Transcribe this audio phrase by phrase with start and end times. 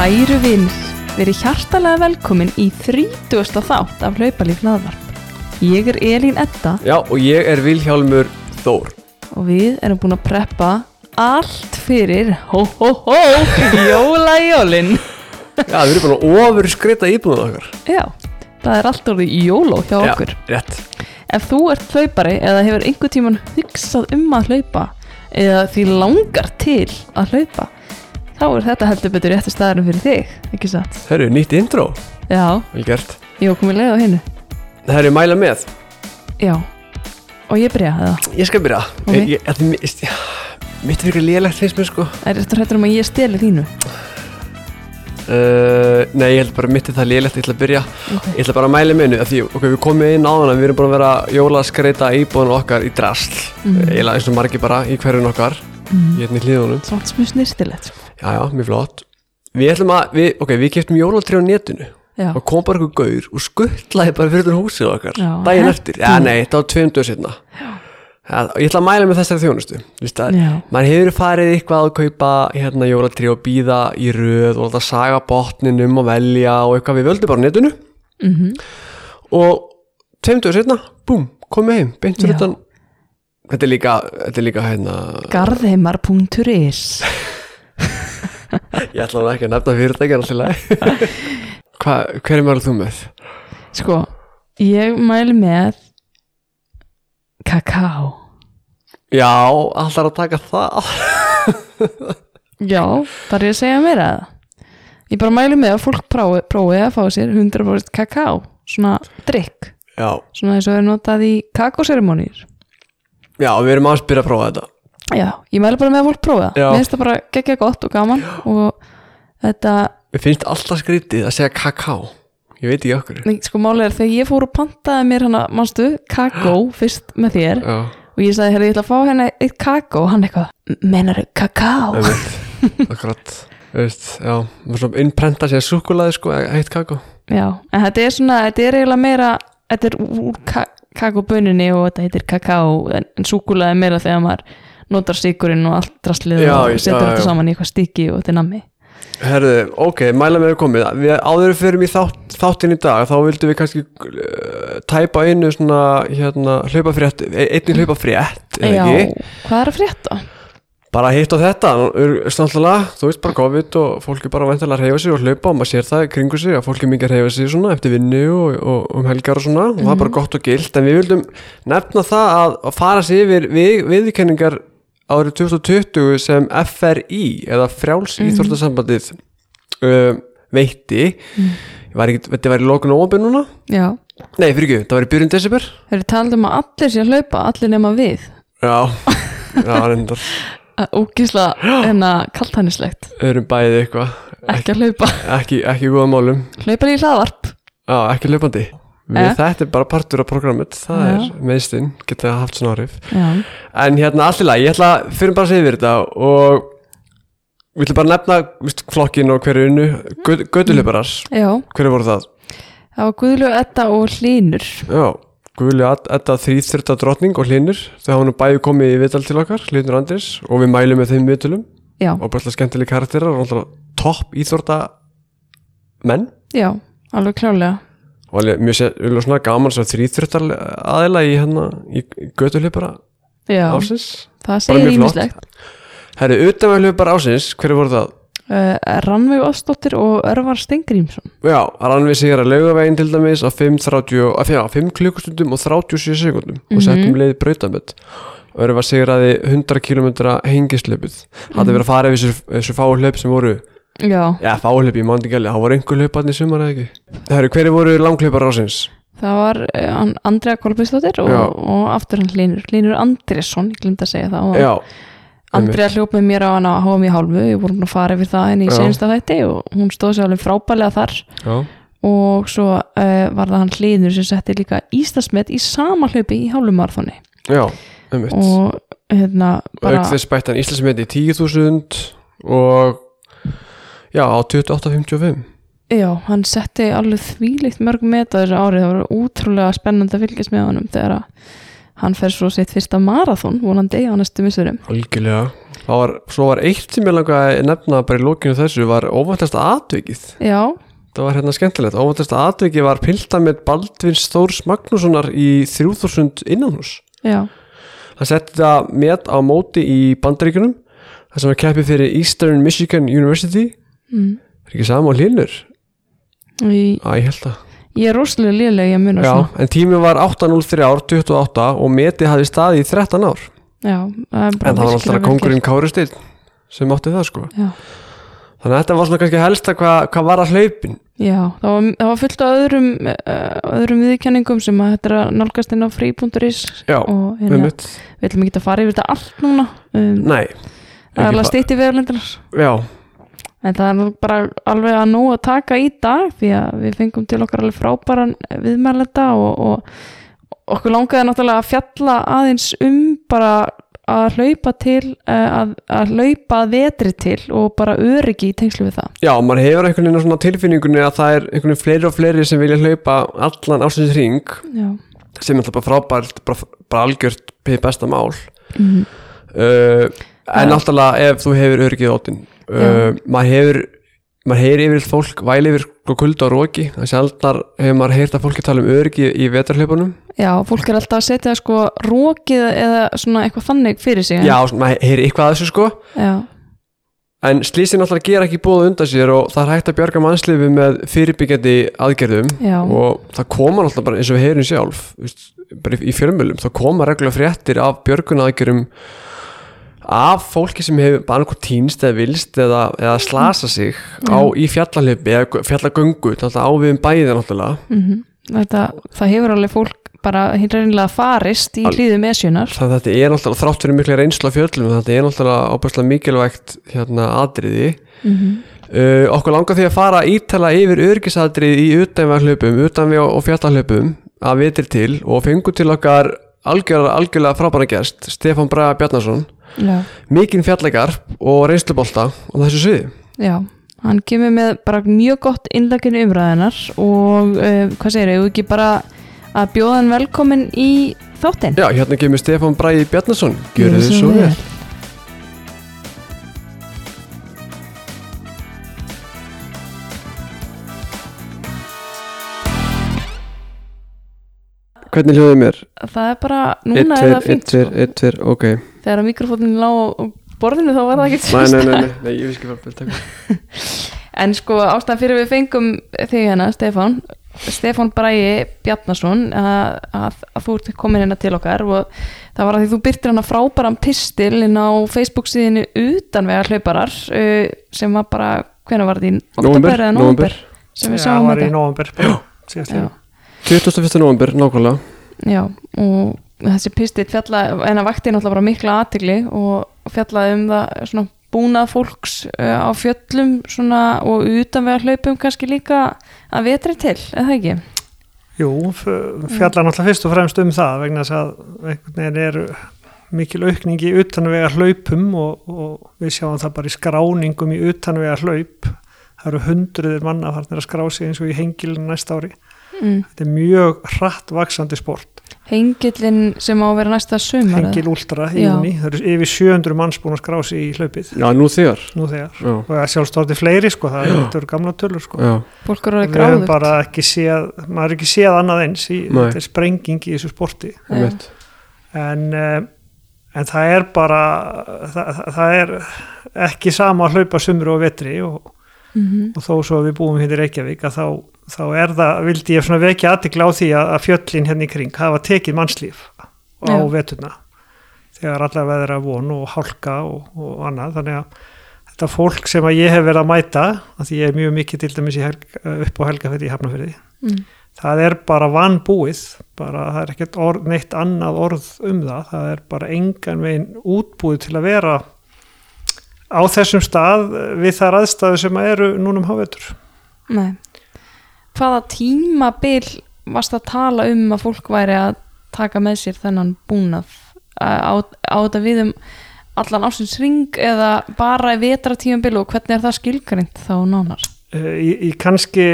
[0.00, 0.76] Kæru vinnir,
[1.12, 3.50] verið hjartalega velkomin í 30.
[3.52, 5.10] þátt af hlaupalíf hlaðvarp.
[5.60, 8.30] Ég er Elín Edda Já, og ég er Vilhjálmur
[8.62, 8.88] Þór
[9.36, 10.70] og við erum búin að preppa
[11.20, 13.18] allt fyrir hó hó hó
[13.90, 14.94] jólajólin.
[15.68, 18.04] Já, við erum búin að ofur skreita íbúðum okkar Já,
[18.64, 20.32] það er allt orðið jóló hjá okkur.
[20.32, 24.86] Já, rétt Ef þú ert hlaupari eða hefur einhver tíman hugsað um að hlaupa
[25.44, 27.68] eða því langar til að hlaupa
[28.40, 31.00] þá er þetta heldur betur réttu staðarum fyrir þig, ekki satt?
[31.12, 31.90] Eru nýtt intro,
[32.30, 34.20] Já, vel gert ég var komið leið á hinnu.
[34.86, 35.64] Það eru mæla með
[36.40, 36.54] Já,
[37.50, 38.30] og ég byrja það.
[38.40, 39.14] Ég skal byrja Ok.
[39.14, 40.20] ég, ég, ég, ég, ég,
[40.80, 43.66] Mitt fyrir lélegt finnst mér sko Er þetta hrættur um að ég steli þínu?
[45.28, 48.32] uh, Nei, ég held bara mitt er það lélegt Ég ætla að byrja Okay.
[48.34, 50.66] Ég ætla bara að mæla með hennu Því ok, við komum inn á hana Við
[50.70, 53.36] erum búin að vera jólaskreita íbúðun okkar í drasl
[53.68, 53.82] mm.
[53.92, 55.58] Eila eins og margir bara í hverjun okkar
[55.90, 56.10] Mm.
[56.14, 58.09] Í hérna í hlýðunum Svona smur snirtilegt sko.
[58.20, 59.04] Já, já, mjög flott.
[59.56, 61.90] Við ætlum að, við, ok, við keftum jólatrí á netinu.
[62.20, 65.20] Já, og kom bara eitthvað gaur og skuttlaði bara fyrir þetta húsið okkar.
[65.46, 67.36] Daginn eftir, já nei, þetta var tveim döð setna
[68.30, 69.80] ja, ég ætla að mæla með þessari þjónustu.
[70.74, 75.20] Maður hefur farið eitthvað að kaupa hérna jólatrí og býða í röð og láta saga
[75.26, 77.74] botninum og velja og eitthvað, við völdum bara netinu.
[78.20, 78.54] Mm
[79.30, 79.68] og
[80.26, 80.74] tveim döð setna,
[81.06, 82.56] búm, komið heim beint fyrir utan.
[83.46, 83.92] Þetta er líka,
[84.24, 84.94] þetta er líka hérna
[85.30, 86.80] garðheimar.is
[88.94, 90.64] ég ætla nú ekki að nefna fyrirtækja alltaf leið
[91.80, 92.98] Hva, hver er maður þú með?
[93.78, 94.00] Sko,
[94.60, 95.78] ég mæli með
[97.48, 98.10] kakao.
[99.10, 100.90] Já, alltaf að taka það?
[102.74, 102.84] Já,
[103.30, 104.28] þar er að segja mér að?
[105.10, 109.72] Ég bara mæli með að fólk prófi, prófi að fá sér 100% kakao Svona drikk
[109.96, 112.44] Já, Svona eins og er notað í kakóseremonýr
[113.40, 114.66] já, við erum aðeins byrja að prófa þetta
[115.16, 116.58] Já, ég mæli bara með að fólk prófi það.
[116.60, 118.88] Mér finnst það bara geggja gott og gaman Og
[119.44, 119.74] þetta,
[120.14, 122.10] Mér finnst alltaf skrítið að segja kakao.
[122.60, 125.46] Ég veit ekki okkur nei, sko máli er þegar ég fór og pantaði mér hana,
[125.56, 127.78] manstu, kakó fyrst með þér Já,
[128.10, 130.02] og ég sagði, herri, ég ætla að fá henni eitt kakó.
[130.04, 130.50] Og hann eitthvað,
[130.84, 132.36] menar kakó einmitt.
[132.92, 133.32] Akkurat.
[133.70, 134.34] Veist, já,
[134.66, 136.98] maður svona innprenta sér súkulaði sko, heitt kakao
[137.30, 139.28] já, en þetta er svona, þetta er eiginlega meira
[139.70, 140.64] þetta er úr ka
[140.98, 144.42] kakóböninni og þetta heitir kakó en, en súkulaði meira þegar maður
[144.94, 147.28] notar sigurinn og allt drastlið Já, og já, setur já, þetta já.
[147.28, 148.62] saman í eitthvað stykki og þetta er nammi.
[149.20, 150.86] Herðu, ok, mæla með er komið.
[150.96, 155.52] Við áður fyrir í þátt, þáttin í dag þá vildum við kannski uh, tæpa einu
[155.52, 159.32] svona, hérna, hlaupafrétt einnig hlaupafrétt, já, eða ekki?
[159.46, 160.20] hvað er að frétta?
[160.90, 161.72] bara hitt á þetta,
[162.34, 165.52] stannlega þú veist bara COVID og fólk er bara vantilega að reyfa sig og hlaupa
[165.52, 167.94] og maður sér það kringu sig að fólk er mikið að reyfa sig svona eftir
[167.94, 169.68] vinnu og, og um helgar og svona.
[169.70, 170.80] Og það er bara gott og gilt.
[170.80, 171.22] En við vildum
[171.70, 174.58] nefna það að, að fara sig yfir við, viðkenningar
[175.10, 179.10] árið 2020 sem FRI eða Frjáls Íþórtasambandið
[179.82, 180.20] uh,
[180.54, 181.10] veitti.
[181.40, 183.42] Ég var ekki, þetta var í lokun og opið núna?
[183.70, 183.88] Já,
[184.38, 185.68] nei, fyrir ekki, það var í byrjun desember.
[185.90, 188.26] Þeir eru talað um að allir sé að hlaupa allir nema við.
[188.60, 188.76] Já,
[189.58, 190.26] já, reyndar.
[190.96, 191.46] Ógísla
[191.90, 194.18] en að kaltænislegt erum bæðið eitthvað.
[194.50, 196.44] Ekki að hlaupa, ekki, ekki góða málum.
[196.64, 197.56] Hlaupa í hlaðvarp.
[197.90, 198.68] Já, ekki hlaupandi
[199.10, 199.34] Við, Eh?
[199.38, 201.14] Þetta er bara partur af programmet Það Já.
[201.14, 203.44] er meðstinn, geta haft svona já,
[203.74, 206.68] En hérna allt í lagi, ég ætla fyrir bara að segja yfir þetta Og
[207.74, 209.88] við ætlum bara að nefna víst, flokkin og hverju unnu.
[210.54, 211.48] Götuleiparar, já.
[211.74, 212.28] Hverju voru það?
[212.96, 215.04] það var Guðlu, Edda og Hlínur Já,
[215.58, 219.66] Guðli Edda þrýþrita drottning og hlinur Þau hafa nú bæði komið í vital til okkar
[219.70, 221.64] Hlinur Andris og við mælum með þeim vitalum
[222.16, 223.68] Og bara skemmtileg karakterar Og alltaf
[224.00, 224.80] topp íþórta
[226.08, 226.70] menn já,
[227.12, 227.78] alveg klálega
[228.30, 232.04] og alveg mjög sér, svona gaman svo þrýþröttar aðeila í hérna í
[232.38, 232.94] götuhlipara
[233.50, 234.06] já, ásins
[234.46, 235.46] það segir ímislegt
[236.20, 238.08] Herri, utan að hlipara ásins, hverju voru það?
[238.50, 238.74] uh,
[239.06, 243.78] Rannveig Ostóttir og Örvar Stengrímsson Já, hann við sigur að laugavegin til dæmis á 5,
[243.94, 247.96] að, já, 5 klukkustundum og 37 sekundum og settum leið brautamönd
[248.50, 250.08] og eru að sigur að 100 km
[250.42, 251.20] hengislöpuð.
[251.54, 253.52] Það er verið að fara yfir þessu, fáu hlaup sem voru
[254.04, 257.04] já, já, fáu hlaup, ég mándi ekki alveg, það voru einhver hlauparni sumar eða ekki?
[257.30, 258.80] Herri, hverju voru langhlaupar ásins?
[259.20, 261.30] það var uh, Andrea Kolbjörnsdóttir og,
[261.60, 264.46] og aftur hann Hlínur Hlínur Andresson, ég glemt að segja það.
[264.48, 264.70] Og Já,
[265.58, 267.36] Andrea hljóp með mér á hana á HM í hálfu.
[267.36, 270.28] Við vorum búin að fara yfir það henni í sensta þætti og hún stóð sér
[270.28, 271.16] alveg frábælega þar.
[271.42, 271.56] Já,
[272.06, 276.48] og svo uh, var það hann Hlínur sem setti líka Íslandsmet í sama hlaupi í
[276.52, 277.12] hálfumarþóni
[277.50, 277.66] já,
[278.08, 278.32] einmitt.
[278.32, 278.78] Og
[279.12, 282.00] hérna bara auk þess bætt hann Íslandsmet í 10.000
[282.48, 283.02] og
[284.14, 285.40] já, á 28.55
[285.90, 290.26] Já, hann setti alveg þvílíkt mörg met á þessu árið, það var útrúlega spennandi að
[290.26, 291.48] fylgjast með honum þegar að
[292.00, 296.60] hann fer svo sitt fyrsta marathon vonandi á næstu missurum algjörlega, Það var, svo var
[296.68, 300.20] eitt sem ég langaði að nefna bara í lókinu þessu var óvæntasta atvikið.
[300.44, 300.60] Já,
[301.16, 307.00] það var hérna skemmtilegt, óvæntasta atvikið var pilta með Baldvins Þórs Magnússonar í 3000 innanhús
[307.26, 307.48] já,
[308.20, 310.76] hann setti það met á móti í bandaríkunum
[311.32, 313.66] það sem var keppið fyrir Eastern Michigan University
[314.12, 314.30] mm.
[314.68, 315.56] er ekki sama á hlinur?
[316.60, 317.66] Í, Æ, ég held að.
[317.98, 319.62] Ég er rosalega lélega að muna Já, svona.
[319.62, 323.46] en tímið var 8.03 ár 28 og metið hafði staðið í 13 ár.
[323.80, 323.96] Já,
[324.30, 326.12] það en það var alltaf kongurinn Kári Steinn
[326.70, 327.46] sem átti það sko.
[327.56, 327.70] Já,
[328.60, 330.98] þannig að þetta var svona kannski helsta hvað hva var að hlaupin?
[331.20, 335.16] Já það, var, það var fullt af öðrum uh, öðrum viðkenningum sem að þetta er
[335.18, 336.60] að nálgast inn á frí.is
[336.94, 339.66] og hérna, við ætlum ekki að fara yfir þetta allt núna.
[339.90, 340.44] Um, Nei,
[341.16, 342.72] það er alveg stýtt í veðurlendinar já,
[343.60, 344.38] En það er nú bara
[344.70, 348.32] alveg að nóg að taka í dag því að við fengum til okkar alveg frábæran
[348.64, 352.98] viðmælenda og, og okkur langaði náttúrulega að fjalla aðeins um
[353.28, 353.52] bara
[354.10, 358.96] að hlaupa til, eh, að, að hlaupa vetri til og bara öryggi í tengslu við
[358.96, 359.12] það.
[359.22, 362.46] já, maður hefur einhvern veginn svona tilfinningunni að það er einhvern veginn fleiri og fleiri
[362.48, 364.40] sem vilja hlaupa allan ásins ring
[364.74, 364.88] Já.
[365.38, 367.54] sem er alltaf bara frábært bara, bara algjört
[367.84, 368.32] besta mál
[368.78, 369.04] Mm
[369.54, 370.06] uh,
[370.50, 373.80] en náttúrulega ef þú hefur öryggið ótin uh, maður hefur
[374.48, 375.82] maður heyri yfir fólk væli yfir
[376.16, 380.14] kulda og róki það sjaldnar hefur maður heyrt að fólki tala um öryggi í vetarhlaupunum
[380.40, 384.40] Já, fólk er alltaf að setja sko rókið eða svona eitthvað þannig fyrir sig.
[384.46, 385.86] já, svona, maður heyri eitthvað að þessu sko.
[386.16, 386.30] Já,
[387.50, 390.70] en slísin náttúrulega gera ekki búið undan sér og það er hægt að bjarga mannslífi
[390.74, 391.74] með fyrirbyggjandi
[392.06, 392.50] aðgerðum.
[392.64, 395.04] Já, og það koma náttúrulega bara eins og við heyrum sjálf
[395.84, 398.86] bara í- í fjölmjölum það koma reglulega fréttir af björgunaðgerðum
[400.10, 403.94] af fólki sem hefur bara einhver týnst eða vilst eða, eða slasa sig
[404.26, 407.78] á í fjallalöpi eða fjallagöngu á við um bæði náttúrulega.
[407.88, 412.72] Mm þetta, það hefur alveg fólk bara hinn reynilega farist í hlýðum esjunar.
[412.72, 417.30] þetta er náttúrulega þrátt fyrir mikla reynslu af fjöllum þetta er náttúrulega ábærslega mikilvægt hérna
[417.44, 417.94] atriði.
[418.24, 418.58] Mm
[418.90, 424.62] uh, okkur langar því að fara ítala yfir örgisatriði í utanveghlöpum utanveg og fjallahlöpum að
[424.64, 426.32] vitir til og fengu til okkar
[426.68, 429.46] algjörlega, algjörlega frábæra gest Stefán Braga Bjarnason.
[429.46, 429.59] Já.
[430.30, 433.56] Mikinn fjallagar og reynslubolta á þessu sviði Já,
[434.04, 438.90] hann kemur með bara mjög gott innlækinu umræðinar og uh, hvað segir ég, ekki bara
[439.54, 440.90] að bjóða hann velkomin í
[441.40, 441.78] þáttinn?
[441.78, 444.52] Já, hérna kemur Stefán Bragi Bjarnason Gjörðu þið svo vel
[455.10, 455.78] Hvernig hljóðið mér?
[456.06, 458.00] Það er bara, 1, núna 2, er það 1, fínt 2, sko.
[458.04, 460.24] 1, 2, ok Þegar mikrofónin lá á
[460.60, 463.12] borðinu þá var það ekkert Nei, nei, nei, nei, ég veist ekki hvað
[464.40, 467.20] En sko ástæðan fyrir við fengum þig hérna, Stefán
[467.60, 472.20] Stefán Bræi Bjarnason að, að, að þú ert komin hérna til okkar og
[472.56, 477.16] það var að því þú byrtir hana frábæran pistil inn á Facebook síðinu utanvega hlauparar
[477.34, 478.50] uh, sem var bara,
[478.88, 479.42] hvenær var þetta?
[479.42, 480.56] Í oktober eða november
[480.94, 482.12] sem við Já, sáum var í þetta november
[482.70, 483.08] síðast Já.
[483.70, 484.18] 21.
[484.22, 484.98] november, nákvæmlega.
[485.50, 485.60] Já,
[486.00, 491.06] og þessi pistill fjalla, en að vakti náttúrulega bara mikla aðtigli og fjallaði um það
[491.12, 496.02] svona búnað fólks uh, á fjöllum svona og utanvega hlaupum kannski líka
[496.54, 497.74] að vetri til, eða ekki?
[498.60, 499.08] Jú, f-
[499.56, 501.52] fjallar náttúrulega fyrst og fremst um það vegna þess að
[501.90, 502.58] einhvern veginn er
[503.30, 508.36] mikil aukning í utanvega hlaupum og, og við sjáum það bara í skráningum í utanvega
[508.42, 508.90] hlaup
[509.40, 512.52] það eru hundruðir manna að skrá sig eins og í hengilin næsta ári
[513.00, 513.22] Mm.
[513.30, 515.29] þetta er mjög hratt vaksandi sport
[515.70, 517.90] Hengillin sem á að vera næsta sumar eða?
[517.90, 518.72] hengil últra í Já.
[518.72, 521.30] júni, það eru yfir 700 manns búin að skrá sig í hlaupið.
[521.38, 522.02] Já, nú þegar.
[522.18, 522.62] Nú þegar.
[522.74, 525.38] Og það sjálfstorti fleiri sko, það eru gamla tölur sko.
[525.86, 530.26] Fólk eru að ekki séð maður er ekki séð annað eins í, þetta er sprenging
[530.26, 530.92] í þessu sporti.
[532.10, 532.80] En, eh,
[533.54, 534.42] en það er bara
[535.14, 535.94] það, það- er
[536.66, 538.72] ekki sama að hlaupa sumru og vetri og,
[539.14, 541.24] mm og þó svo að við búum hérna í Reykjavík að þá,
[541.70, 544.90] þá er það, vildi ég svona vekja aðtikla á því að, að fjöllin hérna í
[544.90, 546.46] kring hafa tekið mannslíf á
[546.88, 546.96] Já.
[547.12, 547.52] veturna
[548.40, 551.58] þegar allar veður að von og hálka og, og annað þannig að
[552.10, 553.84] þetta fólk sem að ég hef verið að mæta
[554.16, 557.10] að því ég er mjög mikið til dæmis helg, upp á helgafyrði í Hafnafyrði
[557.46, 557.58] mm.
[558.00, 559.42] það er bara vanbúið
[559.80, 563.88] bara það er ekkert orð, neitt annað orð um það, það er bara engan veginn
[564.00, 565.16] útbúið til að vera
[566.50, 569.92] á þessum stað við þar aðstæðu sem eru núna um hávetur
[570.50, 570.70] Nei
[571.78, 573.04] Hvaða tímabil
[573.50, 575.38] varst að tala um að fólk væri að
[575.74, 577.30] taka með sér þennan búnað?
[577.80, 579.12] Á, á þetta við um
[579.80, 584.42] allan ásins ring eða bara vetratímabil og hvernig er það skilgrind þá nánar?
[584.70, 585.84] Eh, í, í kannski,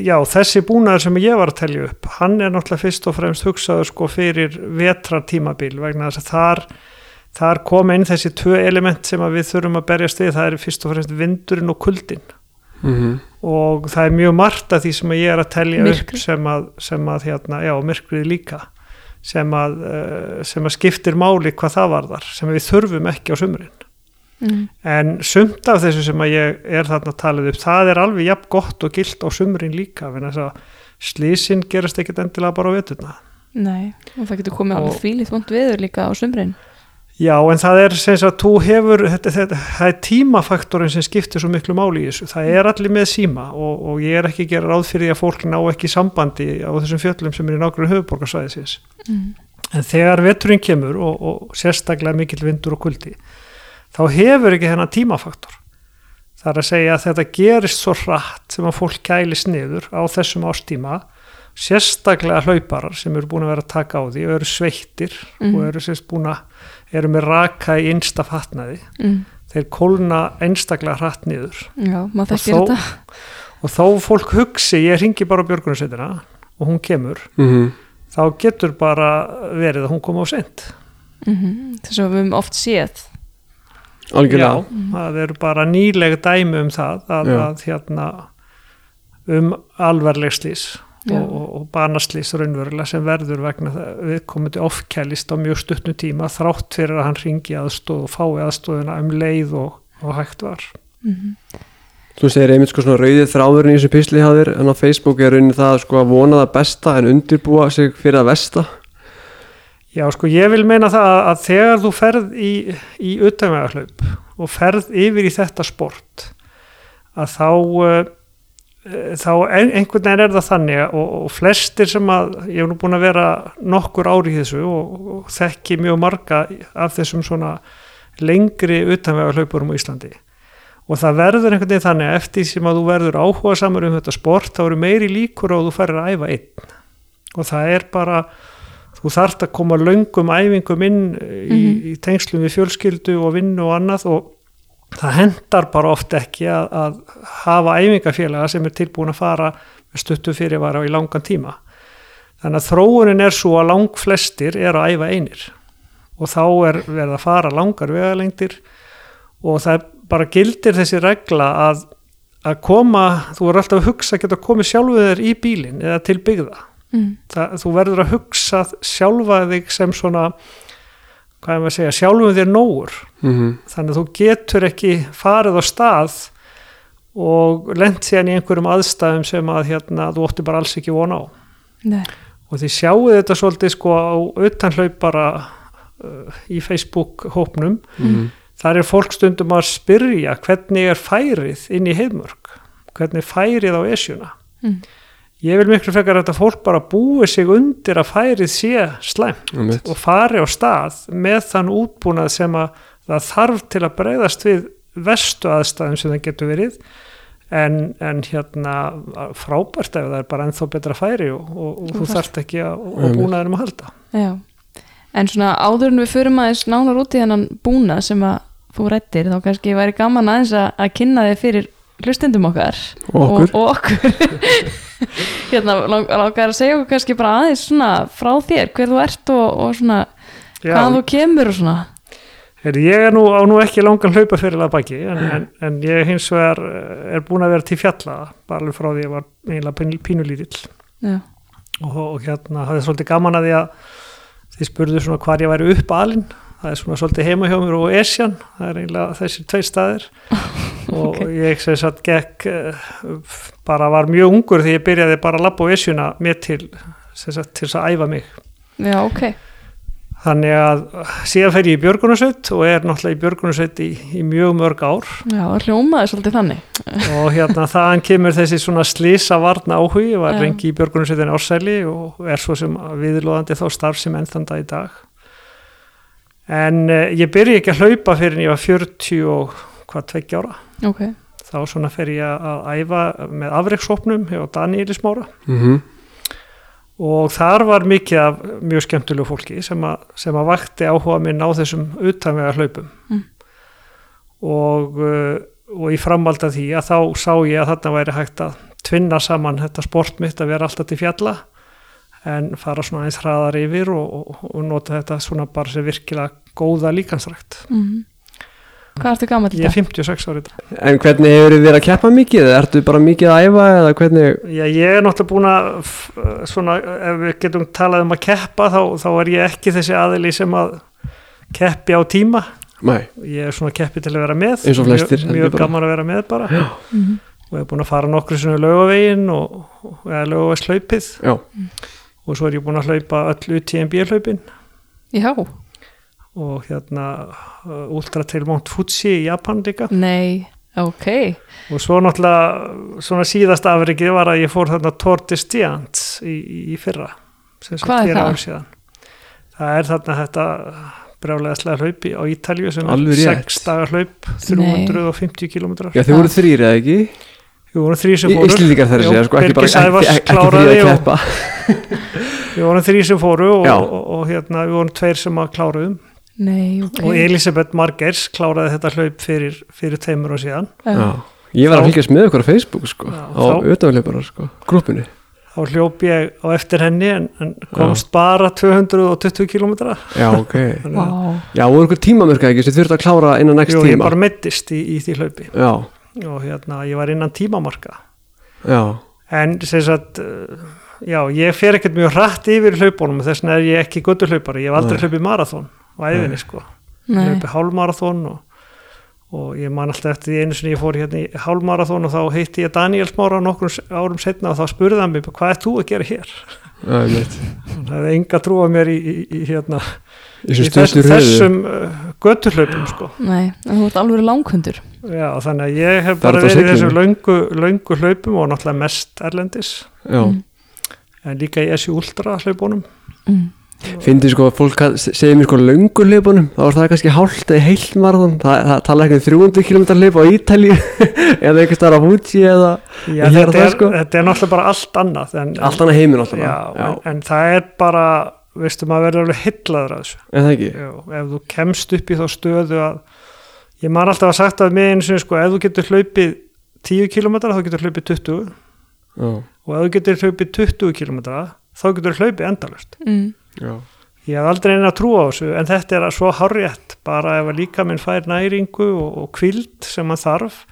[0.00, 3.44] já þessi búnaður sem ég var að telja upp, hann er náttúrulega fyrst og fremst
[3.44, 6.64] hugsaður sko fyrir vetratímabil vegna þess að þar
[7.34, 10.86] þar kom inn þessi tvö element sem við þurfum að berjast við, það er fyrst
[10.86, 12.24] og fremst vindurinn og kuldin
[12.90, 13.14] mm
[13.44, 16.14] og það er mjög margt af því sem ég er að telja Myrkrið.
[16.14, 18.60] upp sem að, sem að hérna, já, myrkrið líka
[19.24, 23.36] sem að, uh, sem að skiptir máli hvað það varðar, sem við þurfum ekki á
[23.40, 23.84] sumrin
[24.44, 24.62] mm.
[24.96, 28.28] en sumt af þessu sem að ég er þarna að tala upp, það er alveg
[28.30, 32.72] jafn gott og gilt á sumrin líka vegna þess að slísin gerast ekkit endilega bara
[32.72, 33.16] á veturna
[33.54, 36.56] Nei, og það getur komið Og- alveg þvílið vond veður líka á sumrin
[37.20, 41.38] Já, en það er sem sagt, þú hefur, þetta, þetta, það er tímafaktorin sem skiptir
[41.44, 42.26] svo miklu máli í þessu.
[42.32, 45.12] Það er allir með síma og, og ég er ekki að gera ráð fyrir því
[45.14, 48.78] að fólk ná ekki sambandi á þessum fjöllum sem er í nákvæmlega höfuborgarsvæðisins.
[49.08, 49.24] mm.
[49.74, 53.14] En þegar veturinn kemur og, og sérstaklega mikill vindur og kuldi,
[53.94, 55.54] þá hefur ekki þennan tímafaktor.
[56.42, 60.02] Það er að segja að þetta gerist svo hratt sem að fólk kælis niður á
[60.10, 61.00] þessum ástíma,
[61.54, 65.54] sérstaklega hlauparar sem eru búin að vera að taka á því og eru sveittir Mhm.
[65.54, 66.42] og eru sérst búin að
[67.00, 68.80] eru með raka í einsta fatnaði.
[69.00, 69.24] Mm.
[69.54, 71.58] þeir kólna einstaklega hratt niður.
[71.78, 72.78] Já, maður þekkir þetta.
[73.62, 76.08] og þá fólk hugsi, ég ringi bara björgunarsveitina
[76.58, 77.70] og hún kemur -hmm.
[78.10, 80.74] þá getur bara verið að hún koma á sent
[81.26, 83.02] mm þess að við höfum oft séð.
[84.12, 84.64] Algjörlega.
[84.64, 88.06] Já, það eru bara nýleg dæmi um það að, að hérna
[89.26, 90.64] um alvarleg slís.
[91.10, 96.78] Og, og, og banaslís raunverulega sem verður vegna viðkomandi ofkælist á mjög stuttnu tíma þrátt
[96.78, 100.64] fyrir að hann ringi aðstóð og fái aðstóðina um leið og, og hægt var.
[101.04, 101.36] Mm
[102.14, 105.34] Þú segir einmitt sko svona rauðið þráðurinn í þessu písli hafðir en á Facebook er
[105.34, 108.62] raunin það sko að vona það besta en undirbúa sig fyrir það versta.
[109.94, 112.52] Já, sko, ég vil meina það að, að þegar þú ferð í,
[113.02, 114.06] í utanvegarhlaup
[114.38, 116.28] og ferð yfir í þetta sport
[117.18, 117.98] að þá uh,
[118.84, 122.76] þá ein, einhvern veginn er það þannig og, og flestir sem að ég hef nú
[122.82, 123.26] búin að vera
[123.64, 126.42] nokkur ári í þessu og, og þekki mjög marga
[126.76, 127.54] af þessum svona
[128.20, 130.12] lengri utanvegarhlaupurum á Íslandi
[130.84, 133.94] og það verður einhvern veginn þannig að eftir sem að þú verður áhuga samar um
[133.96, 136.68] þetta sport þá eru meiri líkur að þú ferir að æfa einn
[137.40, 138.18] og það er bara
[139.00, 141.80] þú þarft að koma löngum æfingum inn í, Mhm.
[141.88, 144.30] í tengslum við fjölskyldu og vinnu og annað og
[144.98, 146.98] það hendar bara oft ekki að, að
[147.44, 151.56] hafa æfingafélaga sem er tilbúin að fara með stuttu fyrirvara og í langan tíma
[152.42, 155.44] þannig að þróunin er svo að lang flestir er að æfa einir
[156.14, 158.58] og þá er verið að fara langar vegalengdir
[159.44, 161.86] og það bara gildir þessi regla að,
[162.44, 166.02] að koma, þú er alltaf að hugsa að geta komið sjálfuð þér í bílinn eða
[166.06, 166.60] til byggða
[166.94, 167.08] mm.
[167.34, 170.28] það, þú verður að hugsa sjálfa þig sem svona
[171.44, 172.94] hvað er maður að segja, sjálfum þér nógur.
[173.22, 173.34] Mm
[173.74, 176.14] þannig að þú getur ekki farið á stað
[177.14, 181.20] og lent síðan í einhverjum aðstæðum sem að hérna, þú ótti bara alls ekki vona
[181.20, 181.24] á.
[181.84, 182.04] Nei,
[182.50, 184.14] og þið sjáu þetta svolítið sko á
[184.48, 187.80] utanhlaupara uh, í Facebook hópnum.
[187.96, 188.30] -hmm.
[188.56, 193.78] þar er fólk stundum að spyrja hvernig er færið inn í heimörk hvernig er færið
[193.78, 194.30] á esjuna?
[194.64, 194.78] Mm.
[195.42, 199.50] Ég vil miklu frekar að þetta fólk bara búi sig undir að færið sé slæmt
[199.54, 199.88] Einmitt.
[199.90, 202.70] og fari á stað með þann útbúnað sem að
[203.08, 204.62] það þarf til að breyðast við
[204.94, 206.78] vestu aðstæðum sem það getur verið
[207.54, 208.74] en, en hérna
[209.36, 212.86] frábært ef það er bara ennþá betra færi og, og, og þú þarft- ekki að,
[212.94, 213.18] Einmitt.
[213.20, 214.30] búnaðinum að halda Já,
[215.14, 218.40] en svona áður en við förum aðeins nánar út í hennan búna sem að
[218.74, 221.68] þú rættir, þá kannski væri gaman aðeins að, að kynna þig fyrir
[222.02, 222.76] hlustendum okkar
[223.12, 223.48] og okkur.
[223.54, 223.98] og, og okkur.
[225.52, 229.32] Hérna lang, langar að segja okkur kannski bara aðeins svona frá þér, hver þú ert
[229.34, 229.98] og, og svona
[230.64, 231.74] hvaðan þú kemur og svona.
[232.64, 235.74] Heyri, ég er nú, á nú ekki langan hlaupa fyrir að baki en, en, en
[235.84, 238.14] ég hins vegar eh, er búin að vera til fjalla
[238.48, 240.62] bara alveg frá því að ég var eiginlega pínu- pínulítill
[241.04, 241.18] Já,
[241.84, 243.92] og, og hérna hafði svolítið gaman að því að
[244.56, 246.24] þið spurðu svona hvar ég væri upp alinn
[246.64, 250.08] það er svona svolítið heima hjá mér og Esjan það er eiginlega þessir tveir staðir.
[250.94, 251.22] Og Ok.
[251.32, 252.84] ég sem sagt gekk eh,
[253.66, 256.60] bara var mjög ungur því ég byrjaði bara að labba á Esjuna mér til
[257.16, 258.28] sem sagt til að æfa mig.
[258.82, 259.24] Já ok.
[260.24, 260.82] Þannig að
[261.28, 265.08] síðan fer ég í Björgunarsveit og er náttúrulega í Björgunarsveit í, í mjög mörg ár.
[265.28, 266.62] Já, hljómaði svolítið þannig.
[267.20, 270.44] Og hérna þaðan kemur þessi svona slísa varna áhugi, var Já.
[270.46, 274.62] lengi í Björgunarsveitin ársæli og er svo sem viðlóðandi þá starf sem enn þann dag
[274.64, 274.96] í dag
[276.48, 279.58] en uh, ég byrja ekki að hlaupa fyrir en ég var 40 og
[279.90, 280.58] hvað tveggja ára.
[280.90, 281.02] Ok,
[281.44, 285.28] þá svona fer ég að æfa með afreiksóknum hjá Daníeli Smára.
[285.48, 285.82] Mm
[287.02, 291.42] og þar var mikið af mjög skemmtilegu fólki sem að, sem að vakti áhuga minn
[291.42, 292.90] á þessum utanvega hlaupum.
[293.10, 293.24] Mm.
[294.44, 295.40] og, uh,
[295.74, 299.58] og í framvalda því að þá sá ég að þarna væri hægt að tvinna saman
[299.62, 301.34] þetta sport mitt að vera alltaf til fjalla
[302.24, 306.30] en fara svona eins hraðar yfir og, og, og nota þetta svona bara sem virkilega
[306.56, 308.02] góða líkansrækt mm.
[308.94, 309.90] Hvað ertu gammal ég er þetta?
[309.90, 310.48] 56 árið
[310.86, 312.44] En hvernig hefur þið verið að keppa mikið?
[312.46, 314.28] eða Ertu bara mikið að æfa eða hvernig?
[314.54, 316.20] Já, ég er náttúrulega búin að f-
[316.52, 316.76] svona,
[317.10, 320.54] ef við getum talað um að keppa þá, þá er ég ekki þessi aðili sem
[320.60, 320.76] að
[321.58, 322.44] keppi á tíma
[322.84, 323.00] Nei,
[323.34, 325.92] ég er svona keppi til að vera með Eins og flestir, mjög, mjög gaman að
[325.96, 326.62] vera með bara Já.
[326.94, 327.18] Mm.
[327.50, 329.58] og ég er búin að fara nokkru sinni laugavegin og,
[329.90, 331.34] og eða laugavegis hlaupið já,
[332.24, 334.40] og svo er ég búin að hlaupa öll UTMB hlaupin.
[335.14, 335.30] Já,
[336.34, 339.86] og hérna uh, Ultra Trail Mount Fuji í Japan líka.
[339.94, 340.42] Nei,
[340.80, 341.06] ok.
[341.70, 346.38] Og svo náttúrulega svona síðast afrikið var að ég fór þarna Tour de Stiants í,
[346.74, 347.12] í fyrra
[347.64, 348.64] Hvað er það?
[349.54, 350.44] það er þarna þetta
[351.24, 353.54] brjálega slega hlaupi á Ítalju sem Alveg er rétt.
[353.54, 356.98] 6 dagar hlaup 350 kilometrar já þið voru þrýr eða ekki?
[357.74, 358.48] Við vorum þrý sem fóru.
[358.50, 361.16] Íslendingar þar að segja, sko, ekki bara ekki, ekki, þrýr að og- keppa.
[362.54, 363.74] Við vorum þrý sem fóru og, Já.
[363.82, 365.96] og, og, hérna við vorum tveir sem að kláruðum.
[366.46, 367.00] Nei, ok.
[367.02, 370.70] Og Elisabeth Margers kláraði þetta hlaup fyrir, fyrir tveimur og síðan.
[370.86, 371.08] Já,
[371.58, 375.06] ég var að fylgjast með okkur á Facebook sko, Já, á utanleipara sko, grúpunni
[375.54, 380.54] þá hljóp ég á eftir henni en, en komst bara 220 kilometra Já, ok.
[380.82, 383.94] Þannig Vá, Já, voru ykkur tímamörka ekki sem þurfti að klára innan next jú, ég
[383.94, 384.08] tíma?
[384.08, 385.46] bara mettist í, í því hlaupi.
[385.54, 385.70] Já,
[386.22, 387.96] og hérna ég var innan tímamarka.
[388.68, 388.80] Já,
[389.34, 390.62] en sem sagt uh,
[391.04, 394.62] já, ég fer ekkert mjög hratt yfir hlaupunum þess vegna er ég ekki guttur hlaupari.
[394.64, 395.66] Ég hef aldrei hlaupið marathón
[395.98, 396.62] á æfinni sko.
[397.08, 397.24] Nei.
[397.28, 398.38] hlaupið hálfmarathón og,
[399.34, 402.20] og ég man alltaf eftir því einu sinni ég fór hérna í hálfmarathón og þá
[402.32, 405.60] heitti ég Daniel Smára nokkrum s- árum setna og þá spurði hann mig hvað er
[405.66, 406.32] þú að gera hér?
[407.74, 409.78] hann hefði enga trúa mér í, í, í hérna
[410.48, 411.88] þess, þessum uh,
[412.24, 413.10] götturhlaupum sko.
[413.24, 414.80] Nei, en þú ert alveg langhundur.
[415.04, 417.34] Já þannig að ég hef bara verið í þessum löngu,
[417.64, 419.74] löngu hlaupum og náttúrulega mest erlendis.
[420.08, 420.40] Já, Mm.
[421.24, 422.84] en líka í SU Ultra hlaupunum.
[423.28, 423.44] Mm.
[424.00, 427.96] fyndi sko að fólk segir mér sko lönguleipunum þá er það kannski hálft eða heilt
[428.00, 428.38] marathon.
[428.40, 430.76] Það, það tala ekki um 300 km hlaup á Ítalíu
[431.48, 432.70] eða einhvers staðar á Fuji eða
[433.10, 433.90] já, er þetta, það, er, sko.
[433.98, 436.86] þetta er náttúrulega bara allt annað en, allt annað heiminn alltaf já, já.
[436.86, 438.06] En, en það er bara
[438.54, 440.18] veistu maður verður alveg hillaður að þessu.
[440.32, 440.68] En það ekki?
[440.78, 442.98] Já, ef þú kemst upp í þá stöðu að
[443.84, 446.36] ég man alltaf að sagt að með einu sinni sko, ef þú getur hlaupið
[446.84, 451.18] 10 km þá getur hlaupið 20 já, og ef þú getur hlaupið 20 km
[451.74, 453.26] þá getur hlaupið endalust Mm.
[453.60, 453.72] já,
[454.28, 457.50] ég hef aldrei einn að trúa á þessu en þetta er svo harriðt bara ef
[457.50, 460.62] að líka minn fær næringu og, og kvild sem hann þarf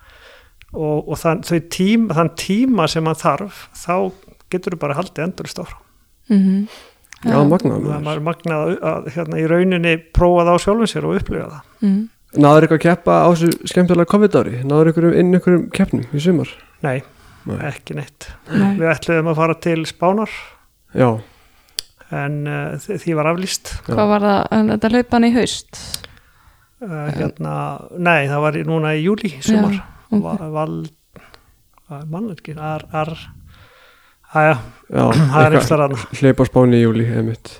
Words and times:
og, 0.73 1.09
og 1.13 1.19
þann, 1.21 1.43
tíma, 1.69 2.15
þann 2.17 2.33
tíma 2.41 2.87
sem 2.89 3.05
hann 3.11 3.19
þarf 3.21 3.67
þá 3.77 3.97
getur 4.53 4.77
þú 4.77 4.81
bara 4.85 4.97
haldið 5.01 5.25
endalust 5.27 5.61
áfram. 5.65 5.85
Mm 6.31 6.65
já, 7.23 7.37
magnað 7.49 7.87
það 7.87 8.11
er 8.13 8.23
magnað 8.27 8.73
að, 8.91 9.09
hérna, 9.17 9.39
í 9.39 9.47
rauninni 9.51 9.95
prófa 10.17 10.47
það 10.47 10.59
á 10.59 10.63
sjálfum 10.65 10.91
sér 10.91 11.09
og 11.09 11.19
upplifa 11.21 11.49
það 11.53 11.89
mm. 11.89 11.99
náður 12.45 12.67
eitthvað 12.67 12.79
að 12.79 12.85
keppa 12.87 13.19
á 13.23 13.29
þessu 13.31 13.71
skemmtilega 13.73 14.13
COVID-ári 14.13 14.63
náður 14.67 14.91
eitthvað 14.93 15.19
inn 15.23 15.35
einhverjum 15.39 15.67
keppnum 15.77 16.07
í 16.09 16.23
sumar 16.23 16.55
nei, 16.85 16.97
Nei. 17.49 17.59
ekki 17.71 17.99
neitt 17.99 18.31
Nei. 18.51 18.71
við 18.81 18.89
ætluðum 18.95 19.33
að 19.33 19.43
fara 19.43 19.59
til 19.69 19.79
Spánar 19.91 20.39
já, 20.99 21.11
en 22.23 22.41
uh, 22.47 22.89
því 22.91 23.19
var 23.19 23.33
aflýst 23.33 23.77
Já. 23.77 23.93
Hvað 23.93 24.15
var 24.15 24.27
það, 24.29 24.41
en 24.59 24.73
þetta 24.75 24.93
hlaupan 24.97 25.29
í 25.29 25.33
haust 25.37 25.85
uh, 26.83 27.07
hérna, 27.15 27.55
nei 27.99 28.27
það 28.31 28.45
var 28.49 28.61
núna 28.73 28.97
í 28.99 29.07
júli 29.07 29.37
sumar 29.41 29.79
Já, 29.79 29.85
ok. 30.13 30.27
Va- 30.27 30.51
val 30.53 30.75
mann 32.09 32.31
ekki, 32.33 32.55
ar, 32.57 32.85
ar 32.97 33.11
já 34.33 34.55
það 34.93 35.45
er 35.45 35.79
rann 35.81 35.99
hlaup 36.21 36.43
á 36.43 36.45
spáni 36.49 36.81
í 36.81 36.83
júli 36.85 37.07
einmitt. 37.09 37.59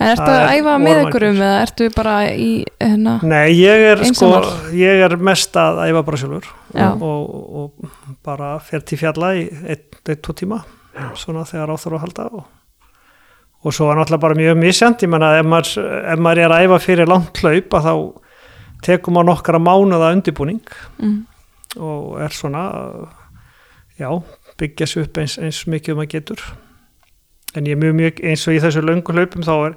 En 0.00 0.14
ertu 0.14 0.32
að 0.32 0.46
æfa 0.56 0.74
með 0.80 0.98
margir. 1.04 1.24
eða 1.28 1.48
ertu 1.60 1.88
bara 1.92 2.14
í 2.32 2.50
hérna 2.80 3.18
nei, 3.20 3.52
ég 3.58 3.82
er 3.90 4.00
sko 4.00 4.30
Einsamall. 4.30 4.54
ég 4.72 5.02
er 5.04 5.16
mest 5.20 5.58
að 5.60 5.82
æfa 5.90 6.02
bara 6.06 6.20
sjálfur 6.22 6.46
Já. 6.72 6.86
og, 6.94 7.34
og 7.60 8.14
bara 8.24 8.54
fer 8.64 8.80
til 8.80 8.96
fjalla 9.02 9.34
í 9.36 9.44
einn, 9.60 10.16
tvo 10.24 10.36
tíma 10.38 10.62
svona 11.20 11.44
þegar 11.48 11.74
áþur 11.74 11.98
að 11.98 12.04
halda 12.06 12.26
og, 12.38 12.48
og 13.60 13.76
svo 13.76 13.90
er 13.90 14.00
náttúrulega 14.00 14.24
bara 14.24 14.40
mjög 14.40 14.58
misjant 14.62 15.04
ég 15.04 15.12
menna 15.12 15.34
ef 15.36 15.52
maður, 15.52 15.92
ef 16.14 16.24
maður 16.24 16.42
er 16.46 16.56
að 16.56 16.64
æfa 16.64 16.80
fyrir 16.86 17.12
langt 17.12 17.44
hlaup 17.44 17.76
að 17.76 17.88
þá 17.90 17.94
tekum 18.88 19.18
maður 19.18 19.32
nokkara 19.34 19.60
mánuða 19.60 20.14
undirbúning 20.16 20.64
mm. 20.96 21.16
og 21.76 22.16
er 22.24 22.32
svona 22.40 22.64
já, 24.00 24.08
byggja 24.60 24.88
sér 24.88 25.06
upp 25.06 25.20
eins, 25.22 25.38
eins 25.40 25.64
mikið 25.70 25.96
um 25.96 26.02
að 26.04 26.12
getur. 26.14 26.44
En 27.56 27.66
ég 27.66 27.74
er 27.74 27.80
mjög 27.80 27.96
mjög 27.98 28.20
eins 28.30 28.46
og 28.46 28.54
í 28.54 28.60
þessu 28.62 28.82
löngu 28.84 29.14
hlaupum 29.16 29.46
þá 29.46 29.54
er, 29.56 29.76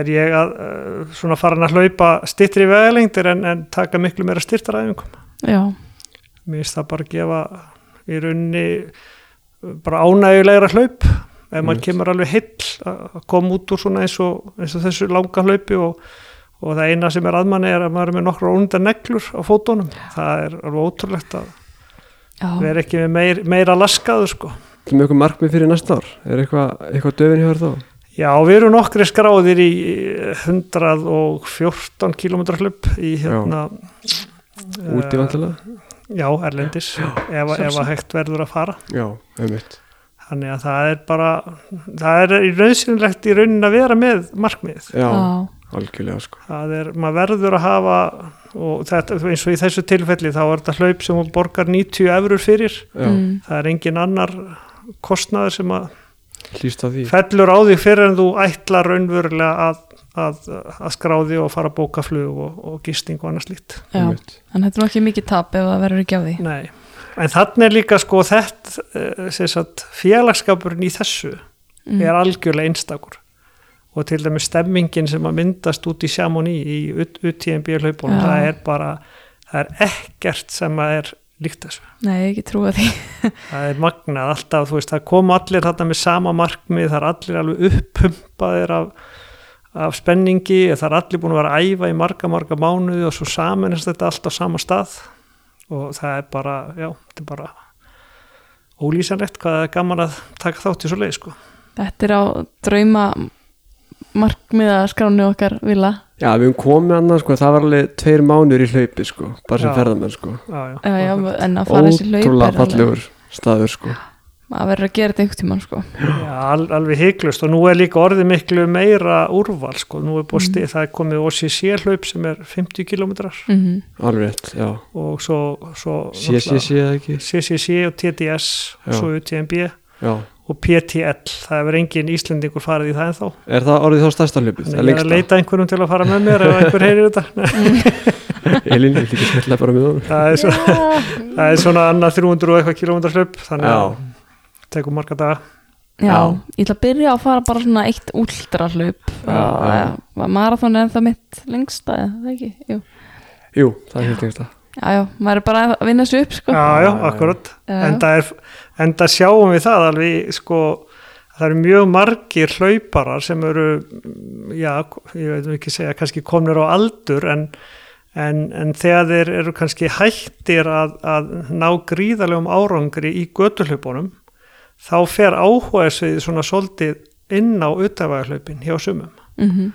er 0.00 0.10
ég 0.10 0.34
að 0.34 0.54
uh, 0.54 1.12
svona 1.14 1.38
farin 1.38 1.66
að 1.66 1.76
hlaupa 1.76 2.08
stittri 2.26 2.66
vegalengdir 2.66 3.28
en, 3.30 3.44
en 3.46 3.62
taka 3.74 4.00
miklu 4.02 4.26
meira 4.26 4.42
styrtaræfingum 4.42 5.20
Já, 5.44 5.60
mér 6.48 6.64
finnst 6.64 6.78
það 6.80 6.88
bara 6.90 7.06
að 7.06 7.12
gefa 7.12 7.40
í 8.10 8.20
rauninni 8.24 8.66
uh, 8.82 9.78
bara 9.84 10.02
ánægulegra 10.08 10.72
hlaup. 10.74 11.06
Ef 11.54 11.62
maður 11.62 11.76
Einmitt. 11.76 11.86
kemur 11.86 12.10
alveg 12.10 12.32
heill 12.32 12.70
að 12.90 13.02
að 13.14 13.26
koma 13.30 13.54
út 13.54 13.74
úr 13.74 13.82
svona 13.84 14.02
eins 14.02 14.16
og, 14.24 14.54
eins 14.58 14.74
og 14.74 14.82
þessu 14.88 15.06
langa 15.12 15.44
hlaupi 15.46 15.78
og, 15.78 16.00
og 16.64 16.72
það 16.74 16.90
eina 16.90 17.10
sem 17.14 17.28
er 17.30 17.38
aðmanni 17.38 17.70
er 17.70 17.84
að 17.86 17.94
maður 17.94 18.10
er 18.10 18.18
með 18.18 18.26
nokkra 18.26 18.54
ónundar 18.56 18.82
neglur 18.82 19.28
á 19.30 19.40
fótunum. 19.46 19.92
Það 20.16 20.48
er 20.48 20.56
alveg 20.64 20.88
ótrúlegt 20.88 21.38
að 21.38 21.52
já. 22.40 22.50
vera 22.60 22.84
ekki 22.84 23.02
með 23.04 23.10
meir, 23.16 23.42
meira 23.56 23.76
laskaðu 23.78 24.30
sko. 24.34 24.52
Það 24.84 24.94
með 24.98 25.06
eitthvað 25.06 25.22
markmið 25.22 25.54
fyrir 25.56 25.70
næsta 25.70 25.98
ár? 25.98 26.08
Er 26.28 26.42
eitthvað, 26.42 26.68
eitthvað 26.90 27.18
döfin 27.20 27.40
hjá 27.42 27.48
þér 27.50 27.62
þá? 27.62 27.70
Já, 28.14 28.30
við 28.46 28.56
erum 28.60 28.74
nokkri 28.76 29.06
skráðir 29.10 29.58
í 29.64 29.72
114 30.44 32.14
km 32.20 32.44
hlaup 32.60 32.90
í 33.02 33.16
hérna 33.24 33.64
úti 33.74 35.16
eh, 35.16 35.18
vantilega 35.18 35.80
Já, 36.12 36.28
Erlendis 36.46 36.92
ef, 37.00 37.24
ef 37.32 37.78
að 37.80 37.88
hægt 37.88 38.12
verður 38.14 38.44
að 38.44 38.50
fara. 38.52 38.74
Já, 38.92 39.06
einmitt. 39.40 39.78
Þannig 40.28 40.52
að 40.52 40.62
það 40.64 40.90
er 40.90 40.98
bara 41.08 41.30
það 42.00 42.22
er 42.22 42.34
í 42.36 42.50
rauðsynlegt 42.58 43.28
í 43.28 43.36
raunin 43.36 43.66
að 43.66 43.76
vera 43.78 43.96
með 43.98 44.30
markmið 44.40 44.90
já, 44.92 45.08
Já. 45.08 45.20
algjörlega 45.80 46.24
sko. 46.24 46.40
Það 46.46 46.74
er, 46.78 46.90
maður 46.96 47.18
verður 47.20 47.56
að 47.58 47.64
hafa 47.64 47.98
og 48.54 48.84
þetta, 48.88 49.18
eins 49.30 49.46
og 49.46 49.52
í 49.54 49.58
þessu 49.60 49.82
tilfelli 49.90 50.30
þá 50.34 50.42
er 50.44 50.62
þetta 50.62 50.74
hlaup 50.78 51.02
sem 51.06 51.16
hún 51.18 51.32
borgar 51.34 51.66
90 51.70 52.10
eurur 52.14 52.38
fyrir 52.42 52.70
já, 52.94 53.08
Mm. 53.08 53.40
það 53.48 53.58
er 53.58 53.68
engin 53.72 53.98
annar 53.98 54.32
kostnaður 55.04 55.50
sem 55.58 55.72
að 55.74 55.88
að 56.54 56.98
fellur 57.10 57.50
á 57.50 57.58
því 57.64 57.76
fyrir 57.80 58.04
en 58.10 58.16
þú 58.18 58.26
ætlar 58.44 58.86
raunverulega 58.86 59.68
að, 59.70 59.78
að, 60.14 60.36
að 60.78 60.92
skráði 60.94 61.38
og 61.42 61.50
fara 61.50 61.70
að 61.72 61.76
bóka 61.80 62.02
flug 62.04 62.36
og, 62.46 62.58
og 62.64 62.82
gisting 62.86 63.18
og 63.22 63.30
annars 63.32 63.48
lít 63.50 63.78
Já. 63.92 64.02
einmitt. 64.04 64.36
En 64.54 64.62
þetta 64.62 64.82
er 64.82 64.86
ekki 64.88 65.02
mikið 65.08 65.26
tap 65.32 65.54
ef 65.56 65.64
það 65.66 65.82
verður 65.86 66.04
ekki 66.04 66.20
á 66.20 66.22
því 66.26 66.36
Nei. 66.44 66.70
en 67.16 67.32
þannig 67.34 67.66
er 67.66 67.74
líka 67.78 67.98
sko 68.02 68.22
þetta 68.28 68.84
eh, 68.94 69.30
sem 69.34 69.50
sagt, 69.50 69.86
félagskapurinn 70.02 70.84
í 70.86 70.92
þessu 70.94 71.34
Mm. 71.84 72.00
er 72.00 72.16
algjörlega 72.16 72.64
einstakur 72.70 73.18
og 73.94 74.06
til 74.08 74.22
dæmis 74.24 74.48
stemmingin 74.50 75.08
sem 75.10 75.26
að 75.26 75.36
myndast 75.38 75.86
út 75.90 76.04
í 76.06 76.10
Chamonix 76.10 76.66
í 76.66 76.78
UTMB 76.94 77.76
hlaupunum, 77.78 78.18
Já. 78.18 78.24
það 78.26 78.48
er 78.48 78.56
bara 78.66 78.88
það 79.50 79.60
er 79.60 79.90
ekkert 79.90 80.54
sem 80.54 80.80
að 80.82 80.96
er 80.98 81.10
líkt 81.44 81.66
þessu 81.66 81.82
Nei, 82.06 82.30
ekki 82.30 82.44
trúa 82.50 82.72
því 82.74 82.86
það 83.50 83.66
er 83.70 83.82
magnað 83.82 84.32
alltaf, 84.34 84.70
þú 84.70 84.78
veist, 84.78 84.94
það 84.94 85.04
kom 85.10 85.34
allir 85.34 85.66
þarna 85.66 85.88
með 85.90 86.00
sama 86.00 86.34
markmið, 86.36 86.88
það 86.90 86.98
er 86.98 87.08
allir 87.10 87.40
alveg 87.40 87.66
uppumpaðir 87.70 88.74
af, 88.78 89.10
af 89.86 89.98
spenningi, 89.98 90.60
það 90.74 90.86
er 90.88 90.98
allir 91.00 91.22
búin 91.22 91.34
að 91.34 91.40
vera 91.42 91.54
að 91.56 91.68
æfa 91.70 91.90
í 91.90 91.98
marga, 92.02 92.30
marga 92.34 92.58
mánuði 92.60 93.08
og 93.08 93.16
svo 93.16 93.28
samanist 93.30 93.90
þetta 93.90 94.10
allt 94.10 94.30
á 94.30 94.32
sama 94.34 94.62
stað 94.62 94.98
og 95.72 95.94
það 95.96 96.18
er 96.18 96.26
bara, 96.34 96.56
já, 96.76 96.90
þetta 97.08 97.24
er 97.24 97.30
bara 97.30 97.50
ólýsanlegt 98.84 99.38
hvað 99.40 99.58
það 99.58 99.64
er 99.66 99.72
gaman 99.78 100.04
að 100.04 100.20
taka 100.42 100.62
þátt 100.64 100.84
í 100.84 100.90
svo 100.90 101.00
leið, 101.00 101.16
sko. 101.16 101.32
Þetta 101.74 102.06
er 102.06 102.14
á 102.14 102.22
drauma 102.66 103.04
markmiða 104.14 104.80
skránu 104.92 105.28
okkar 105.32 105.58
vila 105.62 105.92
Já, 106.22 106.30
við 106.38 106.46
höfum 106.52 106.58
komið 106.62 106.96
annað, 107.00 107.20
sko, 107.24 107.34
það 107.40 107.52
var 107.56 107.64
alveg 107.66 107.88
tveir 107.98 108.22
mánur 108.22 108.62
í 108.62 108.68
hlaupi, 108.70 109.04
sko, 109.08 109.32
bara 109.50 109.58
sem 109.64 109.70
Já. 109.72 109.74
ferðamenn, 109.80 110.12
sko. 110.14 110.34
Já, 110.46 110.60
já, 110.70 110.78
já, 110.86 110.98
já, 111.04 111.14
en 111.42 111.56
að 111.58 111.70
fara 111.72 111.88
þessi 111.90 112.04
hlaup 112.06 112.20
Ótrúlega 112.24 112.46
er 112.46 112.52
alveg- 112.54 112.60
fallegur 112.62 113.02
staður, 113.34 113.72
sko. 113.74 113.94
maður 114.54 114.68
verður 114.70 114.86
að 114.86 114.92
gera 114.94 115.12
þetta 115.12 115.22
einhvern 115.24 115.40
tímann 115.40 115.62
sko. 115.64 115.80
Já, 115.98 116.34
al, 116.52 116.66
alveg 116.78 116.98
hygglust 117.00 117.42
og 117.42 117.50
nú 117.50 117.62
er 117.66 117.74
líka 117.80 117.98
orðið 117.98 118.28
miklu 118.30 118.66
meira 118.70 119.16
úrval 119.34 119.72
sko, 119.80 119.98
nú 120.04 120.18
er 120.20 120.26
búið 120.30 120.46
stið, 120.46 120.66
það 120.70 120.82
er 120.86 120.92
komið 120.94 121.22
OCC 121.24 121.58
hlaup 121.82 122.04
sem 122.06 122.26
er 122.30 122.36
50 122.44 122.84
kilometrar 122.86 123.34
mm 123.48 123.82
Alveg 124.04 124.28
rétt, 124.30 124.52
já. 124.54 124.68
og 124.94 125.18
svo, 125.24 125.40
svo 125.74 125.96
sé, 126.14 126.38
eða 126.38 126.94
ekki? 127.00 127.18
CCC 127.18 127.80
og 127.88 127.96
TDS 127.98 128.76
Já. 128.86 128.92
svo 129.00 129.10
UTMB 129.16 129.52
Já. 130.04 130.14
Og 130.44 130.58
PTL, 130.60 131.22
það 131.46 131.56
hefur 131.60 131.76
engin 131.78 132.10
Íslendingur 132.12 132.60
farið 132.64 132.90
í 132.90 132.94
það 132.98 133.06
ennþá 133.10 133.28
Er 133.56 133.64
það 133.64 133.86
orðið 133.88 134.02
þá 134.04 134.10
stærsta 134.16 134.42
hlupið? 134.44 134.66
Þannig 134.74 134.90
ég 134.92 134.98
er 134.98 135.04
að 135.06 135.12
leita 135.14 135.38
einhverjum 135.38 135.70
til 135.70 135.78
að 135.80 135.88
fara 135.94 136.06
með 136.10 136.26
mér 136.26 136.44
ef 136.44 136.58
einhver 136.58 136.84
heyrir 136.84 137.06
þetta 137.08 137.22
Nei, 137.38 138.58
Elín, 138.76 138.92
vil 138.98 139.06
ekki 139.06 139.16
smetla 139.30 139.56
bara 139.62 139.72
með 139.76 139.86
honum? 139.88 140.02
það, 140.04 140.28
er 140.34 140.42
svo, 140.42 140.52
það 141.38 141.46
er 141.54 141.62
svona 141.64 141.84
annað 141.94 142.18
300 142.18 142.52
og 142.52 142.58
eitthvað 142.60 142.76
kilometrar 142.82 143.16
hlaup 143.16 143.38
þannig 143.48 143.70
að 143.70 143.78
Já. 143.80 144.26
tekum 144.76 144.98
marga 145.00 145.16
daga 145.22 145.38
já, 146.02 146.10
Já. 146.10 146.18
ég 146.58 146.66
ætla 146.66 146.76
að 146.76 146.82
byrja 146.84 147.14
að 147.14 147.22
fara 147.24 147.46
bara 147.48 147.64
svona 147.64 147.86
eitt 147.88 148.12
Já, 149.24 149.46
já. 149.72 150.26
marathon 150.36 150.76
er 150.76 150.92
það 150.92 151.06
mitt 151.08 151.40
lengsta 151.48 151.96
eða 152.02 152.12
það 152.20 152.34
ekki, 152.34 152.50
jú 152.68 152.78
Jú, 153.54 153.68
það 153.92 154.00
er 154.02 154.08
helt 154.10 154.22
lengst 154.24 154.40
að. 154.42 154.52
Já, 154.74 154.86
já, 154.90 155.02
maður 155.22 155.38
er 155.38 155.44
bara 155.46 155.60
að 155.76 155.86
vinna 155.86 156.02
þessu 156.02 156.20
upp 156.24 156.32
sko. 156.34 156.50
Já, 156.50 156.58
já, 156.58 156.82
Já, 156.82 156.88
já. 156.88 156.94
akkurat 157.08 157.50
Já. 157.70 157.76
enda, 157.86 158.08
er, 158.76 158.82
enda 158.86 159.08
sjáum 159.10 159.54
við 159.54 159.64
það 159.66 159.86
alveg 159.90 160.34
sko, 160.34 160.58
það 161.36 161.46
eru 161.48 161.60
mjög 161.62 161.86
margir 161.92 162.56
hlauparar 162.58 163.24
sem 163.24 163.46
eru 163.46 163.68
já, 164.54 164.74
ég 165.14 165.32
veit 165.32 165.48
ekki 165.56 165.72
segja 165.74 165.96
kannski 165.98 166.24
komnir 166.26 166.60
á 166.60 166.74
aldur 166.76 167.26
en, 167.30 167.46
en, 168.14 168.44
en 168.52 168.74
þegar 168.74 169.08
þeir 169.12 169.32
eru 169.40 169.54
kannski 169.56 169.90
hættir 170.00 170.70
að, 170.70 170.98
að 171.02 171.32
ná 171.54 171.70
gríðalegum 171.88 172.50
árangri 172.50 173.14
í 173.22 173.28
götuhlaupunum 173.34 174.12
þá 174.84 174.98
fer 175.06 175.38
áhuga 175.38 175.88
svið 175.94 176.20
svona 176.22 176.42
svolítið 176.44 176.98
inn 177.34 177.56
á 177.62 177.70
utafæðarhlaupin 177.72 178.62
hjá 178.66 178.76
sumum. 178.82 179.10
Mm 179.38 179.72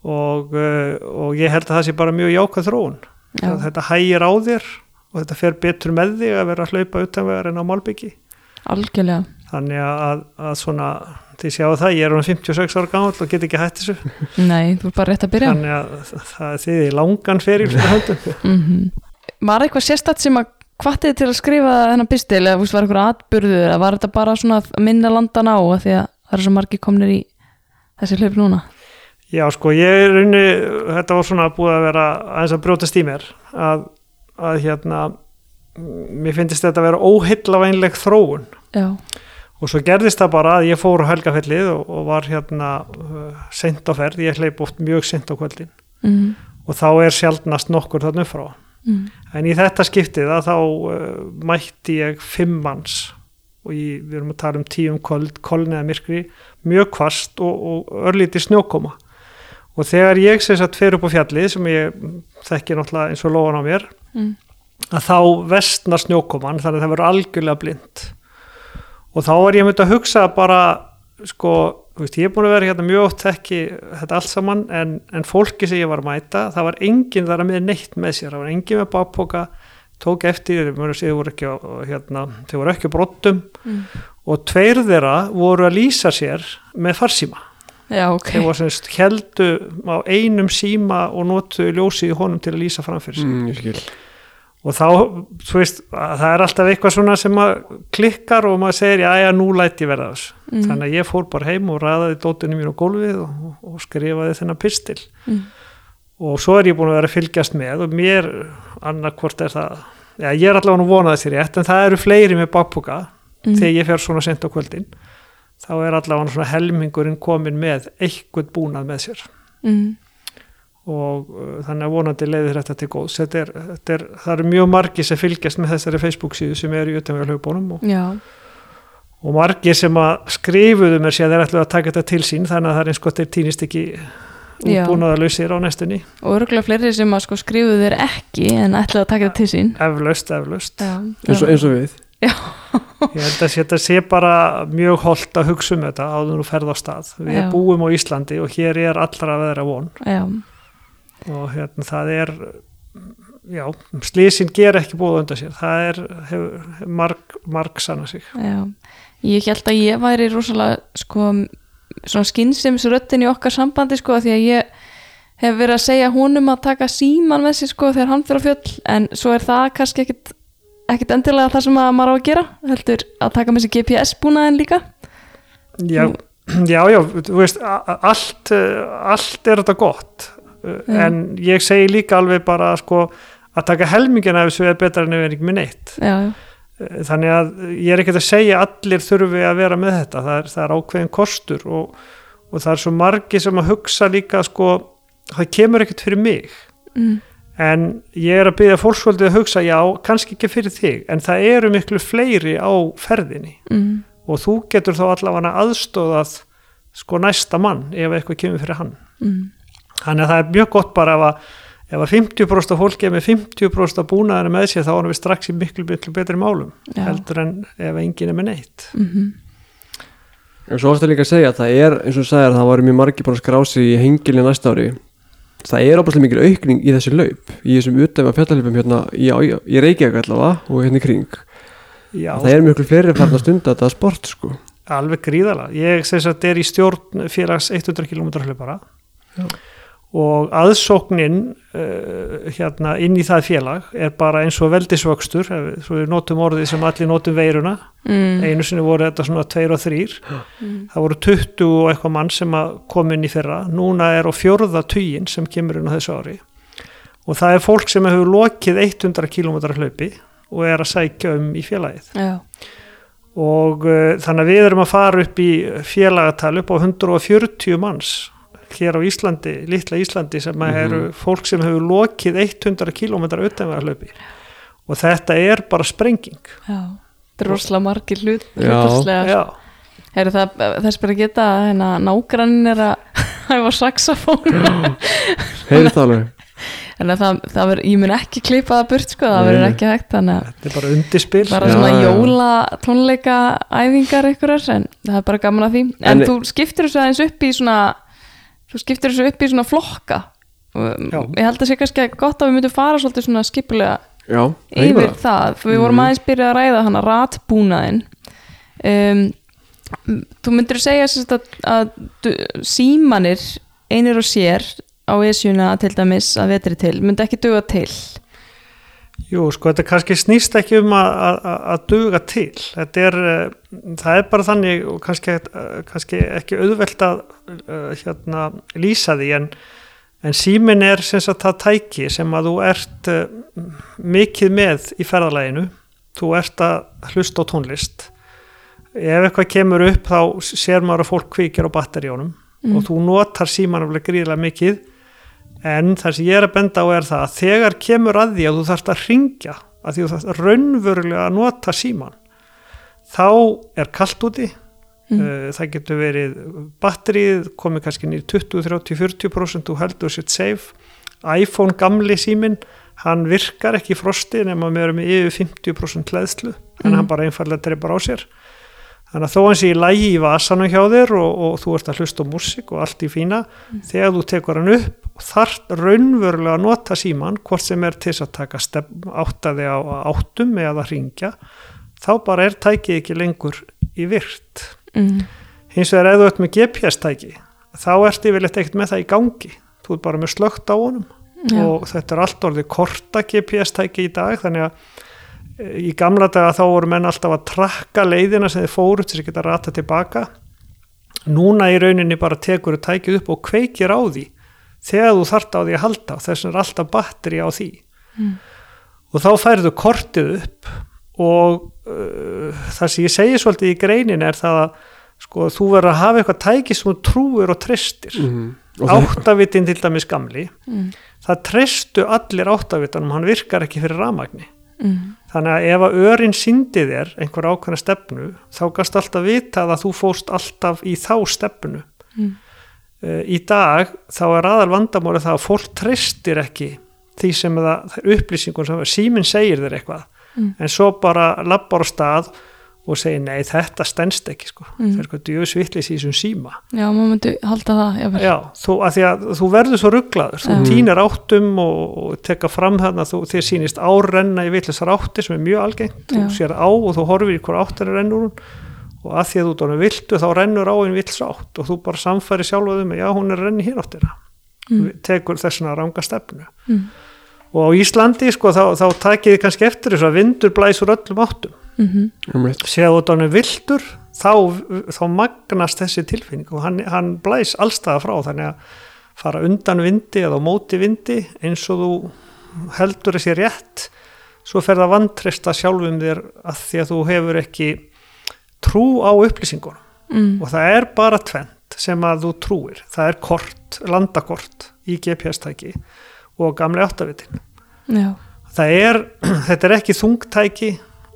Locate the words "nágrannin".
282.02-282.66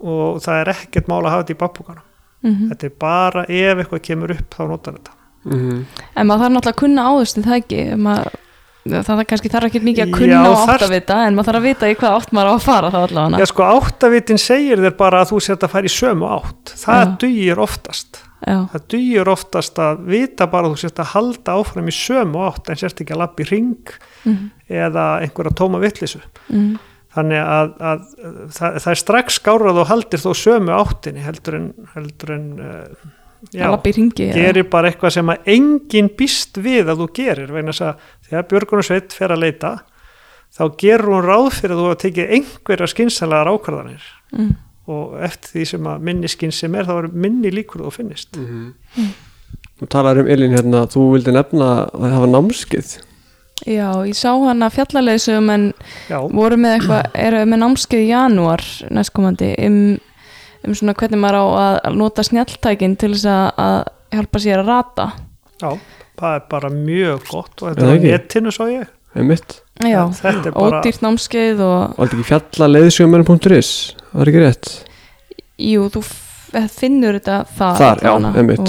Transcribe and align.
og 0.04 0.38
það 0.44 0.60
er 0.60 0.72
ekkert 0.74 1.10
mál 1.10 1.22
að 1.24 1.32
hafa 1.32 1.42
þetta 1.44 1.56
í 1.56 1.60
babbúkanum. 1.64 2.06
Mm 2.44 2.70
þetta 2.70 2.86
er 2.86 2.96
bara 3.00 3.42
ef 3.48 3.78
eitthvað 3.80 4.02
kemur 4.04 4.34
upp 4.34 4.54
þá 4.54 4.62
notar 4.68 4.98
þetta. 4.98 5.14
Mhm. 5.44 5.84
en 6.14 6.26
maður 6.28 6.42
þarf 6.44 6.52
náttúrulega 6.54 6.72
að 6.74 6.80
kunna 6.80 7.06
áðustu 7.10 7.44
það 7.44 7.58
ekki 7.58 7.80
maður, 8.00 8.38
það 8.84 9.24
kannski 9.30 9.50
þarf 9.52 9.70
ekki 9.70 9.82
mikið 9.84 10.04
að 10.04 10.10
Já, 10.10 10.16
kunna 10.18 10.42
á 10.44 10.52
þarf- 10.52 10.74
áttavita 10.74 11.16
en 11.24 11.38
maður 11.38 11.48
þarf 11.50 11.60
að 11.60 11.68
vita 11.70 11.90
í 11.90 11.96
hvað 12.00 12.18
átt 12.18 12.36
maður 12.36 12.50
á 12.50 12.54
að 12.54 12.66
fara 12.66 12.92
þá 12.92 13.00
allavega. 13.00 13.40
Já 13.40 13.50
sko 13.50 13.66
áttavitin 13.78 14.40
segir 14.42 14.84
þér 14.84 14.96
bara 15.00 15.24
að 15.24 15.32
þú 15.32 15.40
sért 15.48 15.66
að 15.66 15.74
fara 15.74 15.90
í 15.90 15.94
sömu 15.94 16.30
átt. 16.36 16.74
Það 16.84 17.04
Já. 17.04 17.12
dugir 17.24 17.62
oftast. 17.64 18.22
Já, 18.44 18.58
það 18.74 18.82
dugir 18.92 19.28
oftast 19.32 19.78
að 19.80 20.00
vita 20.12 20.46
bara 20.52 20.68
að 20.68 20.74
þú 20.74 20.80
sért 20.82 21.00
að 21.00 21.12
halda 21.14 21.54
áfram 21.56 21.88
í 21.88 21.94
sömu 21.96 22.42
átt 22.44 22.68
en 22.68 22.76
sért 22.76 23.00
ekki 23.00 23.14
að 23.16 23.22
lappa 23.22 23.40
í 23.40 23.46
ring 23.48 23.94
mm, 24.28 24.42
eða 24.68 25.04
einhverja 25.24 25.54
tóma 25.56 25.80
vittlisu 25.80 26.20
mm, 26.52 26.74
þannig 27.16 27.40
að, 27.40 27.72
að, 27.80 28.06
það, 28.52 28.78
það 28.84 28.92
er 28.92 29.00
strax 29.00 29.38
skárað 29.40 29.80
og 29.80 29.88
haldir 29.88 30.20
þó 30.20 30.30
sömu 30.36 30.74
áttinni 30.76 31.24
heldur 31.24 31.56
en, 31.60 31.68
heldur 31.94 32.34
en 32.34 32.46
uh, 32.60 33.08
já, 33.54 33.64
að 33.70 33.88
ringi 33.96 34.28
gerir 34.36 34.68
bara 34.68 34.90
eitthvað 34.92 35.16
sem 35.16 35.32
að 35.32 35.50
enginn 35.54 36.12
býst 36.18 36.60
við 36.60 36.92
að 36.92 37.00
þú 37.00 37.08
gerir 37.16 37.54
vegna 37.54 37.72
þess 37.72 37.86
að 37.88 38.12
þegar 38.34 38.48
Björgunarsveit 38.52 39.14
fer 39.16 39.34
að 39.34 39.42
leita 39.46 39.72
þá 40.54 40.62
gerur 40.78 41.14
hún 41.16 41.26
ráð 41.26 41.48
fyrir 41.56 41.74
að 41.74 41.80
þú 41.80 41.86
hafa 41.88 42.00
tekið 42.04 42.34
einhverja 42.36 42.90
skynsanlegar 42.92 43.50
ákvarðanir. 43.54 44.04
Mm, 44.34 44.52
og 44.94 45.14
eftir 45.24 45.54
því 45.56 45.64
sem 45.72 45.88
að 45.90 46.04
minni 46.10 46.30
skynsem 46.30 46.76
er 46.78 46.86
þá 46.90 46.94
er 47.00 47.08
minni 47.24 47.50
líkur 47.54 47.82
þú 47.86 47.94
finnist. 47.94 48.38
Þú 49.80 49.88
talar 49.90 50.20
um 50.22 50.28
Elín 50.30 50.54
hérna, 50.54 50.84
þú 50.90 51.08
vildi 51.16 51.32
nefna 51.34 51.72
að 51.90 52.04
það 52.12 52.20
var 52.26 52.32
námskið 52.36 52.92
já, 53.64 53.88
ég 54.04 54.16
sá 54.18 54.30
hana 54.44 54.68
fjallarleysum 54.72 55.50
en 55.54 55.64
já, 56.10 56.18
voru 56.34 56.58
með 56.60 56.76
eitthvað, 56.78 57.06
eru 57.22 57.42
með 57.48 57.60
námskeið 57.62 58.02
í 58.04 58.08
janúar 58.10 58.64
næstkomandi 58.92 59.50
um, 59.64 59.78
um 60.66 60.74
svona 60.76 60.94
hvernig 60.98 61.22
maður 61.22 61.38
á 61.40 61.46
að- 61.64 61.98
nota 61.98 62.24
snjalltækin 62.26 62.96
til 63.00 63.12
þess 63.14 63.28
að, 63.30 63.46
að 63.64 63.78
hjálpa 64.18 64.42
sér 64.42 64.62
að 64.62 64.70
rata. 64.70 65.06
Já, 65.62 65.70
það 66.20 66.34
er 66.38 66.42
bara 66.50 66.70
mjög 66.74 67.28
gott 67.30 67.62
og 67.62 67.70
þetta 67.72 67.86
er 67.88 67.94
ekki? 67.98 68.12
netinu 68.14 68.52
svo 68.54 68.66
ég. 68.70 68.90
Já, 69.84 70.00
þetta 70.10 70.48
er 70.50 70.54
bara 70.54 70.80
ódýrt 70.80 71.02
námskeið 71.02 71.60
og 71.62 71.96
þetta 71.98 72.18
ekki 72.18 72.28
fjalla 72.30 72.68
leiðsjóðmenn.is 72.74 73.70
það 74.12 74.20
er 74.24 74.30
ekki 74.32 74.42
rétt? 74.44 74.70
Jú, 75.64 75.88
þú 75.94 76.00
f- 76.02 76.20
finnur 76.70 77.16
þetta 77.18 77.36
þar, 77.58 77.78
þar, 77.80 78.00
já, 78.06 78.10
einmitt. 78.38 78.68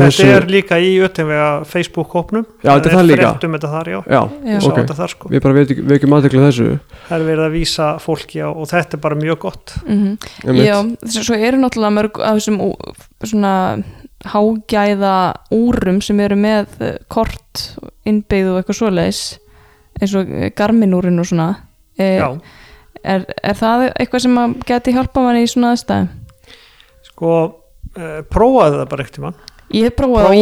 að 0.00 0.04
þetta 0.06 0.16
þessu 0.16 0.28
er 0.36 0.46
líka 0.54 0.78
í 0.80 0.92
öttinvega 1.04 1.48
Facebook-hópnum. 1.68 2.46
Já, 2.64 2.70
þetta 2.70 2.88
er 2.90 2.94
það 2.96 3.06
líka. 3.10 3.26
þar, 3.74 3.90
já, 3.92 3.98
já, 4.08 4.20
Já. 4.52 4.56
sá 4.60 4.68
ok, 4.70 4.78
þetta 4.80 4.96
þar 5.00 5.12
sko. 5.12 5.28
Við 5.34 5.42
bara 5.44 5.54
vek- 5.58 5.82
vekjum 5.92 6.16
aðdekla 6.16 6.46
þessu. 6.46 6.68
Það 7.10 7.16
er 7.20 7.26
verið 7.28 7.44
að 7.48 7.56
vísa 7.58 7.88
fólki 8.00 8.40
á 8.40 8.48
og 8.48 8.68
þetta 8.72 8.96
er 8.96 9.02
bara 9.04 9.20
mjög 9.20 9.38
gott. 9.44 9.74
Mm 9.84 10.16
einmitt, 10.46 10.66
já, 10.66 10.76
svo 11.12 11.22
svo 11.28 11.34
eru 11.36 11.56
náttúrulega 11.60 11.96
mörg 12.00 12.20
af 12.24 12.36
þessum 12.40 12.60
svona 13.24 13.54
hágæða 14.32 15.16
úrum 15.54 16.02
sem 16.04 16.20
eru 16.24 16.38
með 16.40 16.78
eh, 16.84 17.00
kort 17.12 17.66
innbyggð 18.06 18.52
og 18.52 18.60
eitthvað 18.60 18.80
svoleiðis 18.80 19.24
eins 19.96 20.14
og 20.18 20.30
garminúrin 20.56 21.22
og 21.22 21.28
svona 21.28 21.48
e, 21.96 22.16
já, 22.18 22.28
er, 23.00 23.24
er 23.40 23.56
það 23.56 23.86
eitthvað 23.94 24.24
sem 24.26 24.56
geti 24.68 24.94
hjálpa 24.96 25.24
manni 25.24 25.46
í 25.46 25.50
svona 25.50 25.72
aðstæðum? 25.74 26.10
sko 27.08 27.34
uh, 27.96 28.22
prófaðu 28.32 28.80
það 28.80 28.88
bara 28.92 29.06
ekkert 29.06 29.22
mann 29.26 29.44
Ég 29.74 29.88
hef 29.88 29.96
prófað 29.98 30.28
og 30.28 30.34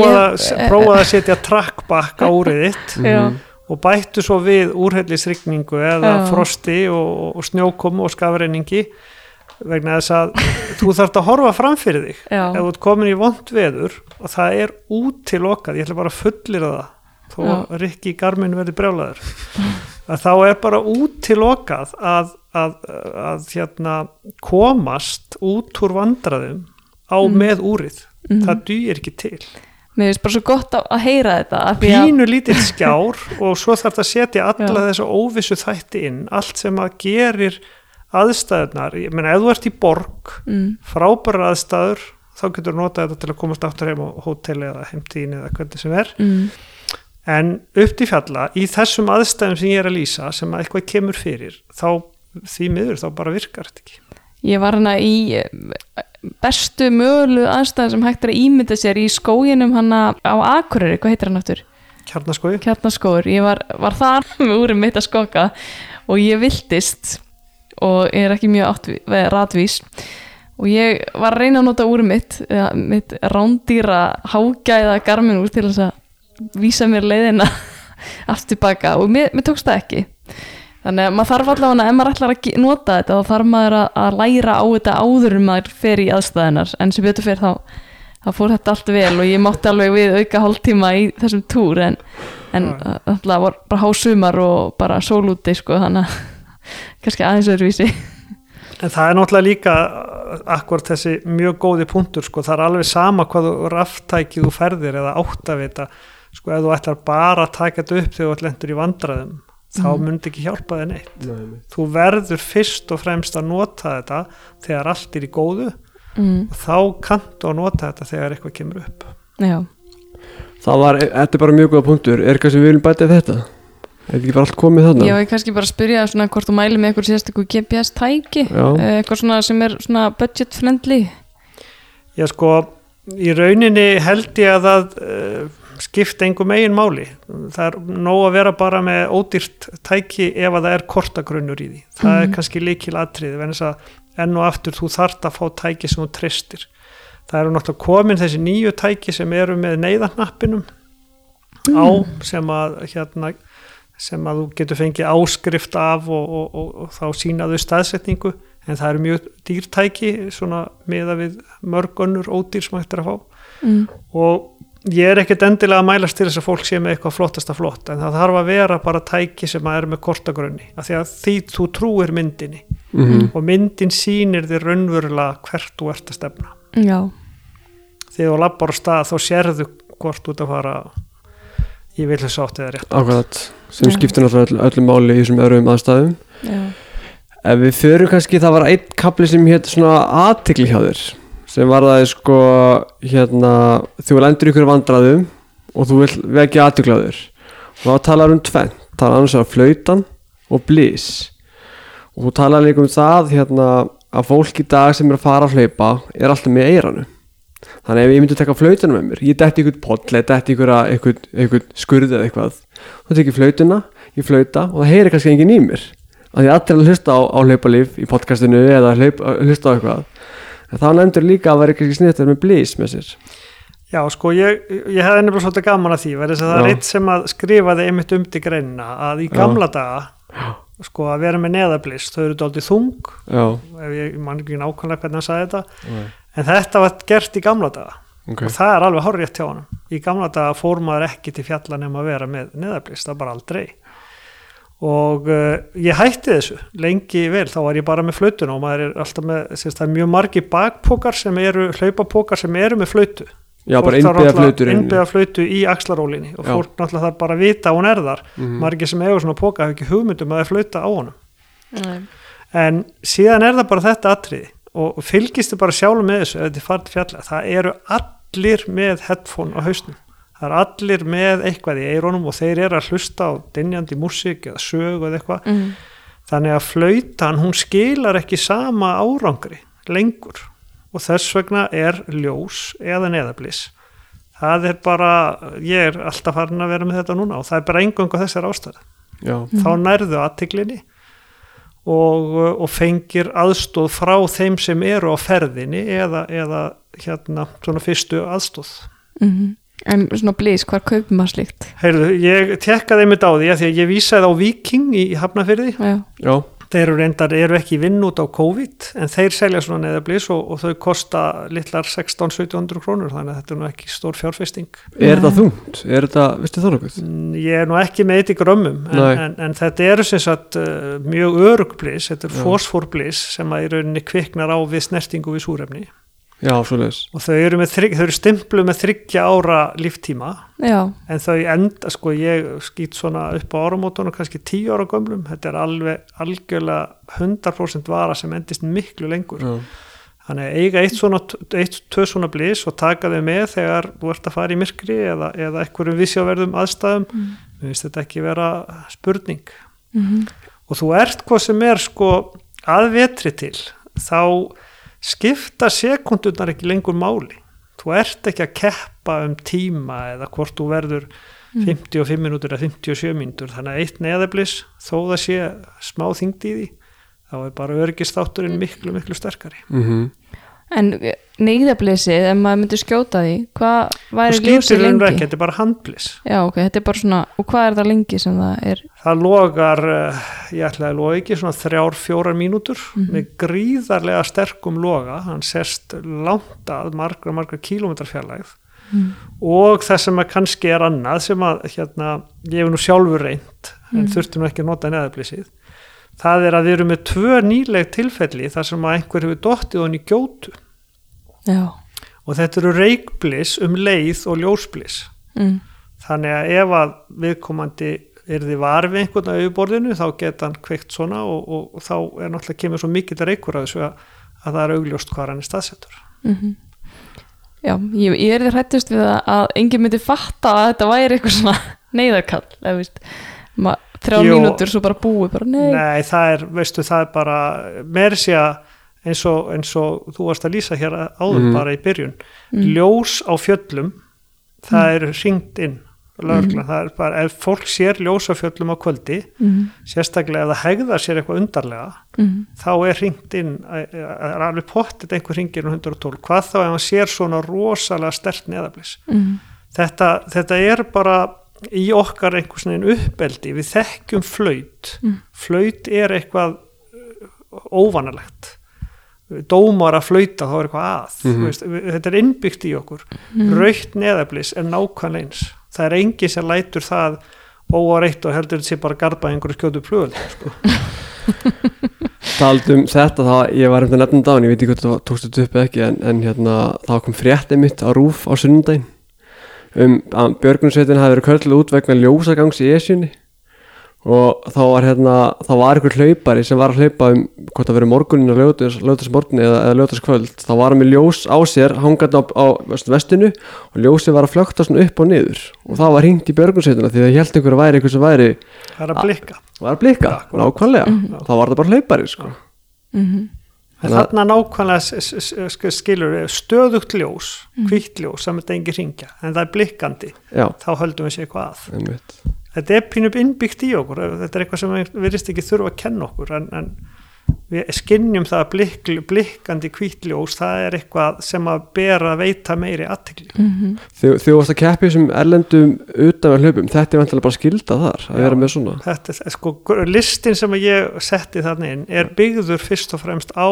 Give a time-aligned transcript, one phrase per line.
[0.69, 3.23] prófaðu ég að, setja trackback á úrið þitt Já,
[3.73, 6.25] og bættu svo við úrhellisrigningu eða Já.
[6.29, 8.85] frosti og, og snjókomu og skafreiningi
[9.63, 10.35] vegna þess að
[10.81, 13.97] þú þarft að horfa fram fyrir þig já, ef þú ert komin í vond veður
[14.19, 16.93] og það er útilokað, ég ætla bara að fullir það
[17.35, 19.23] þó að Rikki Garmin verði brjálaður
[20.15, 22.75] að þá er bara útilokað að, að,
[23.25, 23.95] að hérna,
[24.45, 26.65] komast út úr vandraðum
[27.09, 27.39] á Mm.
[27.39, 28.43] með úrið mhm.
[28.47, 29.39] það dýr ekki til
[29.95, 34.05] mér finnst bara svo gott að, heyra þetta pínu lítill skjár og svo þarf það
[34.05, 34.87] að setja alla Já.
[34.89, 37.61] þessu óvissu þætti inn allt sem að gerir
[38.21, 43.21] aðstæðunar, ég meina ef þú ert í borg mm, frábæra aðstæður þá getur notað þetta
[43.23, 46.15] til að komast aftur heim á hóteli eða heimtíðin eða hvernig sem er.
[46.23, 46.49] Mm,
[47.35, 47.53] en
[47.85, 51.19] upp til fjalla í þessum aðstæðum sem ég er að lýsa sem að eitthvað kemur
[51.19, 51.89] fyrir þá
[52.51, 54.01] því miður þá bara virkar þetta ekki.
[54.45, 55.47] Ég var hana í eh,
[56.45, 61.15] bestu mögulu aðstæðum sem hægt er að ímynda sér í skóginum hana á Akureyri, hvað
[61.15, 61.65] heitir hann aftur?
[62.09, 65.49] kjarnaskói kjarnaskóur, ég var, var þar með úrið mitt að skoka
[66.05, 67.19] og ég viltist
[67.85, 68.91] og ég er ekki mjög
[69.35, 69.81] ratvís.
[70.61, 72.41] Og ég var að reyna að nota úrið mitt
[72.79, 77.47] mitt rándýra hágæða garmin úr til þess að vísa mér leiðina
[78.33, 80.05] aftur tilbaka og mér, mér tókst það ekki.
[80.85, 83.89] Þannig að maður þarf allavega ef maður ætlar að nota þetta þá þarf maður að,
[84.05, 87.51] að læra á þetta áður en maður fer í aðstæðunar en sem betur fer þá
[88.25, 91.81] þá fór þetta allt vel og ég mátti alveg við auka hálftíma í þessum túr
[91.85, 91.99] en,
[92.57, 96.34] en alltaf var bara hásumar og bara sól úti sko þannig að
[97.05, 97.89] kannski aðeins öðruvísi.
[98.83, 99.75] En það er náttúrulega líka
[100.57, 104.99] akkur þessi mjög góði punktur sko, það er alveg sama hvað þú raftækið þú ferðir
[105.01, 105.87] eða áttavita
[106.35, 109.35] sko, ef þú ætlar bara að taka þetta upp þegar þú ætlendur í vandræðum
[109.75, 110.05] þá Mhm.
[110.07, 111.15] myndi ekki hjálpa þig neitt.
[111.75, 114.21] Þú verður fyrst og fremst að nota þetta
[114.67, 115.73] þegar allt er í góðu.
[116.17, 119.05] Mm, og þá kanntu að nota þetta þegar eitthvað kemur upp.
[119.43, 119.57] Já,
[120.63, 122.21] það var, þetta er bara mjög góða punktur.
[122.23, 123.39] Er eitthvað sem við viljum bæta við þetta
[124.09, 126.79] er ekki bara allt komið þarna ég var kannski bara spyrja svona hvort þú mæli
[126.81, 128.67] með eitthvað sérstakku GPS tæki Já.
[128.77, 131.03] Eh, eitthvað svona sem er svona budget friendly
[132.15, 132.51] Já sko,
[133.19, 135.49] í rauninni held ég að það uh,
[135.83, 137.09] skipta engum eigin máli.
[137.51, 137.77] Það er
[138.07, 141.81] nóg að vera bara með ódýrt tæki ef að það er kortagrunnur í því.
[141.99, 142.35] Það er Mhm.
[142.37, 143.75] kannski líkil atriði, en þess að
[144.23, 146.67] enn og aftur þú þart að fá tæki sem þú tristir.
[147.27, 150.63] Það eru náttúrulega komin þessi nýju tæki sem eru með neyðarnappinum
[151.75, 151.87] á
[152.23, 153.35] sem að hérna
[154.01, 158.35] sem að þú getur fengið áskrift af og, og, og, og þá sínaðu staðsetningu
[158.65, 163.11] en það eru mjög dýrtæki svona meða við mörg önnur ódýr sem hægt er að
[163.11, 163.45] fá.
[163.65, 163.83] Mm,
[164.17, 167.57] og ég er ekkert endilega að mælast til þess að fólk sé með eitthvað flottasta
[167.57, 170.99] flott en það þarf að vera bara tæki sem að er með kortagrunni af því
[170.99, 172.65] að því þú trúir myndinni.
[172.95, 176.53] Mm og myndin sýnir þér raunverulega hvert þú ert að stefna.
[176.75, 176.99] Já,
[178.15, 179.67] þegar þú lappar á stað þá sérðu
[179.99, 180.77] hvort þú ert að fara
[182.01, 182.89] ég vil þess átt eða rétt.
[182.91, 183.41] Akkurat,
[183.75, 183.97] sem Já.
[183.97, 186.15] skiptir náttúrulega öll, öllum máli í þessum öðrum aðstæðum.
[186.45, 186.63] Já,
[187.45, 191.01] Ef við förum kannski, það var einn kapli sem hétt svona aðtikli hjá þér
[191.55, 192.39] sem var það sko
[193.05, 193.51] hérna,
[194.01, 195.27] þú lendur ykkur vandraðum
[195.77, 197.19] og þú vil vekja aðtikli á þér.
[197.75, 200.05] Og þá talar um tvenn talar annars að flautan
[200.53, 201.07] og blís
[202.15, 203.69] og þú talar líka um það hérna,
[204.15, 207.07] að fólk í dag sem er að fara að hlaupa er alltaf með eiranu
[207.85, 210.73] þannig ef ég myndi taka flautuna með mér ég detti ykkur poll, ég detti ykkur,
[210.97, 213.81] ykkur, ykkur skurð eða eitthvað þá tek ég flautuna,
[214.17, 215.87] ég flauta og það heyri kannski enginn í mér
[216.35, 220.05] að því allir að hlusta á, á hlaupalíf í podcastinu eða hlaup, hlusta á eitthvað
[220.75, 223.13] en þá nefndur líka að vera ekki sniðt með blís með sér
[223.95, 226.71] Já, sko, ég, ég hefði nefnilega svolítið gaman að því, að það er Já.
[226.73, 229.35] eitt sem að skrifaði einmitt um til greinina að í Já.
[229.37, 230.01] gamla daga,
[230.89, 233.45] sko, að vera með neðablist, þau eru dálítið þung, já,
[233.85, 235.63] ef ég man ekki nákvæmlega hvernig hann sagði þetta,
[235.93, 236.09] Nei.
[236.37, 237.95] En þetta var gert í gamla daga
[238.31, 239.67] ok og það er alveg horrið hjá honum.
[239.93, 243.35] Í gamla daga fór maður ekki til fjalla nema að vera með neðablist, það bara
[243.37, 243.67] aldrei.
[244.85, 248.83] Og uh, ég hætti þessu lengi vel, þá var ég bara með flautuna og maður
[248.89, 252.91] er alltaf með, sérst, það er mjög margi bakpókar sem eru, hlaupapókar sem eru með
[252.91, 256.51] flautu já, bara Fólk þarf innbyggja náttúrulega- flautur inn innbyggða flautu í axlarólinni og Já.
[256.59, 258.59] fólk náttúrulega þarf bara að vita að hún er þar Mhm.
[258.65, 261.15] margir sem eiga svona póka hafa ekki hugmyndum að það er flauta á honum
[261.85, 262.01] Nei.
[262.53, 266.55] en síðan er það bara þetta atriði og fylgist þið bara sjálf með þessu ef
[266.55, 269.99] þið farið til fjalla, það eru allir með headphone á hausnum.
[270.35, 274.49] Það eru allir með eitthvað í eironum og þeir eru að hlusta á dynjandi músík
[274.51, 275.51] eða sög eða eitthvað.
[275.51, 275.69] Mm.
[276.25, 279.61] þannig að flautan hún skilar ekki sama árangri
[279.93, 280.41] lengur.
[280.95, 283.67] Og þess vegna er ljós eða neðablis
[284.41, 285.13] það er bara,
[285.63, 288.49] ég er alltaf farin að vera með þetta núna og það er bara engungu þessar
[288.49, 288.81] ástæð
[289.23, 290.81] já, þá nærðu aðtiklinni
[291.87, 296.63] og, og fengir aðstóð frá þeim sem eru á ferðinni eða, eða
[297.05, 298.73] hérna svona fyrstu aðstóð
[299.21, 299.57] Mhm.
[299.87, 301.65] En svona blís, hvar kaupir maður slíkt?
[301.83, 305.75] Heyrðu, ég tekkaði einmitt á því að því að ég vísaði á Viking í Hafnafyrði
[305.77, 306.35] Já, já,
[306.75, 310.43] þeir eru reyndar, eru ekki vinn út á COVID en þeir selja svona neðablis og,
[310.55, 311.23] og þau kosta
[311.55, 315.83] litlar 16-1700 krónur þannig að þetta er nú ekki stór fjárfesting er þetta þungt?
[315.87, 317.01] er þetta, veistu það nokkuð?
[317.05, 320.23] Mm, ég er nú ekki með eitt í grömmum en, en, en þetta eru sem
[320.23, 322.41] sagt uh, mjög örugbliss, þetta er Já.
[322.45, 325.87] fósforbliss sem að í rauninni kviknar á við snertingu við súrefni
[326.45, 330.31] já, og þau eru, með þrygg, þau eru stimplu með þryggja ára líftíma.
[330.63, 335.25] Já, en þau enda, sko ég skýt svona upp á áramótunum kannski 10 ára gömlum,
[335.31, 339.43] þetta er alveg algjörlega 100% vara sem endist miklu lengur.
[339.43, 339.57] Já,
[340.25, 341.19] Þannig að eiga eitt svona,
[341.61, 344.97] eitt, tvö svona blís og taka þau með þegar þú ert að fara í myrkri
[345.11, 348.49] eða, eða einhverjum visjáverðum aðstæðum, mér finnst þetta ekki vera
[348.95, 349.53] spurning.
[349.93, 350.23] Mhm.
[350.65, 352.09] Og þú ert hvað sem er sko
[352.65, 353.53] að vetri til,
[354.01, 354.23] þá
[355.05, 357.41] skipta sekundurnar ekki lengur máli.
[357.81, 361.09] Þú ert ekki að keppa um tíma eða hvort þú verður
[361.55, 365.37] 55 minútur eða 57 minútur, þannig að eitt neðablis, þó það sé
[365.87, 366.65] smá þyngd í því,
[367.31, 369.61] þá er bara öryggistátturinn miklu, miklu sterkari.
[369.71, 370.09] mhm
[370.75, 370.89] En
[371.45, 375.05] neyðablísið, ef maður myndi skjóta því, hvað væri ljósið lengi?
[375.09, 376.07] ekki, þetta er bara handblis.
[376.25, 378.83] Já, ok, þetta er bara svona, og hvað er það lengi sem það er?
[379.05, 380.25] Það logar, eh,
[380.59, 385.95] ég ætla að loga ekki, svona þrjár, fjórar mínútur með gríðarlega sterkum loga, hann sest
[386.03, 388.57] langt að margra, margra kílómetrar fjarlægð
[389.41, 392.11] og það sem kannski er annað sem að, hérna,
[392.51, 395.47] ég hef nú sjálfur reynd, en þurfti nú ekki að nota neðablísið,
[396.23, 399.83] það er að við erum með tvö nýleg tilfelli þar sem að einhver hefur dottið
[399.85, 400.53] hann í gjótu
[401.49, 401.63] Já,
[402.25, 405.03] og þetta eru reikblis um leið og ljósblis.
[405.37, 405.57] mm.
[406.05, 406.91] Þannig að ef að
[407.25, 407.91] viðkomandi
[408.25, 411.85] er þið var við einhvern á auðborðinu þá geta hann kveikt svona og, og, og
[411.85, 411.95] þá
[412.25, 414.03] er náttúrulega kemur svo mikið reykur að þessu að,
[414.45, 415.99] að það er augljóst hvað hann er staðsettur.
[416.29, 416.55] Mm
[417.65, 421.17] Já, ég, ég er þið hrættust við að, að enginn myndi fatta að þetta væri
[421.17, 421.55] eitthvað svona
[422.01, 422.99] neyðarkall, eða veist,
[423.57, 424.37] ma- þrjár Jú.
[424.39, 425.73] mínútur svo bara búið, bara nei.
[425.73, 427.39] Nei, það er, veistu, það er bara
[427.85, 428.59] að
[429.05, 431.53] eins og, eins og þú varst að lýsa hér áður Mhm.
[431.53, 432.15] bara í byrjun.
[432.53, 433.93] Ljós á fjöllum,
[434.65, 435.81] það er ringt inn
[436.23, 439.71] lögregla, það er bara, ef fólk sér ljós á fjöllum á kvöldi, Mm.
[439.85, 442.47] sérstaklega ef það hegðar sér eitthvað undarlega, Mm.
[442.57, 446.79] þá er hringt inn er alveg pottit einhver hringir um 112, hvað þá ef hann
[446.79, 449.41] sér svona rosalega stert neðablis Mm.
[449.77, 451.29] þetta, þetta er bara
[451.73, 455.17] í okkar einhvers veginn uppeldi við þekkjum flaut Mm.
[455.33, 458.59] flaut er eitthvað uh, óvanalegt
[459.49, 463.05] dómar að flauta þá er eitthvað að mm veist, við- þetta er innbyggt í okkur
[463.35, 463.55] Mhm.
[463.59, 465.45] raukt neðablis er nákvæmlega eins
[465.75, 467.17] það er engin sem lætur það
[467.73, 470.53] óareitt og heldur þetta sé bara garba einhverju skjótu plöðul sko.
[472.39, 475.27] Taldum þetta, það, ég var um þetta nefnum dán, ég veit ekki hvort það tókst
[475.29, 476.55] þetta upp ekki en, en hérna,
[476.89, 478.85] það kom fréttið mitt á rúf á sunnundaginn
[479.75, 483.11] um að Björgunsveitin hafi verið kölluð út vegna ljósagangs í esjunni.
[484.05, 487.23] Og þá var hérna, þá var einhver hlaupari sem var að hlaupa um
[487.55, 490.91] hvort það verið morgunin og ljótas morgun eða, eða ljótas kvöld, þá var hann með
[490.93, 492.47] ljós á sér hangandi á, á
[492.93, 495.41] vestinu og ljósið var að flökta svona upp og niður.
[495.65, 498.29] Og það var hringt í Björgunsveitina því það held einhver að væri einhver sem væri
[498.77, 499.39] að blikka.
[499.65, 500.99] Að blikka, nákvæmlega.
[501.25, 502.35] Þá var það bara hlaupari sko.
[502.93, 503.25] Mhm.
[503.25, 503.34] En
[503.85, 507.29] Þannig að- þarna nákvæmlega skilur við stöðugt ljós,
[507.69, 510.13] hvítt ljós sem þetta engin ringja, en það er blikkandi.
[510.33, 511.65] Já, þá höldum við sér eitthvað að.
[511.79, 512.17] Einmitt.
[512.55, 515.77] Þetta er pínup innbyggt í okkur þetta er eitthvað sem við virðist ekki þurfa að
[515.83, 516.69] kenna okkur en, en
[517.55, 522.57] við skinnjum það að blikk, blikkandi hvítljós það er eitthvað sem að bera að veita
[522.59, 523.75] meiri aðtekli Mhm.
[524.01, 527.79] Þegar þú varst að keppi sem erlendum utan við hlaupum, þetta er vantilega bara skilda
[527.85, 528.23] þar að Já.
[528.25, 529.55] vera með svona þetta er sko,
[529.87, 533.49] listin sem ég setti þarna inn er byggður fyrst og fremst á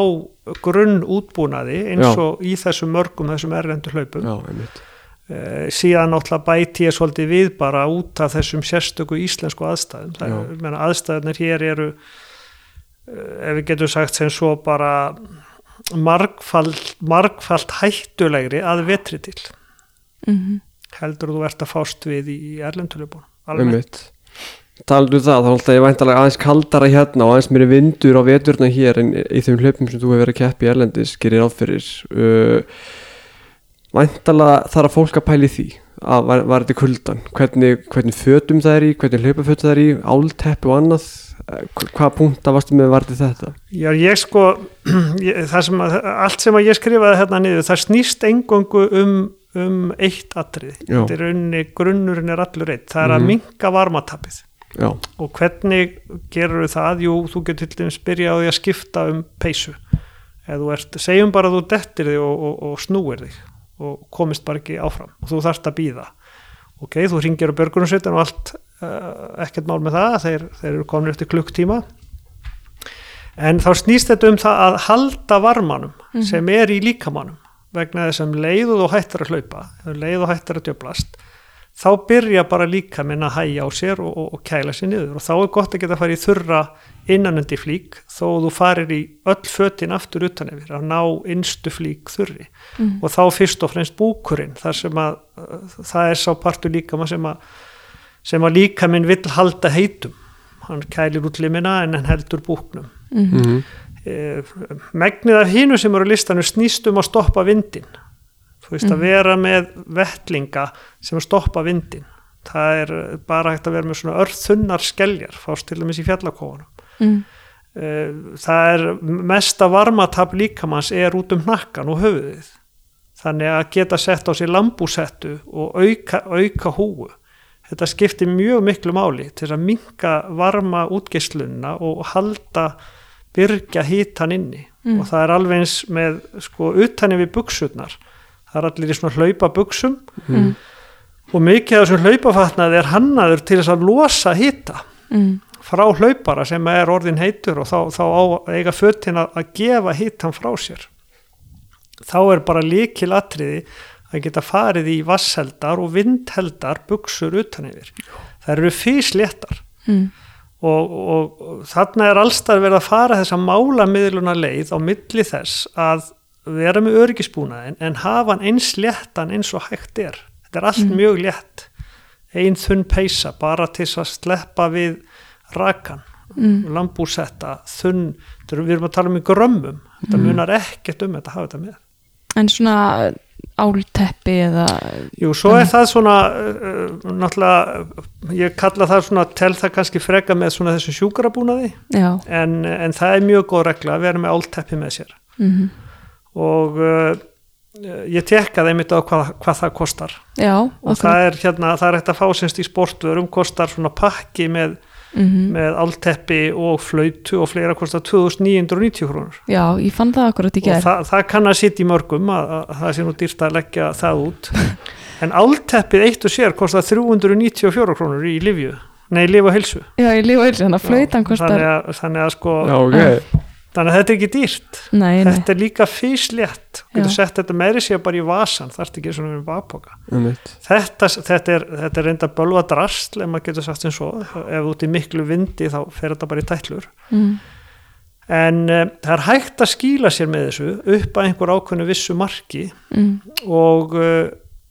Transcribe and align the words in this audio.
grunn 0.63 1.03
útbúnaði 1.05 1.83
eins 1.93 2.09
Já. 2.09 2.19
og 2.19 2.41
í 2.43 2.57
þessum 2.57 2.91
mörgum 2.97 3.29
þessum 3.31 3.53
erlendu 3.55 3.91
hlaupum 3.95 4.23
Já, 4.25 4.35
einmitt 4.49 4.83
Eh, 5.31 5.69
síðan 5.71 6.11
náttúrulega 6.11 6.45
bæti 6.45 6.85
ég 6.85 6.93
svolítið 6.93 7.29
við 7.31 7.57
bara 7.57 7.87
út 7.87 8.21
af 8.21 8.35
þessum 8.35 8.61
sérstöku 8.61 9.15
íslensku 9.17 9.65
aðstæðum 9.65 10.19
Já. 10.19 10.75
aðstæðunar 10.83 11.39
hér 11.39 11.63
eru 11.63 11.87
ef 13.09 13.57
við 13.59 13.65
getum 13.73 13.91
sagt 13.91 14.19
sem 14.19 14.31
svo 14.33 14.55
bara 14.63 15.15
margfald, 15.93 16.95
margfald 17.03 17.75
hættulegri 17.81 18.63
að 18.63 18.87
vetri 18.91 19.19
til. 19.23 19.41
Mhm. 20.27 20.61
heldur 20.93 21.31
þú 21.33 21.45
ert 21.47 21.63
að 21.65 21.71
fást 21.73 22.05
við 22.05 22.27
í 22.29 22.59
erlendulöpunum 22.61 23.25
Einmitt. 23.49 24.11
Taldu 24.87 25.21
það, 25.21 25.45
þá 25.45 25.49
er 25.49 25.55
alltaf 25.55 25.75
ég 25.75 25.85
væntalega 25.85 26.21
aðeins 26.21 26.39
kaldara 26.43 26.89
hérna 26.93 27.27
og 27.27 27.33
aðeins 27.33 27.51
mér 27.51 27.65
vindur 27.71 28.19
á 28.19 28.23
veturna 28.27 28.69
hér 28.73 29.01
en 29.01 29.15
í 29.15 29.41
þeim 29.45 29.59
hlaupum 29.61 29.89
sem 29.89 30.01
þú 30.01 30.13
hefur 30.13 30.23
verið 30.23 30.35
að 30.35 30.41
keppi 30.41 30.67
í 30.67 30.71
erlendis 30.73 31.15
gerir 31.17 31.45
áfyrir 31.47 31.89
uh, 32.13 32.61
Væntalega 33.93 34.69
þarf 34.73 34.89
að 34.89 34.95
fólk 34.95 35.19
að 35.21 35.27
pæli 35.29 35.51
því 35.53 35.67
að 36.03 36.29
var, 36.31 36.45
var 36.49 36.65
þetta 36.65 36.79
kuldan? 36.81 37.21
Hvernig, 37.37 37.83
hvernig 37.93 38.17
fötum 38.17 38.63
það 38.65 38.77
er 38.79 38.87
í, 38.87 38.93
hvernig 39.03 39.27
hlaupafötum 39.27 39.67
það 39.67 39.73
er 39.75 39.81
í 39.83 39.89
álteppi 40.15 40.71
og 40.71 40.77
annað? 40.79 41.05
Eh, 41.05 41.32
hvaða 41.49 42.11
punta 42.17 42.53
varstu 42.55 42.77
með 42.79 42.91
varði 42.93 43.17
þetta? 43.19 43.53
Já, 43.75 43.91
ég 43.99 44.19
sko 44.21 44.45
ég, 45.29 45.43
sem 45.51 45.81
að, 45.85 45.97
allt 46.27 46.41
sem 46.45 46.55
að 46.59 46.69
ég 46.71 46.79
skrifaði 46.79 47.19
hérna 47.21 47.41
niður, 47.43 47.67
það 47.67 47.81
snýst 47.87 48.25
engungu 48.29 48.85
um, 49.03 49.17
um 49.59 49.93
eitt 49.99 50.33
atrið 50.39 50.79
þetta 50.87 51.17
er 51.19 51.25
unni, 51.33 51.65
grunnurinn 51.77 52.33
er 52.33 52.41
allur 52.47 52.73
eitt 52.77 52.89
það 52.95 53.05
er 53.09 53.15
að 53.17 53.21
Mhm. 53.23 53.31
minka 53.35 53.73
varmatapið 53.75 54.43
Já, 54.73 54.89
og 55.21 55.33
hvernig 55.37 55.99
gerur 56.33 56.65
það? 56.73 57.03
Jú, 57.05 57.17
þú 57.29 57.43
getur 57.45 57.69
til 57.69 57.83
dæmis 57.83 57.99
byrja 58.01 58.33
á 58.33 58.37
því 58.41 58.47
að 58.49 58.55
skipta 58.57 59.03
um 59.11 59.19
peysu. 59.43 59.75
Ert, 60.49 60.97
segjum 60.97 61.29
bara 61.31 61.51
að 61.51 61.59
þú 61.59 61.61
dettir 61.69 62.09
þig 62.09 62.23
og, 62.25 62.41
og, 62.49 62.55
og 62.71 62.81
snúir 62.81 63.21
þig 63.21 63.37
og 63.85 63.99
komist 64.11 64.47
bara 64.49 64.63
ekki 64.63 64.79
áfram 64.81 65.13
og 65.21 65.29
þú 65.29 65.43
þarft 65.45 65.69
að 65.69 65.77
býða 65.77 66.07
ok, 66.83 66.97
þú 67.13 67.21
ringir 67.21 67.53
á 67.53 67.59
börgunarsveitin 67.61 68.17
og 68.17 68.23
allt 68.25 68.55
ekkert 69.45 69.69
mál 69.71 69.81
með 69.83 69.99
það, 69.99 70.17
þeir, 70.27 70.47
þeir 70.61 70.71
eru 70.73 70.87
komin 70.93 71.13
eftir 71.13 71.31
klukktíma. 71.33 71.83
En 73.41 73.63
þá 73.65 73.71
snýst 73.81 74.11
þetta 74.13 74.29
um 74.29 74.41
það 74.41 74.63
að 74.67 74.81
halda 74.87 75.39
varmanum 75.41 76.25
sem 76.29 76.49
er 76.53 76.73
í 76.73 76.83
líkamannum 76.85 77.39
vegna 77.73 78.11
þess 78.11 78.21
að 78.21 78.27
um 78.29 78.43
leið 78.45 78.73
og 78.75 78.81
þú 78.83 78.89
hættir 78.93 79.23
að 79.25 79.31
hlaupa 79.33 79.63
um 79.89 79.95
leið 80.03 80.25
og 80.25 80.29
hættir 80.29 80.59
að 80.59 80.67
djöblast 80.67 81.23
þá 81.73 81.89
byrja 82.09 82.45
bara 82.49 82.69
líka 82.69 83.05
minn 83.07 83.25
að 83.25 83.37
hæja 83.39 83.65
á 83.65 83.69
sér 83.73 84.03
og, 84.05 84.13
og, 84.13 84.29
og 84.37 84.43
kæla 84.47 84.75
sér 84.77 84.91
niður. 84.93 85.17
Og 85.17 85.25
þá 85.25 85.33
er 85.35 85.51
gott 85.57 85.75
að 85.75 85.83
geta 85.83 85.97
að 85.97 86.03
fara 86.03 86.15
í 86.15 86.21
þurra 86.21 86.61
innanundi 87.11 87.59
flík 87.59 87.99
þó 88.13 88.27
þú 88.45 88.53
farir 88.55 88.93
í 88.95 89.01
öll 89.33 89.49
fötin 89.51 89.95
aftur 89.97 90.27
utan 90.29 90.53
yfir 90.53 90.77
að 90.77 90.87
ná 90.93 91.01
innstu 91.33 91.73
flík 91.73 92.13
þurri. 92.13 92.47
Og 93.01 93.09
þá 93.11 93.23
fyrst 93.35 93.65
og 93.65 93.73
fremst 93.73 93.97
búkurinn 93.99 94.55
þar 94.59 94.79
sem 94.79 95.03
að 95.03 95.19
uh, 95.41 95.77
það 95.81 96.13
er 96.13 96.23
sá 96.23 96.31
partur 96.39 96.75
líka 96.75 97.01
sem 97.09 97.27
að, 97.27 97.41
sem 98.23 98.43
að 98.43 98.57
líka 98.59 98.89
minn 98.89 99.07
vill 99.09 99.23
halda 99.35 99.71
heitum. 99.73 100.15
Hann 100.69 100.83
kælir 100.93 101.25
út 101.27 101.41
limina 101.43 101.83
en 101.83 101.95
hann 101.95 102.07
heldur 102.11 102.43
búknum. 102.45 102.91
Mhm. 103.13 103.39
mm 103.39 103.63
eh, 104.07 104.43
megnið 104.99 105.37
af 105.39 105.51
hinu 105.53 105.77
sem 105.79 105.95
eru 105.95 106.09
listanum 106.11 106.43
snýst 106.43 106.89
um 106.91 106.99
að 106.99 107.07
stoppa 107.07 107.45
vindin 107.47 107.87
þú 108.63 108.73
veist 108.75 108.91
að 108.91 109.05
vera 109.05 109.37
með 109.39 109.69
vettlinga 109.87 110.65
sem 111.01 111.21
stoppa 111.23 111.63
vindin 111.63 112.07
það 112.49 112.81
er 112.81 112.93
eh, 112.97 113.17
bara 113.29 113.53
hægt 113.55 113.69
að 113.71 113.77
vera 113.77 113.91
með 113.91 114.01
svona 114.01 114.25
örþunnar 114.25 114.83
skeljar 114.83 115.39
fást 115.39 115.69
til 115.69 115.79
dæmis 115.79 116.03
í 116.03 116.07
fjallakófunum 116.09 116.67
Mhm. 117.03 117.25
Eh, 117.75 118.11
það 118.37 118.75
er 118.75 118.83
mesta 119.03 119.67
varmatap 119.73 120.35
líkamanns 120.37 120.91
er 120.93 121.15
út 121.17 121.33
um 121.33 121.41
hnakkan 121.41 121.89
og 121.89 122.03
höfuðið. 122.03 122.51
Þannig 123.17 123.49
að 123.49 123.71
geta 123.73 123.97
sett 123.97 124.29
á 124.29 124.33
sér 124.37 124.53
lambúsettu 124.53 125.39
og 125.49 125.79
auka, 125.81 126.21
auka 126.29 126.73
húu 126.77 127.09
þetta 127.73 127.89
skiptir 127.89 128.29
mjög 128.29 128.63
miklu 128.69 128.93
máli 128.93 129.31
til 129.35 129.49
að 129.49 129.63
minka 129.65 130.11
varma 130.37 130.85
útgeislunna 130.93 131.75
og 131.81 132.05
halda 132.13 132.75
byrgja 133.35 133.83
hítan 133.89 134.33
inni 134.37 134.67
Mm. 134.83 134.97
og 134.99 135.07
það 135.07 135.21
er 135.23 135.31
alveg 135.31 135.61
eins 135.63 135.73
með 135.95 136.17
sko 136.43 136.73
utanir 136.75 137.21
við 137.21 137.29
buksutnar 137.37 137.93
það 138.51 138.57
er 138.59 138.65
allir 138.67 138.91
í 138.91 138.95
svona 138.99 139.15
hlaupa 139.15 139.49
buksum 139.55 139.93
Mm. 140.29 140.57
og 141.33 141.41
mikið 141.41 141.77
af 141.79 141.85
þessum 141.87 142.03
hlaupafatnaði 142.03 142.79
er 142.81 142.89
hannaður 142.91 143.45
til 143.47 143.59
þess 143.61 143.71
að 143.77 143.85
losa 143.87 144.35
hýta 144.35 144.81
Mhm. 145.11 145.41
frá 145.63 145.85
hlaupara 145.95 146.45
sem 146.45 146.67
er 146.67 146.87
orðin 146.91 147.19
heitur 147.23 147.61
og 147.61 147.67
þá, 147.71 147.95
þá 147.95 148.03
á 148.03 148.23
eiga 148.59 148.73
fötin 148.75 149.15
að, 149.23 149.31
að 149.37 149.53
gefa 149.55 149.95
hýtan 149.95 150.35
frá 150.35 150.51
sér 150.59 150.83
þá 152.03 152.33
er 152.35 152.41
bara 152.41 152.61
líkil 152.61 153.13
atriði 153.15 153.65
að 154.19 154.25
geta 154.27 154.43
farið 154.45 154.89
í 154.93 154.99
vassheldar 155.07 155.81
og 155.83 155.93
vindheldar 155.95 156.83
buksur 156.89 157.35
utan 157.41 157.71
yfir. 157.71 157.93
Það 158.45 158.53
eru 158.57 158.71
físléttar 158.71 159.61
Mhm. 159.87 160.11
og, 160.63 160.91
og, 160.93 161.41
og 161.43 161.63
þarna 161.67 162.11
er 162.11 162.21
allstað 162.23 162.61
verið 162.63 162.77
að 162.79 162.87
fara 162.87 163.17
þessa 163.19 163.39
málamiðluna 163.43 164.35
leið 164.39 164.71
á 164.71 164.79
milli 164.79 165.25
þess 165.27 165.67
að 165.77 166.13
vera 166.47 166.81
með 166.83 167.01
örgisbúnaðin 167.03 167.77
en 167.81 167.95
hafa 168.03 168.33
hann 168.37 168.45
eins 168.47 168.73
léttan 168.77 169.31
eins 169.35 169.53
og 169.55 169.63
hægt 169.71 169.99
er. 169.99 170.17
Þetta 170.45 170.59
er 170.59 170.69
allt 170.71 170.91
mjög 170.95 171.19
létt. 171.23 171.67
Ein 172.35 172.55
þunn 172.57 172.85
peysa 172.89 173.33
bara 173.39 173.67
til 173.67 173.85
þess 173.87 173.99
að 173.99 174.11
sleppa 174.23 174.69
við 174.71 175.03
rakan. 175.57 176.03
Mm. 176.33 176.65
lambúsetta, 176.73 177.59
þunn 177.69 178.15
þetta 178.49 178.53
er- 178.57 178.63
við 178.65 178.71
erum 178.73 178.87
að 178.89 178.93
tala 178.95 179.11
um 179.11 179.17
í 179.19 179.21
grömmum. 179.21 179.81
Þetta 180.01 180.17
munar 180.23 180.49
ekkert 180.49 181.03
um 181.05 181.13
þetta 181.13 181.29
að 181.29 181.35
hafa 181.35 181.47
þetta 181.49 181.61
með. 181.61 181.75
En 182.37 182.49
svona 182.49 183.13
álteppi 183.63 184.37
eða 184.47 184.67
Jú, 185.21 185.33
svo 185.37 185.55
er 185.59 185.67
það 185.71 185.89
svona 185.91 186.15
uh, 186.33 187.11
náttúrulega, 187.21 187.83
ég 188.37 188.55
kalla 188.59 188.89
það 188.91 189.05
svona 189.09 189.27
tel 189.39 189.53
það 189.59 189.75
kannski 189.77 190.03
freka 190.03 190.37
með 190.39 190.55
svona 190.57 190.77
þessu 190.77 190.95
sjúkarabúnaði 191.01 191.73
en, 191.93 192.63
en 192.65 192.97
það 192.97 193.19
er 193.19 193.29
mjög 193.29 193.51
góð 193.53 193.67
regla 193.69 193.99
að 193.99 194.07
vera 194.07 194.23
með 194.23 194.37
álteppi 194.37 194.81
með 194.81 194.97
sér. 194.99 195.13
Mhm. 195.41 195.69
og 196.39 196.81
uh, 196.81 197.13
ég 198.13 198.25
tekkaði 198.29 198.73
einmitt 198.73 198.93
á 198.93 199.01
hvað, 199.01 199.31
hvað 199.41 199.61
það 199.63 199.71
kostar. 199.79 200.15
Já, 200.37 200.57
og 200.69 200.99
það 201.01 201.27
er 201.27 201.39
hérna, 201.41 201.75
það 201.81 201.89
er 201.89 201.97
hægt 201.99 202.11
að 202.13 202.19
fá 202.19 202.27
semst 202.37 202.61
í 202.61 202.67
sportvörum 202.67 203.29
kostar 203.33 203.73
svona 203.73 203.93
pakki 203.97 204.49
með, 204.53 204.77
mm 205.15 205.51
með 205.53 205.75
álteppi 205.83 206.41
og 206.57 206.81
flautu 206.81 207.43
og 207.43 207.51
fleira 207.51 207.75
kostar 207.77 208.01
2990 208.09 209.11
krónur. 209.11 209.41
Já, 209.51 209.77
ég 209.83 209.93
fann 209.93 210.15
það 210.15 210.31
akkurat 210.31 210.57
í 210.57 210.63
og 210.63 210.69
gerð 210.69 210.87
það, 210.87 211.03
það 211.11 211.27
kann 211.35 211.51
að 211.51 211.59
sitja 211.61 211.85
í 211.85 211.89
mörgum 211.91 212.33
að, 212.33 212.55
að 212.63 212.81
það 212.81 212.97
sé 212.97 213.07
nú 213.07 213.15
dýrt 213.21 213.45
að 213.45 213.59
leggja 213.59 213.93
það 214.01 214.27
út. 214.29 214.53
En 215.23 215.31
álteppið 215.31 216.03
eitt 216.03 216.25
og 216.27 216.33
sér 216.35 216.55
kostar 216.59 216.83
394 216.83 217.95
krónur 217.95 218.25
í 218.27 218.41
livju 218.43 218.73
nei, 219.13 219.27
liv 219.31 219.47
og 219.47 219.55
heilsu. 219.55 219.85
Já, 220.01 220.11
ég 220.17 220.27
lífa 220.27 220.49
eins, 220.49 220.61
þannig 220.65 220.81
að 220.81 220.89
flautan 220.89 221.29
kostar 221.29 221.55
þannig 221.55 221.71
að, 221.71 221.97
þannig 222.01 222.25
að 222.25 222.37
sko 222.39 222.59
já 222.67 222.77
ok 222.81 223.51
þannig 223.73 223.93
að 223.93 223.99
þetta 223.99 224.13
er 224.13 224.19
ekki 224.19 224.29
dýrt. 224.33 224.81
Nei, 224.93 225.23
nei, 225.23 225.31
þetta 225.31 225.53
er 225.53 225.61
líka 225.61 225.87
físlétt. 225.89 226.83
Þú 226.83 226.99
getur 226.99 227.15
sett 227.15 227.39
þetta 227.41 227.57
meiri 227.57 227.83
sér 227.85 228.03
bara 228.05 228.21
í 228.21 228.27
vasan 228.27 228.73
þarfst 228.75 229.01
ekki 229.01 229.15
svona 229.17 229.39
með 229.39 229.89
einmitt. 230.13 230.53
þetta, 230.67 231.09
þetta, 231.17 231.57
er, 231.57 231.67
þetta 231.85 232.03
er 232.03 232.09
reynda 232.09 232.29
bölva 232.37 232.65
drastl 232.69 233.25
ef 233.25 233.33
maður 233.33 233.49
getur 233.49 233.67
sagt 233.69 233.87
sem 233.87 233.95
svo 233.95 234.13
ef 234.21 234.71
út 234.75 234.85
í 234.85 234.93
miklu 234.93 235.27
vindi 235.29 235.71
þá 235.73 235.81
fer 235.89 236.15
þetta 236.15 236.31
bara 236.31 236.45
í 236.45 236.49
tætlur. 236.53 236.89
Mm, 237.11 237.33
en 238.43 238.63
um, 238.69 238.95
það 239.03 239.17
er 239.17 239.27
hægt 239.31 239.65
að 239.65 239.73
skýla 239.73 240.13
sér 240.13 240.31
með 240.33 240.47
þessu 240.51 240.71
upp 240.99 241.19
að 241.19 241.29
einhver 241.29 241.57
ákveðnu 241.57 241.89
vissu 241.89 242.17
marki 242.17 242.69
mm, 242.93 243.13
og, 243.49 243.97
uh, 243.97 244.27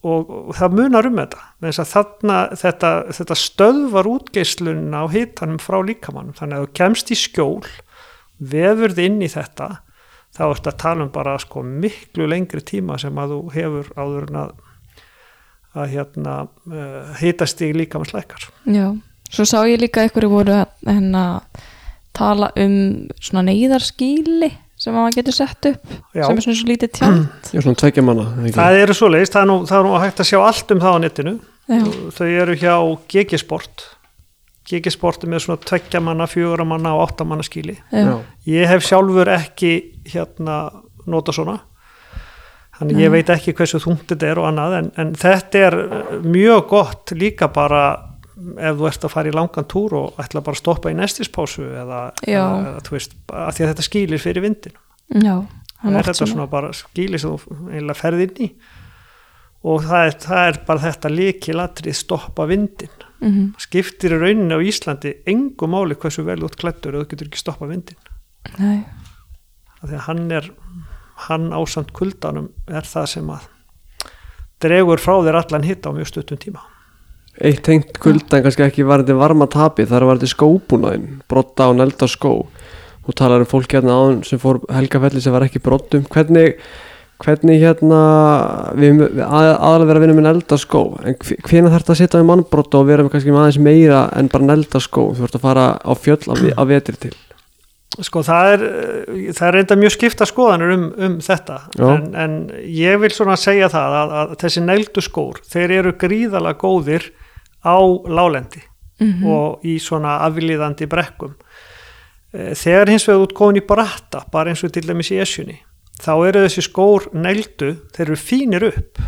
og, 0.05 0.35
og 0.51 0.57
það 0.61 0.77
munar 0.77 1.09
um 1.09 1.21
þetta. 1.23 1.45
Með 1.57 1.73
þess 1.73 1.83
að 1.85 1.93
þarna 1.95 2.41
þetta, 2.63 2.97
þetta 3.17 3.43
stöðvar 3.49 4.11
útgeislunina 4.13 5.05
á 5.05 5.05
hitanum 5.13 5.61
frá 5.61 5.81
líkamannum 5.89 6.37
þannig 6.37 6.59
að 6.59 6.67
þú 6.67 6.77
kemst 6.83 7.13
í 7.13 7.17
skjól 7.17 7.63
vefurð 8.41 8.99
inn 9.05 9.21
í 9.21 9.29
þetta 9.31 9.69
þá 10.31 10.43
ertu 10.49 10.71
að 10.71 10.77
tala 10.81 11.03
um 11.05 11.11
bara 11.13 11.37
sko 11.39 11.61
miklu 11.63 12.27
lengri 12.31 12.61
tíma 12.65 12.97
sem 13.01 13.17
að 13.19 13.33
þú 13.35 13.39
hefur 13.55 13.91
áður 13.99 14.29
en 14.31 14.41
að 14.45 14.51
að 15.71 15.93
hérna 15.93 16.33
uh, 16.47 17.13
hitast 17.21 17.61
í 17.63 17.69
líkamanns 17.75 18.11
lækar 18.15 18.49
já 18.67 18.89
svo 19.31 19.45
sá 19.47 19.61
ég 19.69 19.79
líka 19.79 20.03
ykkur 20.09 20.27
voru 20.31 20.57
að 20.63 20.73
hérna 20.89 21.21
tala 22.11 22.49
um 22.59 22.73
svona 23.23 23.45
neyðarskíli 23.47 24.49
sem 24.81 24.95
maður 24.97 25.19
getur 25.19 25.35
sett 25.37 25.67
upp 25.69 25.91
Já. 26.17 26.25
sem 26.25 26.37
er 26.39 26.43
svona 26.43 26.57
svo 26.57 26.67
lítið 26.71 26.91
tjald. 26.97 27.25
Já, 27.53 27.59
svona 27.61 27.77
tvekja 27.79 28.03
manna 28.03 28.25
það 28.55 28.79
eru 28.81 28.95
svo 28.97 29.09
leiðist, 29.13 29.35
það, 29.35 29.43
er 29.45 29.49
nú- 29.51 29.65
það 29.69 29.77
er 29.77 29.85
nú 29.87 29.99
hægt 30.01 30.21
að 30.23 30.29
sjá 30.31 30.39
allt 30.41 30.73
um 30.73 30.81
það 30.81 30.95
á 30.97 30.99
netinu. 31.05 31.33
Já, 31.69 31.83
þau 32.17 32.27
eru 32.41 32.55
hjá 32.57 32.73
GG 33.13 33.39
Er 34.71 35.27
með 35.27 35.43
svona 35.43 35.61
tveggja 35.65 35.99
manna, 36.03 36.27
fjögura 36.29 36.65
manna 36.67 36.93
og 36.95 37.07
átta 37.07 37.25
manna 37.25 37.43
skíli 37.43 37.79
já, 37.91 38.13
ég 38.45 38.69
hef 38.69 38.85
sjálfur 38.85 39.31
ekki 39.33 39.71
hérna 40.13 40.83
nota 41.09 41.33
svona. 41.33 41.57
Þannig 42.77 42.95
Nei. 42.95 43.03
ég 43.03 43.11
veit 43.13 43.29
ekki 43.33 43.55
hversu 43.57 43.81
þungt 43.81 44.05
þetta 44.13 44.29
er 44.29 44.41
og 44.41 44.47
annað 44.51 44.77
en, 44.77 44.91
en 45.01 45.15
þetta 45.17 45.63
er 45.65 45.77
uh, 45.81 46.13
mjög 46.21 46.67
gott 46.69 47.13
líka 47.17 47.49
bara 47.53 47.83
ef 48.57 48.77
þú 48.77 48.87
ert 48.89 49.05
að 49.05 49.13
fara 49.13 49.29
í 49.29 49.33
langan 49.35 49.67
túr 49.69 49.97
og 49.97 50.21
ætla 50.21 50.41
bara 50.45 50.57
að 50.57 50.61
stoppa 50.61 50.93
í 50.93 50.97
nestispásu 50.97 51.65
eða, 51.65 52.03
eða, 52.25 52.77
veist, 52.89 53.17
að 53.29 53.57
því 53.57 53.65
að 53.65 53.73
þetta 53.73 53.87
skýlir 53.89 54.23
fyrir 54.23 54.45
vindin 54.45 54.77
já 55.21 55.35
er 55.89 56.05
þetta 56.05 56.27
svona. 56.29 56.47
bara 56.49 56.71
skýlir 56.75 57.21
sem 57.21 57.33
þú 57.33 57.57
eiginlega 57.71 57.97
ferð 57.97 58.25
inn 58.27 58.41
í. 58.45 58.49
Og 59.71 59.85
það 59.85 60.07
er, 60.07 60.17
það 60.23 60.47
er 60.49 60.59
bara 60.67 60.83
þetta 60.87 61.11
líkilatrið 61.13 61.97
stoppa 61.97 62.47
vindin 62.49 63.07
mm 63.21 63.53
skiptir 63.61 64.17
í 64.17 64.21
rauninni 64.21 64.57
á 64.57 64.59
Íslandi 64.65 65.15
engu 65.29 65.69
máli 65.69 65.95
hversu 65.95 66.25
vel 66.25 66.41
út 66.43 66.57
klættur 66.57 66.97
og 66.97 67.05
þú 67.05 67.11
getur 67.13 67.29
ekki 67.29 67.41
stoppa 67.43 67.69
vindin 67.69 67.99
nei, 68.57 68.81
af 69.81 69.89
því 69.89 69.95
að 69.95 70.05
hann 70.07 70.31
er 70.31 70.51
hann 71.27 71.51
ásamt 71.53 71.93
kuldanum 71.93 72.49
er 72.67 72.87
það 72.87 73.09
sem 73.13 73.29
að 73.29 73.49
dregur 74.61 75.01
frá 75.01 75.17
þér 75.25 75.39
allan 75.41 75.65
hitt 75.65 75.85
á 75.85 75.89
mjög 75.93 76.11
stuttum 76.11 76.39
tíma. 76.41 76.61
Eitt 77.41 77.63
tengt 77.65 77.97
kulda 78.01 78.37
en 78.37 78.45
kannski 78.45 78.65
ekki 78.67 78.85
varandi 78.85 79.15
varma 79.17 79.47
tapi 79.49 79.87
þar 79.89 80.09
varandi 80.09 80.29
skóbúnaðin 80.29 81.21
brotta 81.31 81.69
og 81.71 81.79
nelda 81.79 82.09
skó. 82.11 82.33
Og 83.01 83.17
talar 83.17 83.41
um 83.41 83.49
fólk 83.49 83.71
hérna 83.73 83.95
áðan 83.97 84.19
sem 84.27 84.41
fór 84.41 84.59
helgafelli 84.69 85.23
sem 85.23 85.33
var 85.33 85.47
ekki 85.47 85.61
brottum 85.63 86.03
hvernig, 86.11 86.59
hvernig 87.21 87.59
hérna 87.61 88.01
við, 88.77 89.01
við 89.01 89.19
að, 89.25 89.47
aðalega 89.55 89.87
vera 89.89 89.99
að 89.99 90.05
vinna 90.05 90.15
með 90.19 90.25
nelda 90.27 90.57
skó 90.61 90.81
en 91.05 91.17
hvena 91.21 91.71
þarf 91.71 91.83
þetta 91.83 91.93
að 91.95 91.99
setja 92.01 92.21
við 92.21 92.29
mannbrotta 92.31 92.79
og 92.81 92.87
vera 92.89 93.05
með 93.05 93.13
kannski 93.15 93.33
með 93.33 93.43
aðeins 93.43 93.59
meira 93.67 93.99
en 94.17 94.31
bara 94.33 94.47
nelda 94.51 94.81
skó? 94.83 95.03
Þú 95.17 95.27
ert 95.27 95.37
að 95.37 95.45
fara 95.45 95.65
á 95.81 95.91
fjöll 95.97 96.23
af, 96.33 96.41
af 96.57 96.71
vetri 96.71 96.97
til. 97.07 97.13
Sko 98.01 98.21
það 98.23 98.49
er 98.53 98.61
það 99.35 99.47
er 99.49 99.55
reynda 99.57 99.75
mjög 99.81 99.95
skipta 99.97 100.25
skoðanir 100.29 100.73
um, 100.77 100.83
um 100.95 101.15
þetta. 101.21 101.57
En, 101.83 102.05
en 102.15 102.35
ég 102.71 103.01
vil 103.03 103.11
svona 103.11 103.35
segja 103.39 103.67
það 103.73 103.95
að, 103.99 104.13
að 104.21 104.35
þessi 104.45 104.63
neildu 104.63 105.03
skór 105.03 105.41
þeir 105.51 105.73
eru 105.81 105.95
gríðalega 105.99 106.61
góðir 106.63 107.09
á 107.65 107.75
lálendi 108.07 108.63
Mhm. 109.01 109.23
og 109.33 109.63
í 109.65 109.79
svona 109.81 110.19
aflíðandi 110.27 110.85
brekkum. 110.85 111.31
Eh, 112.33 112.51
þegar 112.53 112.91
hins 112.93 113.07
vegar 113.09 113.23
út 113.25 113.31
komin 113.33 113.57
í 113.57 113.65
bratta 113.65 114.21
bara 114.31 114.51
eins 114.53 114.61
og 114.63 114.69
til 114.75 114.83
dæmis 114.85 115.09
í 115.09 115.17
esjunni 115.17 115.55
þá 116.01 116.13
eru 116.29 116.43
þessi 116.45 116.65
skór 116.65 117.09
neildu 117.13 117.73
þeir 117.95 118.05
eru 118.07 118.19
fínir 118.19 118.67
upp 118.71 119.01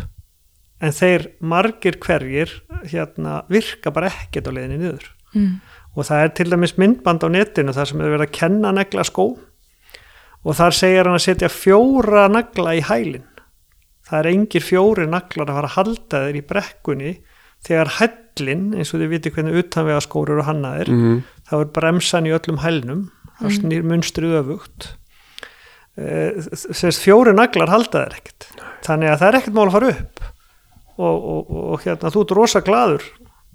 en 0.84 0.94
þeir 0.94 1.28
margir 1.40 1.98
hverjir 2.02 2.52
hérna 2.90 3.42
virka 3.50 3.92
bara 3.94 4.12
ekkert 4.12 4.50
á 4.50 4.52
leiðinni 4.52 4.80
niður. 4.82 5.10
Mm, 5.34 5.52
og 5.96 6.08
það 6.08 6.24
er 6.24 6.32
til 6.38 6.48
dæmis 6.52 6.76
myndband 6.78 7.24
á 7.24 7.28
netinu 7.32 7.74
þar 7.74 7.90
sem 7.90 8.02
er 8.02 8.12
verið 8.14 8.26
að 8.28 8.34
kenna 8.38 8.72
negla 8.74 9.04
skó. 9.06 9.28
Og 10.44 10.58
þar 10.58 10.76
segir 10.76 11.08
hann 11.08 11.16
að 11.16 11.24
setja 11.24 11.48
fjóra 11.48 12.26
nagla 12.28 12.74
í 12.76 12.82
hælin 12.84 13.24
það 14.04 14.18
er 14.20 14.30
engir 14.32 14.64
fjóri 14.64 15.06
naglar 15.08 15.48
að 15.48 15.58
fara 15.58 15.70
að 15.70 15.76
halda 15.78 16.20
þeir 16.26 16.38
í 16.38 16.44
brekkunni 16.48 17.12
þegar 17.64 17.92
hællin, 17.98 18.64
eins 18.76 18.92
og 18.92 19.00
þið 19.00 19.12
viti 19.14 19.32
hvernig 19.32 19.60
utanvega 19.62 20.02
skór 20.04 20.34
eru 20.34 20.44
hannaðir, 20.48 20.92
mm 20.92 21.22
þá 21.44 21.54
er 21.58 21.72
bremsan 21.76 22.24
í 22.24 22.30
öllum 22.32 22.60
hælnum 22.62 23.00
þá 23.36 23.48
snýr 23.52 23.82
munstrið 23.84 24.38
öfugt 24.38 24.86
þess 25.94 26.98
fjóri 27.02 27.34
naglar 27.36 27.70
halda 27.70 28.04
þeir 28.04 28.16
ekkert. 28.18 28.48
Þannig 28.84 29.12
að 29.12 29.20
það 29.20 29.28
er 29.28 29.38
ekkert 29.38 29.56
mál 29.56 29.66
að 29.66 29.76
fara 29.76 29.92
upp. 29.94 30.24
Og, 30.94 31.28
og, 31.34 31.54
og 31.74 31.84
hérna 31.84 32.10
þú 32.14 32.22
ert 32.22 32.34
rosa 32.38 32.62
gladur 32.62 33.04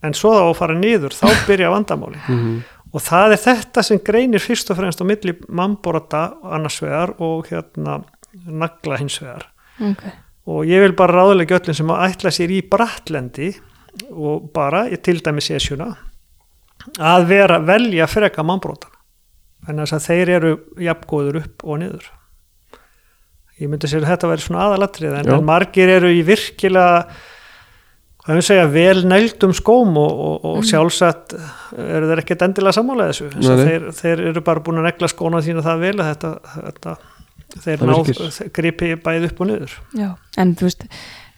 en 0.04 0.16
svo 0.16 0.34
þá 0.36 0.42
að 0.44 0.58
fara 0.60 0.76
niður 0.76 1.16
þá 1.16 1.28
byrja 1.50 1.72
vandamáli 1.72 2.20
-hmm. 2.20 2.58
og 2.92 3.04
það 3.04 3.36
er 3.36 3.42
þetta 3.44 3.84
sem 3.84 4.02
greinir 4.04 4.44
fyrst 4.44 4.72
og 4.72 4.80
fremst 4.80 5.02
á 5.04 5.08
milli 5.08 5.36
mannborata 5.48 6.34
annars 6.44 6.82
vegar 6.84 7.16
og 7.20 7.48
hérna 7.48 8.02
nagla 8.46 8.98
hins 8.98 9.22
vegar. 9.22 9.48
Ok. 9.80 10.04
Og 10.50 10.66
ég 10.66 10.82
vil 10.82 10.96
bara 10.96 11.14
ráðlega 11.14 11.60
öllum 11.60 11.74
sem 11.76 11.90
að 11.90 12.06
ætla 12.10 12.32
sér 12.32 12.52
í 12.52 12.62
brattlendi 12.70 13.54
og 14.12 14.52
bara 14.54 14.88
til 14.98 15.20
dæmis 15.20 15.52
esjuna 15.52 15.96
að 17.00 17.28
vera 17.28 17.60
velja 17.60 18.08
freka 18.08 18.44
mannbrotan. 18.44 18.92
Þannig 19.68 19.94
að 19.94 20.06
þeir 20.08 20.30
eru 20.30 20.58
jafngóður 20.80 21.44
upp 21.44 21.64
og 21.64 21.80
niður 21.80 22.18
ég 23.60 23.72
myndi 23.72 23.89
sér 23.91 24.05
að 24.05 24.14
þetta 24.14 24.32
væri 24.32 24.45
svona 24.45 24.64
aðalatrið 24.68 25.20
en, 25.20 25.34
en 25.36 25.45
margir 25.47 25.91
eru 25.97 26.14
í 26.14 26.24
virkilega 26.28 27.03
hvað 28.24 28.38
við 28.38 28.45
segja, 28.45 28.66
vel 28.70 29.05
neldum 29.10 29.53
skóm 29.57 29.95
og, 29.97 30.20
og, 30.26 30.43
og 30.49 30.66
sjálfsagt 30.68 31.34
eru 31.82 32.10
þeir 32.12 32.22
ekkert 32.22 32.43
endilega 32.45 32.76
sammála 32.78 33.07
þessu. 33.10 33.30
Þess 33.34 33.53
að 33.53 33.62
Nei, 33.62 33.70
þeir, 33.70 33.88
þeir 33.99 34.26
eru 34.32 34.43
bara 34.45 34.64
búin 34.66 34.82
að 34.82 34.89
negla 34.91 35.10
skóna 35.10 35.41
þína 35.45 35.64
það 35.66 35.86
vel 35.86 35.95
að 35.95 36.12
þetta, 36.12 36.34
þetta 36.57 36.97
þeir 37.64 37.86
virkir. 37.89 38.38
gripi 38.60 38.91
bæði 39.01 39.32
upp 39.32 39.41
og 39.41 39.49
niður. 39.49 39.74
Já, 39.97 40.10
en 40.43 40.53
þú 40.60 40.70
veist 40.70 40.86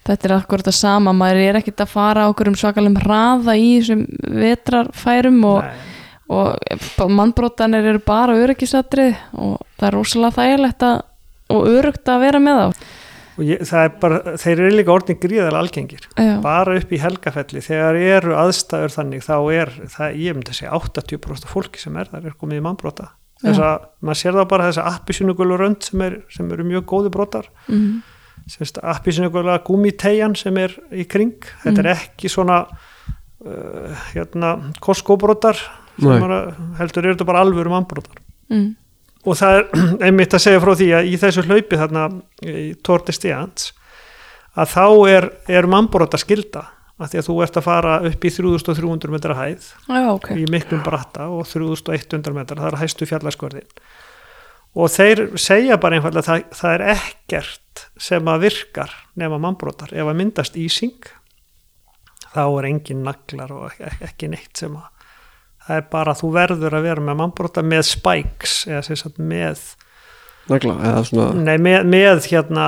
þetta 0.10 0.28
er 0.28 0.36
akkurat 0.36 0.68
það 0.68 0.78
sama, 0.80 1.14
maður 1.16 1.44
er 1.46 1.62
ekkert 1.62 1.86
að 1.86 1.94
fara 1.94 2.28
okkur 2.32 2.52
um 2.52 2.58
svakalum 2.60 2.98
hraða 3.00 3.56
í 3.60 3.70
þessum 3.78 4.04
vetrarfærum 4.42 5.40
og, 5.48 5.86
og 6.32 7.14
mannbrotanir 7.14 7.88
eru 7.94 8.04
bara 8.04 8.36
öryggisatrið 8.42 9.16
og 9.38 9.62
það 9.78 9.88
er 9.88 9.98
rosalega 9.98 10.38
þægilegt 10.40 10.88
að, 10.90 11.04
og 11.52 11.70
örugt 11.72 12.12
að 12.12 12.20
vera 12.26 12.40
með 12.44 12.60
þá 12.62 12.84
og 13.42 13.46
ég, 13.48 13.62
það 13.66 13.86
er 13.88 13.94
bara, 14.02 14.18
þeir 14.44 14.60
eru 14.60 14.72
líka 14.76 14.92
orðin 14.94 15.18
gríðalega 15.24 15.62
algengir, 15.64 16.04
Já, 16.20 16.34
bara 16.44 16.74
upp 16.78 16.92
í 16.92 17.00
helgafelli 17.02 17.62
þegar 17.64 17.96
eru 17.96 18.34
aðstæður 18.38 18.92
þannig 18.98 19.24
þá 19.26 19.36
er, 19.56 19.72
það, 19.94 20.18
ég 20.20 20.36
myndi 20.36 20.52
að 20.52 20.58
segja 20.60 20.74
80% 20.78 21.48
af 21.48 21.54
fólki 21.56 21.80
sem 21.82 21.96
er 21.98 22.12
þar 22.12 22.28
er 22.28 22.36
komið 22.42 22.60
í 22.60 22.66
mannbrota. 22.68 23.08
Þess 23.42 23.64
að, 23.66 23.88
maður 24.06 24.20
sér 24.20 24.36
það 24.38 24.50
bara 24.52 24.68
þess 24.68 24.82
að 24.84 24.90
appisynugul 25.00 25.48
og 25.56 25.62
rönd 25.64 25.88
sem, 25.88 26.04
er, 26.06 26.18
sem 26.30 26.52
eru 26.54 26.68
mjög 26.68 26.84
góði 26.92 27.14
brotar. 27.16 27.48
Mm, 27.72 28.04
appisynugula 28.92 29.56
gúmitegjan 29.66 30.36
sem 30.38 30.58
er 30.62 30.76
í 30.92 31.08
kring, 31.10 31.34
þetta 31.64 31.82
Mm. 31.82 31.86
er 31.88 31.92
ekki 31.96 32.30
svona 32.30 32.60
uh, 32.68 33.96
hérna, 34.14 34.52
koskóbrotar 34.84 35.58
sem 35.98 36.10
Nei. 36.10 36.20
maður 36.22 36.54
heldur 36.80 37.06
eru 37.08 37.16
þetta 37.16 37.26
bara 37.32 37.42
alvöru 37.46 37.74
mannbrotar. 37.74 38.22
Mm, 38.52 38.76
og 39.26 39.38
það 39.38 39.58
er 39.60 39.66
einmitt 40.08 40.34
að 40.38 40.44
segja 40.48 40.62
frá 40.64 40.74
því 40.80 40.90
að 40.98 41.10
í 41.12 41.16
þessu 41.22 41.44
hlaupi 41.48 41.80
þarna 41.82 42.06
í 42.42 42.68
Tour 42.86 43.04
de 43.08 43.14
Stians 43.16 43.72
að 44.60 44.72
þá 44.74 44.86
er, 45.14 45.28
er 45.48 45.68
mannbróta 45.72 46.20
skilda 46.20 46.66
að 47.02 47.14
því 47.14 47.20
að 47.22 47.28
þú 47.30 47.36
ert 47.46 47.58
að 47.58 47.66
fara 47.66 47.94
upp 48.10 48.26
í 48.28 48.32
3300 48.36 49.14
metra 49.14 49.36
hæð 49.38 49.68
Já, 49.90 50.02
ok. 50.14 50.28
í 50.38 50.44
miklum 50.54 50.82
bratta 50.86 51.28
og 51.34 51.48
3100 51.50 52.36
metra 52.36 52.60
það 52.60 52.68
er 52.76 52.80
hæstu 52.84 53.08
fjallaskorðin. 53.10 53.66
Og 54.78 54.88
þeir 54.94 55.22
segja 55.42 55.76
bara 55.82 55.98
einfallega 55.98 56.22
að 56.22 56.28
það, 56.30 56.44
það 56.60 56.76
er 56.76 56.84
ekkert 56.94 57.82
sem 58.06 58.30
að 58.32 58.44
virkar 58.46 58.94
nema 59.20 59.40
mannbrótar 59.42 59.92
ef 59.98 60.06
að 60.12 60.20
myndast 60.22 60.60
ísing 60.62 61.10
þá 62.32 62.44
er 62.62 62.68
engin 62.70 63.02
naglar 63.04 63.52
og 63.56 63.66
ek- 63.82 64.06
ekki 64.12 64.30
neitt 64.32 64.62
sem 64.62 64.78
að 64.78 65.01
það 65.68 65.78
er 65.78 65.86
bara 65.94 66.16
að 66.16 66.24
þú 66.24 66.34
verður 66.40 66.80
að 66.80 66.90
vera 66.90 67.06
með 67.06 67.22
mannbróta 67.22 67.64
með 67.66 67.86
spikes 67.92 68.58
eða 68.70 68.82
sem 68.88 69.00
sagt 69.00 69.22
með 69.22 69.64
nagla 70.50 70.76
eða 70.90 71.08
svona 71.08 71.32
Nei, 71.46 71.56
með, 71.62 71.88
með 71.92 72.28
hérna 72.32 72.68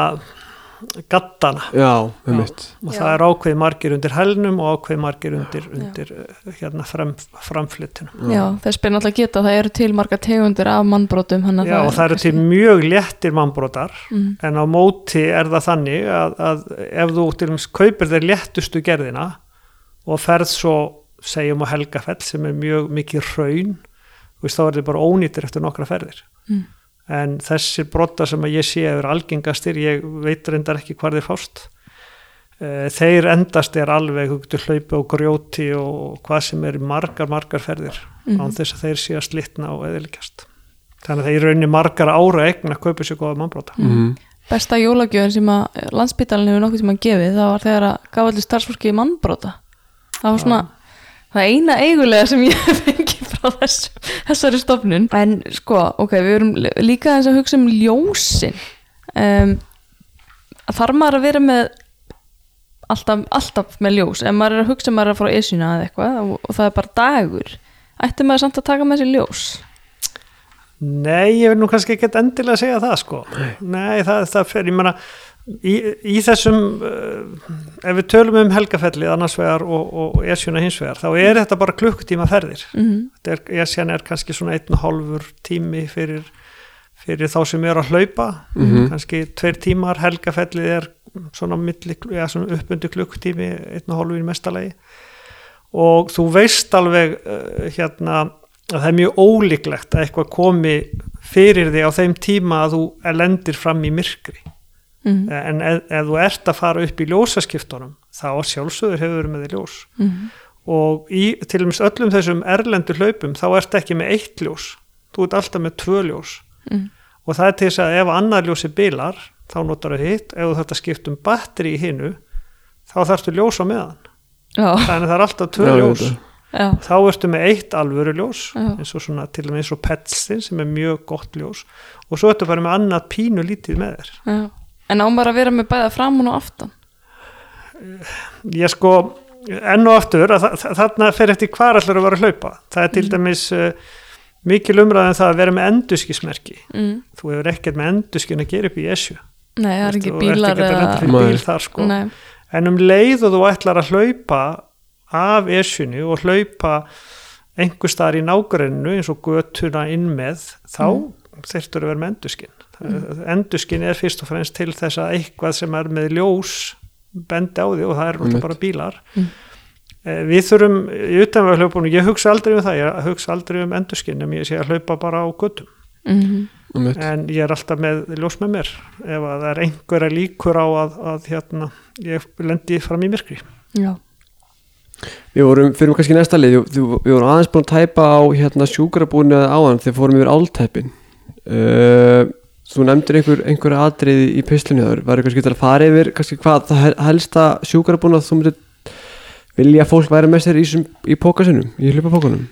gattana. 1.07 1.61
Já, 1.73 2.11
um 2.27 2.37
mitt 2.37 2.63
og 2.83 2.93
Já. 2.93 2.97
það 2.97 3.09
er 3.13 3.23
ákveði 3.27 3.57
margir 3.59 3.93
undir 3.95 4.13
helnum 4.17 4.57
og 4.61 4.77
ákveði 4.77 4.99
margir 5.03 5.35
undir, 5.37 5.67
undir 5.71 6.11
uh, 6.15 6.49
hérna 6.59 6.85
fram, 6.87 7.13
framflyttinu 7.45 8.31
Já, 8.33 8.41
þess 8.65 8.81
ber 8.83 8.93
náttúrulega 8.95 9.19
geta 9.21 9.41
að 9.41 9.47
það 9.47 9.59
eru 9.61 9.73
til 9.79 9.89
marga 9.97 10.19
tegundir 10.27 10.71
af 10.73 10.89
mannbrotum 10.89 11.45
Já, 11.63 11.77
og 11.79 11.93
það 11.95 12.03
eru 12.05 12.19
til 12.25 12.33
mjög 12.39 12.83
léttir 12.87 13.37
mannbrotar 13.37 13.95
mm, 14.11 14.27
en 14.43 14.59
á 14.59 14.65
móti 14.69 15.23
er 15.29 15.51
það 15.53 15.67
þannig 15.69 16.11
að, 16.17 16.35
að 16.49 16.65
ef 16.89 17.15
þú 17.15 17.29
til 17.31 17.49
dæmis 17.51 17.69
kaupir 17.79 18.11
þér 18.13 18.29
léttustu 18.33 18.83
gerðina 18.83 19.29
og 20.03 20.19
ferð 20.19 20.51
svo 20.51 20.77
segjum 21.23 21.63
á 21.63 21.67
Helgafell 21.71 22.21
sem 22.21 22.45
er 22.49 22.55
mjög 22.57 22.89
mikið 22.93 23.29
raun 23.37 23.73
veist, 24.43 24.57
þá 24.59 24.63
er 24.67 24.77
þið 24.79 24.87
bara 24.89 25.03
ónýttir 25.07 25.45
eftir 25.47 25.63
nokkra 25.63 25.87
ferðir. 25.87 26.23
Mm, 26.51 26.63
en 27.15 27.37
þessir 27.39 27.87
brotar 27.91 28.27
sem 28.27 28.43
ég 28.51 28.65
sé 28.67 28.83
eru 28.89 29.07
algengastir, 29.07 29.79
ég 29.79 30.03
veit 30.23 30.47
reyndar 30.51 30.81
ekki 30.81 30.97
hvar 30.99 31.15
þeir 31.15 31.27
fást. 31.29 31.67
Eh, 32.59 32.89
þeir 32.91 33.27
endast 33.31 33.75
er 33.79 33.89
alveg 33.89 34.29
hlaupi 34.29 34.97
og 34.99 35.07
grjóti 35.09 35.69
og 35.75 36.19
hvað 36.27 36.43
sem 36.49 36.63
er 36.67 36.77
í 36.77 36.83
margar, 36.83 37.27
margar 37.31 37.59
ferðir 37.63 37.97
Mhm. 38.25 38.39
án 38.39 38.51
þess 38.51 38.75
að 38.75 38.83
þeir 38.83 38.99
sé 38.99 39.15
að 39.17 39.29
slitna 39.31 39.71
og 39.73 39.87
eðilikjast 39.87 40.45
þannig 41.03 41.23
að 41.23 41.27
þeir 41.27 41.43
raunni 41.47 41.67
margar 41.67 42.11
ára 42.13 42.45
eign 42.47 42.71
að 42.71 42.79
kaupa 42.79 43.03
sér 43.03 43.19
góða 43.19 43.39
mannbrota. 43.41 43.73
Mm. 43.77 44.13
Besta 44.49 44.77
jólagjöfin 44.79 45.31
sem 45.31 45.49
að 45.51 45.91
landsbytalinn 45.95 46.51
hefur 46.51 46.63
nokkuð 46.63 46.81
sem 46.83 46.93
að 46.93 47.01
gefið 47.05 47.35
það 47.37 47.51
var 47.51 47.63
þegar 47.63 47.85
að 47.89 48.07
gaf 48.15 48.29
allir 48.29 48.45
starfsfólki 48.45 48.93
mannbrota. 48.95 49.53
Það 50.19 50.29
var 50.29 50.43
svona 50.43 50.61
það 51.33 51.49
eina 51.49 51.77
eigulega 51.83 52.29
sem 52.31 52.45
ég 52.47 52.57
hef 52.67 52.81
fengið 52.87 53.33
frá 53.33 53.51
þessu, 53.59 53.91
þessari 54.29 54.61
stofnun. 54.61 55.09
En 55.17 55.37
sko, 55.57 55.83
ok, 56.03 56.17
við 56.19 56.39
erum 56.39 56.55
líka 56.85 57.17
eins 57.17 57.29
að 57.29 57.41
hugsa 57.41 57.59
um 57.59 57.69
ljósin. 57.71 58.57
Um, 59.13 59.57
þarf 60.71 60.97
maður 60.97 61.19
að 61.19 61.27
vera 61.27 61.43
með 61.43 61.63
alltaf, 62.93 63.27
alltaf 63.33 63.77
með 63.83 63.99
ljós? 63.99 64.23
Ef 64.23 64.35
maður 64.37 64.57
er 64.57 64.63
að 64.63 64.71
hugsa 64.73 64.91
um 64.91 64.97
maður 64.99 65.11
er 65.11 65.15
að 65.15 65.21
fara 65.21 65.35
á 65.35 65.37
esjuna 65.39 65.75
eða 65.75 65.85
eitthvað 65.87 66.17
og, 66.23 66.33
og 66.39 66.57
það 66.57 66.69
er 66.69 66.75
bara 66.79 66.95
dagur 66.99 67.53
ætti 68.03 68.25
maður 68.27 68.43
samt 68.43 68.59
að 68.59 68.67
taka 68.69 68.87
með 68.87 69.03
sér 69.03 69.11
ljós? 69.13 69.43
Nei, 70.83 71.39
ég 71.39 71.53
vil 71.53 71.59
nú 71.61 71.69
kannski 71.71 71.95
ekki 71.95 72.09
endilega 72.19 72.59
segja 72.59 72.79
það 72.83 72.95
sko. 72.99 73.21
Nei, 73.61 74.01
það, 74.03 74.25
það 74.33 74.49
fer, 74.49 74.67
ég 74.67 74.75
meina 74.75 74.91
í, 75.47 75.73
í 76.15 76.19
þessum 76.23 76.59
uh, 76.83 77.49
ef 77.83 77.97
við 77.99 78.07
tölum 78.13 78.39
um 78.43 78.53
helgafellið 78.53 79.11
annars 79.13 79.35
vegar 79.39 79.65
og, 79.65 79.89
og, 79.91 80.21
esjuna 80.33 80.63
hins 80.63 80.79
vegar 80.81 81.01
þá 81.01 81.09
er 81.11 81.41
þetta 81.41 81.59
bara 81.59 81.77
klukkutíma 81.79 82.29
ferðir. 82.31 82.65
Mm 82.73 83.09
Þetta 83.23 83.35
er, 83.35 83.43
esjan 83.63 83.93
er 83.93 84.05
kannski 84.07 84.35
svona 84.35 84.57
einn 84.57 84.75
og 84.75 84.83
hálfur 84.83 85.29
tími 85.47 85.85
fyrir, 85.91 86.25
fyrir 87.05 87.31
þá 87.31 87.39
sem 87.47 87.63
er 87.63 87.79
að 87.79 87.91
hlaupa. 87.93 88.27
Mhm. 88.55 88.89
kannski 88.91 89.25
tveir 89.35 89.59
tímar, 89.63 89.99
helgafellið 90.03 90.69
er 90.77 90.91
svona, 91.33 91.57
milli, 91.57 91.97
ja, 92.11 92.27
svona 92.27 92.57
uppundi 92.57 92.89
klukkutími 92.89 93.49
einn 93.77 93.89
og 93.89 93.99
hálfur 93.99 94.19
í 94.19 94.27
mestalagi 94.27 94.71
og 95.73 96.11
þú 96.13 96.27
veist 96.35 96.73
alveg 96.77 97.17
uh, 97.25 97.67
hérna 97.73 98.23
að 98.71 98.79
það 98.79 98.87
er 98.87 98.97
mjög 98.97 99.17
ólíklegt 99.19 99.95
að 99.95 100.05
eitthvað 100.05 100.29
komi 100.33 100.75
fyrir 101.23 101.71
því 101.73 101.83
á 101.83 101.89
þeim 101.93 102.13
tíma 102.21 102.63
að 102.65 102.75
þú 102.75 102.83
lendir 103.19 103.57
fram 103.59 103.83
í 103.85 103.91
myrkri 103.93 104.39
mm 105.03 105.31
en 105.33 105.61
ef, 105.61 105.81
ef 105.89 106.07
þú 106.07 106.17
ert 106.23 106.47
að 106.47 106.59
fara 106.59 106.83
upp 106.83 107.01
í 107.01 107.07
ljósaskiptunum 107.11 107.95
þá 108.13 108.29
sjálfsögur 108.47 109.01
hefur 109.01 109.19
verið 109.19 109.33
með 109.33 109.43
því 109.43 109.51
ljós. 109.53 109.75
-hmm. 109.97 110.29
og 110.65 111.11
í 111.11 111.23
til 111.47 111.61
og 111.61 111.67
meins 111.67 111.81
öllum 111.81 112.13
þessum 112.13 112.43
erlendu 112.45 112.93
hlaupum 112.93 113.33
þá 113.35 113.47
ert 113.57 113.75
ekki 113.75 113.95
með 113.99 114.11
eitt 114.15 114.41
ljós. 114.41 114.77
Þú 115.13 115.23
ert 115.23 115.33
alltaf 115.33 115.61
með 115.61 115.75
tvö 115.83 116.03
ljós. 116.07 116.41
Mm. 116.71 116.89
og 117.27 117.35
það 117.35 117.47
er 117.47 117.51
til 117.51 117.67
þess 117.67 117.79
að 117.79 117.93
ef 117.99 118.07
annar 118.07 118.43
ljósi 118.43 118.69
bilar 118.71 119.15
þá 119.51 119.59
notar 119.67 119.91
það 119.91 120.05
hitt, 120.07 120.33
ef 120.33 120.43
þú 120.47 120.55
þarft 120.55 120.71
að 120.71 120.77
skipta 120.79 121.11
um 121.11 121.17
batteri 121.23 121.73
í 121.75 121.77
hinu 121.81 122.15
þá 122.87 122.99
þarftu 123.03 123.31
ljós 123.35 123.59
á 123.59 123.65
meðan. 123.67 123.97
Já, 124.55 124.69
þannig 124.87 125.03
að 125.03 125.09
það 125.09 125.15
er 125.15 125.25
alltaf 125.25 125.51
tvö 125.51 125.67
Já, 125.67 125.75
ljós. 125.75 126.03
já, 126.53 126.67
þá 126.87 126.95
ertu 127.09 127.27
með 127.27 127.45
eitt 127.49 127.73
alvöru 127.73 128.13
ljós 128.13 128.41
Já. 128.53 128.65
eins 128.77 128.95
og 128.95 129.01
svona 129.01 129.27
til 129.27 129.45
og 129.47 129.51
með 129.51 129.57
eins 129.63 129.71
og 129.71 129.81
petsin 129.81 130.41
sem 130.41 130.59
er 130.59 130.65
mjög 130.65 131.05
gott 131.05 131.35
ljós. 131.35 131.65
Og 132.09 132.19
svo 132.19 132.29
ertu 132.29 132.45
bara 132.45 132.61
með 132.61 132.75
annað 132.77 133.07
pínu 133.09 133.43
lítið 133.43 133.81
með 133.81 133.95
þér. 133.97 134.11
Já 134.23 134.62
En 134.93 135.01
á 135.01 135.07
maður 135.09 135.31
að 135.33 135.39
vera 135.41 135.53
með 135.57 135.69
bæða 135.73 135.89
framan 135.95 136.29
og 136.31 136.37
aftan? 136.39 136.71
Ég 138.53 138.71
sko 138.71 138.93
enn 139.43 139.89
og 139.89 139.97
aftur 139.97 140.31
að 140.31 140.45
þa- 140.45 140.53
þa- 140.61 140.73
þarna 140.79 141.11
fer 141.17 141.33
eftir 141.33 141.51
hvar 141.51 141.79
allar 141.79 141.99
að 141.99 142.05
vera 142.07 142.19
að 142.19 142.25
hlaupa. 142.27 142.51
Það 142.71 142.85
er 142.87 142.91
til 142.95 143.05
dæmis 143.11 143.43
uh, 143.55 143.93
mikil 144.47 144.77
umræðan 144.83 145.17
það 145.19 145.31
að 145.31 145.39
vera 145.41 145.55
með 145.55 145.69
enduskismerki 145.71 146.57
mm. 146.73 146.93
þú 147.19 147.31
hefur 147.33 147.49
ekkert 147.53 147.79
með 147.79 147.89
enduskin 147.93 148.43
að 148.43 148.51
gera 148.53 148.71
upp 148.71 148.77
í 148.79 148.87
esju. 148.95 149.17
Nei, 149.53 149.71
það 149.71 149.87
er 149.87 149.97
ekki 149.99 150.13
bílar 150.19 150.61
bíl 151.03 151.41
þar 151.43 151.65
sko. 151.67 151.89
En 152.53 152.69
um 152.69 152.77
leið 152.81 153.27
og 153.27 153.35
þú 153.35 153.43
ætlar 153.49 153.79
að 153.81 153.91
hlaupa 153.93 154.41
af 155.13 155.49
esjunni 155.53 156.01
og 156.01 156.23
hlaupa 156.23 156.73
einhver 157.59 157.91
staðar 157.91 158.17
í 158.17 158.25
nágrunnu 158.25 158.95
eins 158.97 159.11
og 159.13 159.21
götuna 159.25 159.85
inn 159.93 160.07
með 160.17 160.47
þá 160.65 160.85
mm. 160.89 161.07
þurftur 161.51 161.85
að 161.85 161.91
vera 161.91 162.01
með 162.01 162.13
enduskin 162.15 162.53
mm. 162.83 163.23
enduskin 163.35 163.85
er 163.87 163.99
fyrst 163.99 164.23
og 164.23 164.31
fremst 164.31 164.55
til 164.57 164.71
þess 164.75 165.01
að 165.01 165.17
eitthvað 165.17 165.57
sem 165.59 165.79
er 165.79 165.89
með 165.93 166.17
ljós 166.17 166.57
bendi 167.13 167.61
á 167.61 167.67
því 167.69 167.87
og 167.87 167.97
það 167.97 168.07
er 168.07 168.19
náttúrulega 168.19 168.45
bara 168.47 168.61
bílar. 168.61 168.99
Mm. 169.13 169.29
Eh, 170.03 170.23
við 170.27 170.49
þurfum 170.49 170.79
í 170.91 171.21
utanvega 171.23 171.61
hlaupunum, 171.61 171.93
ég 171.93 172.09
hugsa 172.09 172.33
aldrei 172.33 172.57
um 172.57 172.65
það 172.65 172.81
ég 172.81 173.05
hugsa 173.07 173.31
aldrei 173.35 173.61
um 173.63 173.77
enduskin 173.77 174.25
en 174.25 174.35
ég 174.35 174.49
sé 174.49 174.59
að 174.59 174.73
hlaupa 174.73 174.99
bara 175.05 175.23
á 175.23 175.27
göttum 175.31 175.69
mm 176.03 176.43
um 176.73 176.87
en 176.89 177.27
ég 177.29 177.43
er 177.45 177.51
alltaf 177.53 177.77
með 177.81 178.15
ljós 178.17 178.39
með 178.41 178.55
mér 178.55 178.69
ef 179.03 179.25
að 179.27 179.43
það 179.43 179.49
er 179.49 179.61
einhverja 179.65 180.13
líkur 180.13 180.57
á 180.57 180.65
að, 180.65 180.95
að 181.11 181.27
hérna, 181.29 181.69
ég 182.01 182.25
lendi 182.41 182.79
fram 182.81 183.05
í 183.05 183.09
myrkri. 183.13 183.37
Já. 183.77 183.91
Við 185.35 185.47
vorum, 185.49 185.73
fyrir 185.77 185.97
kannski 185.97 186.15
næsta 186.17 186.39
lið, 186.39 186.59
við, 186.71 186.95
við 187.03 187.15
vorum 187.15 187.29
aðeins 187.29 187.51
búin 187.53 187.65
að 187.65 187.73
tæpa 187.73 188.07
á 188.17 188.21
hérna 188.39 188.67
sjúkrabúinu 188.69 189.41
áðan 189.43 189.81
þegar 189.83 189.97
fórum 189.99 190.19
yfir 190.19 190.31
áltæpin 190.33 190.91
uh, 191.45 192.23
Þú 192.71 192.85
nefndir 192.87 193.17
einhver, 193.19 193.41
einhver 193.51 193.73
atriði 193.75 194.27
í 194.39 194.43
pislunni 194.47 194.85
þar, 194.85 195.01
var 195.03 195.19
eitthvað 195.19 195.33
skipt 195.35 195.49
að 195.51 195.59
fara 195.59 195.87
yfir 195.89 196.09
kannski 196.15 196.37
hvað 196.39 196.67
það 196.69 196.83
hel- 196.85 196.97
helsta 197.09 197.43
sjúkrabúinu 197.67 198.17
að 198.19 198.27
þú 198.29 198.37
myndir 198.39 198.59
vilja 199.59 199.83
að 199.83 199.89
fólk 199.91 200.09
væri 200.13 200.29
með 200.31 200.45
sér 200.47 200.59
í, 200.61 200.65
í 201.11 201.17
pókasunum, 201.19 201.73
í 201.77 201.91
hlupapókunum 201.93 202.45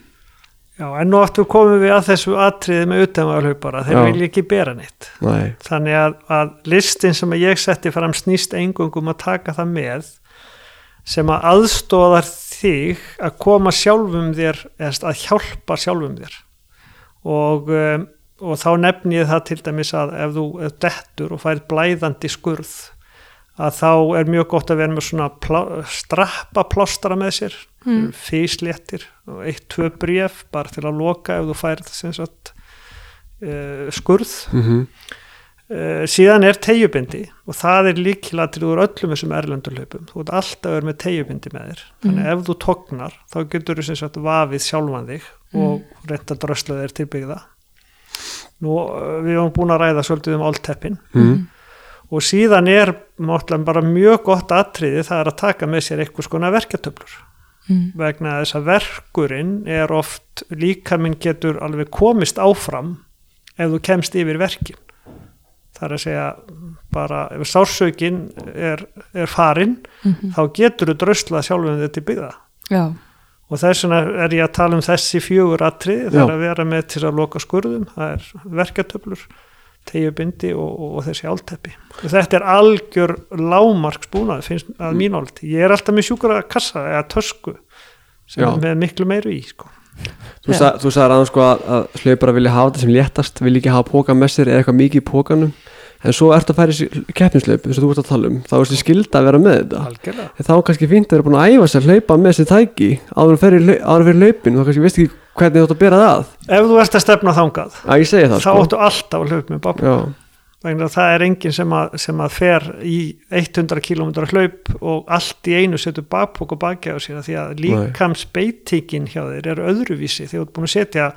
Já, 0.81 0.87
en 0.97 1.11
nú 1.13 1.19
aftur 1.21 1.45
komum 1.45 1.77
við 1.81 1.91
að 1.93 2.07
þessu 2.09 2.31
atriði 2.41 2.85
með 2.89 3.01
utanvega 3.05 3.41
hlaupara, 3.45 3.81
þeir 3.85 3.99
vilja 4.07 4.27
ekki 4.31 4.41
bera 4.49 4.71
neitt. 4.73 5.09
Nei, 5.21 5.51
þannig 5.61 5.97
að, 5.99 6.15
að 6.33 6.53
listin 6.73 7.13
sem 7.13 7.35
ég 7.37 7.59
setti 7.61 7.91
fram 7.93 8.15
snýst 8.17 8.55
engungum 8.57 9.11
að 9.11 9.19
taka 9.21 9.53
það 9.53 9.75
með 9.75 10.07
sem 11.11 11.29
að 11.33 11.45
aðstóðar 11.51 12.25
þig 12.31 13.03
að 13.21 13.35
koma 13.45 13.73
sjálfum 13.75 14.31
þér 14.37 14.63
eða 14.79 15.11
að 15.11 15.21
hjálpa 15.21 15.77
sjálfum 15.83 16.17
þér. 16.17 16.39
Og, 17.29 17.69
um, 17.77 18.07
og 18.41 18.57
þá 18.59 18.71
nefni 18.81 19.19
ég 19.19 19.29
það 19.29 19.43
til 19.49 19.59
dæmis 19.67 19.93
að 19.97 20.15
ef 20.25 20.33
þú 20.37 20.45
ef 20.65 20.75
dettur 20.85 21.35
og 21.35 21.43
færð 21.43 21.63
blæðandi 21.71 22.31
skurð 22.31 22.73
að 23.61 23.75
þá 23.77 23.91
er 24.17 24.31
mjög 24.31 24.47
gott 24.53 24.71
að 24.73 24.81
vera 24.81 24.95
með 24.95 25.07
svona 25.09 25.27
plá, 25.43 25.61
strappa 25.91 26.65
plástra 26.71 27.17
með 27.19 27.33
sér 27.37 27.57
mm. 27.85 28.05
físléttir 28.17 29.05
og 29.29 29.43
eitt, 29.45 29.67
tvö 29.73 29.91
bréf 30.01 30.45
bara 30.53 30.71
til 30.71 30.85
að 30.87 31.01
loka 31.01 31.37
ef 31.37 31.49
þú 31.51 31.57
færð 31.59 31.91
sem 31.93 32.15
sagt, 32.15 32.55
uh, 33.45 33.89
skurð. 33.93 34.37
Mm 34.55 34.87
Uh, 35.71 36.03
síðan 36.09 36.43
er 36.43 36.57
tegjubindi 36.59 37.21
og 37.47 37.55
það 37.55 37.87
er 37.93 37.99
líkilatrið 38.03 38.71
úr 38.73 38.81
öllum 38.83 39.13
þessum 39.13 39.31
erlendurlaupum 39.37 40.09
þú 40.09 40.17
ert 40.19 40.31
alltaf 40.41 40.67
að 40.67 40.73
vera 40.75 40.87
með 40.89 40.97
tegjubindi 40.99 41.51
með 41.53 41.69
þér. 41.69 41.83
Þannig 42.03 42.27
ef 42.33 42.41
þú 42.49 42.55
tognar 42.65 43.15
þá 43.31 43.37
getur 43.53 43.79
þú 43.79 43.85
sem 43.87 43.99
sagt 44.01 44.19
vafið 44.25 44.65
sjálfan 44.65 45.07
þig 45.07 45.29
og 45.61 46.09
reynda 46.09 46.37
drösla 46.43 46.79
þér 46.81 46.95
til 46.97 47.05
byggða 47.13 47.37
nú 48.61 48.77
uh, 48.77 49.17
við 49.25 49.37
höfum 49.39 49.53
búin 49.57 49.73
að 49.75 49.81
ræða 49.85 50.03
svolítið 50.07 50.37
um 50.37 50.45
allteppin 50.49 50.97
mm. 51.15 51.35
og 52.11 52.23
síðan 52.27 52.67
er 52.71 52.93
náttúrulega 53.21 53.65
bara 53.71 53.81
mjög 53.85 54.23
gott 54.29 54.51
atriði 54.55 55.03
það 55.07 55.19
er 55.23 55.29
að 55.31 55.39
taka 55.43 55.67
með 55.71 55.85
sér 55.87 56.03
eitthvað 56.05 56.29
skona 56.29 56.53
verkjartöflur 56.53 57.19
Mm. 57.69 57.91
vegna 57.95 58.39
þess 58.41 58.55
að 58.57 58.63
verkurinn 58.65 59.51
er 59.69 59.91
oft 59.93 60.41
líka 60.49 60.97
minn 60.97 61.13
getur 61.21 61.59
alveg 61.61 61.91
komist 61.93 62.39
áfram 62.41 62.95
ef 63.53 63.69
þú 63.69 63.79
kemst 63.85 64.15
yfir 64.17 64.39
verkin 64.41 64.79
það 65.77 65.85
er 65.85 65.93
að 65.93 66.01
segja 66.01 66.23
bara 66.91 67.19
ef 67.37 67.45
sársökin 67.47 68.17
er, 68.55 68.81
er 69.13 69.29
farin 69.29 69.77
Mhm. 70.03 70.33
þá 70.33 70.41
getur 70.57 70.89
þú 70.89 70.97
dröslað 71.05 71.45
sjálfum 71.47 71.77
þetta 71.83 71.93
til 71.93 72.03
byggða 72.09 72.31
Já, 72.73 72.83
og 73.51 73.59
þess 73.59 73.85
vegna 73.85 74.01
er 74.25 74.35
ég 74.37 74.45
að 74.47 74.53
tala 74.57 74.77
um 74.77 74.83
þessi 74.85 75.21
fjögur 75.23 75.63
atrið 75.67 76.03
það 76.09 76.19
Já. 76.19 76.23
er 76.23 76.35
að 76.35 76.43
vera 76.45 76.67
með 76.71 76.83
til 76.95 77.05
að 77.05 77.17
loka 77.19 77.41
skurðum 77.43 77.87
það 77.91 78.13
er 78.15 78.29
verkatöflur 78.61 79.25
tegjubindi 79.89 80.53
og, 80.53 80.71
og, 80.71 80.95
og 80.99 81.05
þessi 81.07 81.27
álteppi 81.27 81.73
og 81.99 82.07
þetta 82.13 82.37
er 82.37 82.47
algjör 82.55 83.15
lámarksbúnað 83.33 84.47
finnst 84.47 84.71
að 84.77 84.97
mín 84.99 85.17
álti 85.17 85.51
ég 85.51 85.65
er 85.65 85.73
alltaf 85.73 85.97
með 85.97 86.07
sjúkura 86.11 86.41
kassa 86.45 86.85
eða 86.93 87.05
tösku 87.11 87.55
sem 88.29 88.45
Já. 88.45 88.51
er 88.53 88.61
með 88.61 88.77
miklu 88.85 89.07
meiru 89.09 89.33
í 89.33 89.41
sko. 89.43 89.67
Þú 90.45 90.55
sagði 90.55 91.01
aðeins 91.03 91.29
sko 91.29 91.41
að, 91.43 91.63
að 91.75 91.97
hlaupara 92.05 92.33
vilja 92.37 92.53
hafa 92.55 92.69
þetta 92.71 92.83
sem 92.85 92.93
léttast 92.95 93.41
vilja 93.43 93.59
ekki 93.59 93.73
hafa 93.73 93.89
póka 93.89 94.15
með 94.17 94.31
sér 94.35 94.51
eða 94.51 94.61
eitthvað 94.61 94.77
mikið 94.79 95.01
í 95.01 95.07
pókanum 95.09 95.51
en 96.01 96.15
svo 96.15 96.31
ertu 96.35 96.53
að 96.53 96.59
færa 96.61 96.75
í 96.75 97.15
keppnislaup 97.17 97.67
eins 97.67 97.77
og 97.79 97.85
þú 97.85 97.91
ert 97.93 98.01
að 98.01 98.09
tala 98.09 98.31
um, 98.31 98.39
þá 98.47 98.55
er 98.57 98.63
þessi 98.65 98.81
skilda 98.81 99.19
að 99.19 99.27
vera 99.29 99.41
með 99.41 99.57
þetta. 99.59 99.83
Algjörlega. 99.91 100.29
En 100.33 100.47
þá 100.47 100.53
er 100.55 100.63
kannski 100.69 100.89
fínt 100.91 101.11
að 101.11 101.17
vera 101.17 101.27
búin 101.27 101.37
að 101.41 101.55
æfa 101.55 101.69
sér 101.71 101.83
að 101.83 101.91
hlaupa 101.91 102.17
með 102.21 102.33
þessi 102.33 102.47
tæki 102.51 102.89
áður 103.13 103.35
en 103.35 103.41
fyrir, 103.43 103.69
fyrir 104.07 104.19
laupin 104.21 104.55
og 104.55 104.61
þá 104.61 104.69
kannski 104.69 104.85
veist 104.87 105.01
ekki 105.01 105.19
hvernig 105.41 105.61
þú 105.61 105.67
átt 105.67 105.75
að 105.75 105.83
bera 105.83 106.01
það. 106.01 106.25
Að 106.47 106.57
ef 106.57 106.71
þú 106.71 106.81
ert 106.81 106.97
að 106.97 107.05
stefna 107.05 107.35
þangað 107.37 107.77
að 107.85 108.03
það 108.11 108.33
þá 108.33 108.41
sko. 108.41 108.57
áttu 108.65 108.81
alltaf 108.87 109.21
að 109.21 109.35
hlaupa 109.35 109.55
með 109.55 109.63
að 110.61 110.91
það 110.93 111.11
er 111.15 111.23
enginn 111.25 111.53
sem 111.57 111.71
að, 111.73 111.93
sem 112.03 112.19
að 112.21 112.33
fer 112.35 112.65
í 112.85 112.97
100 113.33 113.81
km 113.81 114.11
hlaup 114.29 114.73
og 114.77 115.07
allt 115.09 115.47
í 115.49 115.55
einu 115.57 115.79
setur 115.81 116.05
bakpók 116.05 116.53
og 116.53 116.59
baki 116.61 116.93
á 116.93 117.01
sér 117.01 117.23
því 117.25 117.37
að 117.41 117.63
líkams 117.63 118.27
beitíkin 118.29 119.07
hjá 119.09 119.23
þeir 119.23 119.49
eru 119.55 119.65
öðruvísi. 119.71 120.27
Þegar 120.29 120.43
þú 120.43 120.45
ert 120.45 120.53
búin 120.57 120.69
að 120.69 120.73
setja 120.75 121.07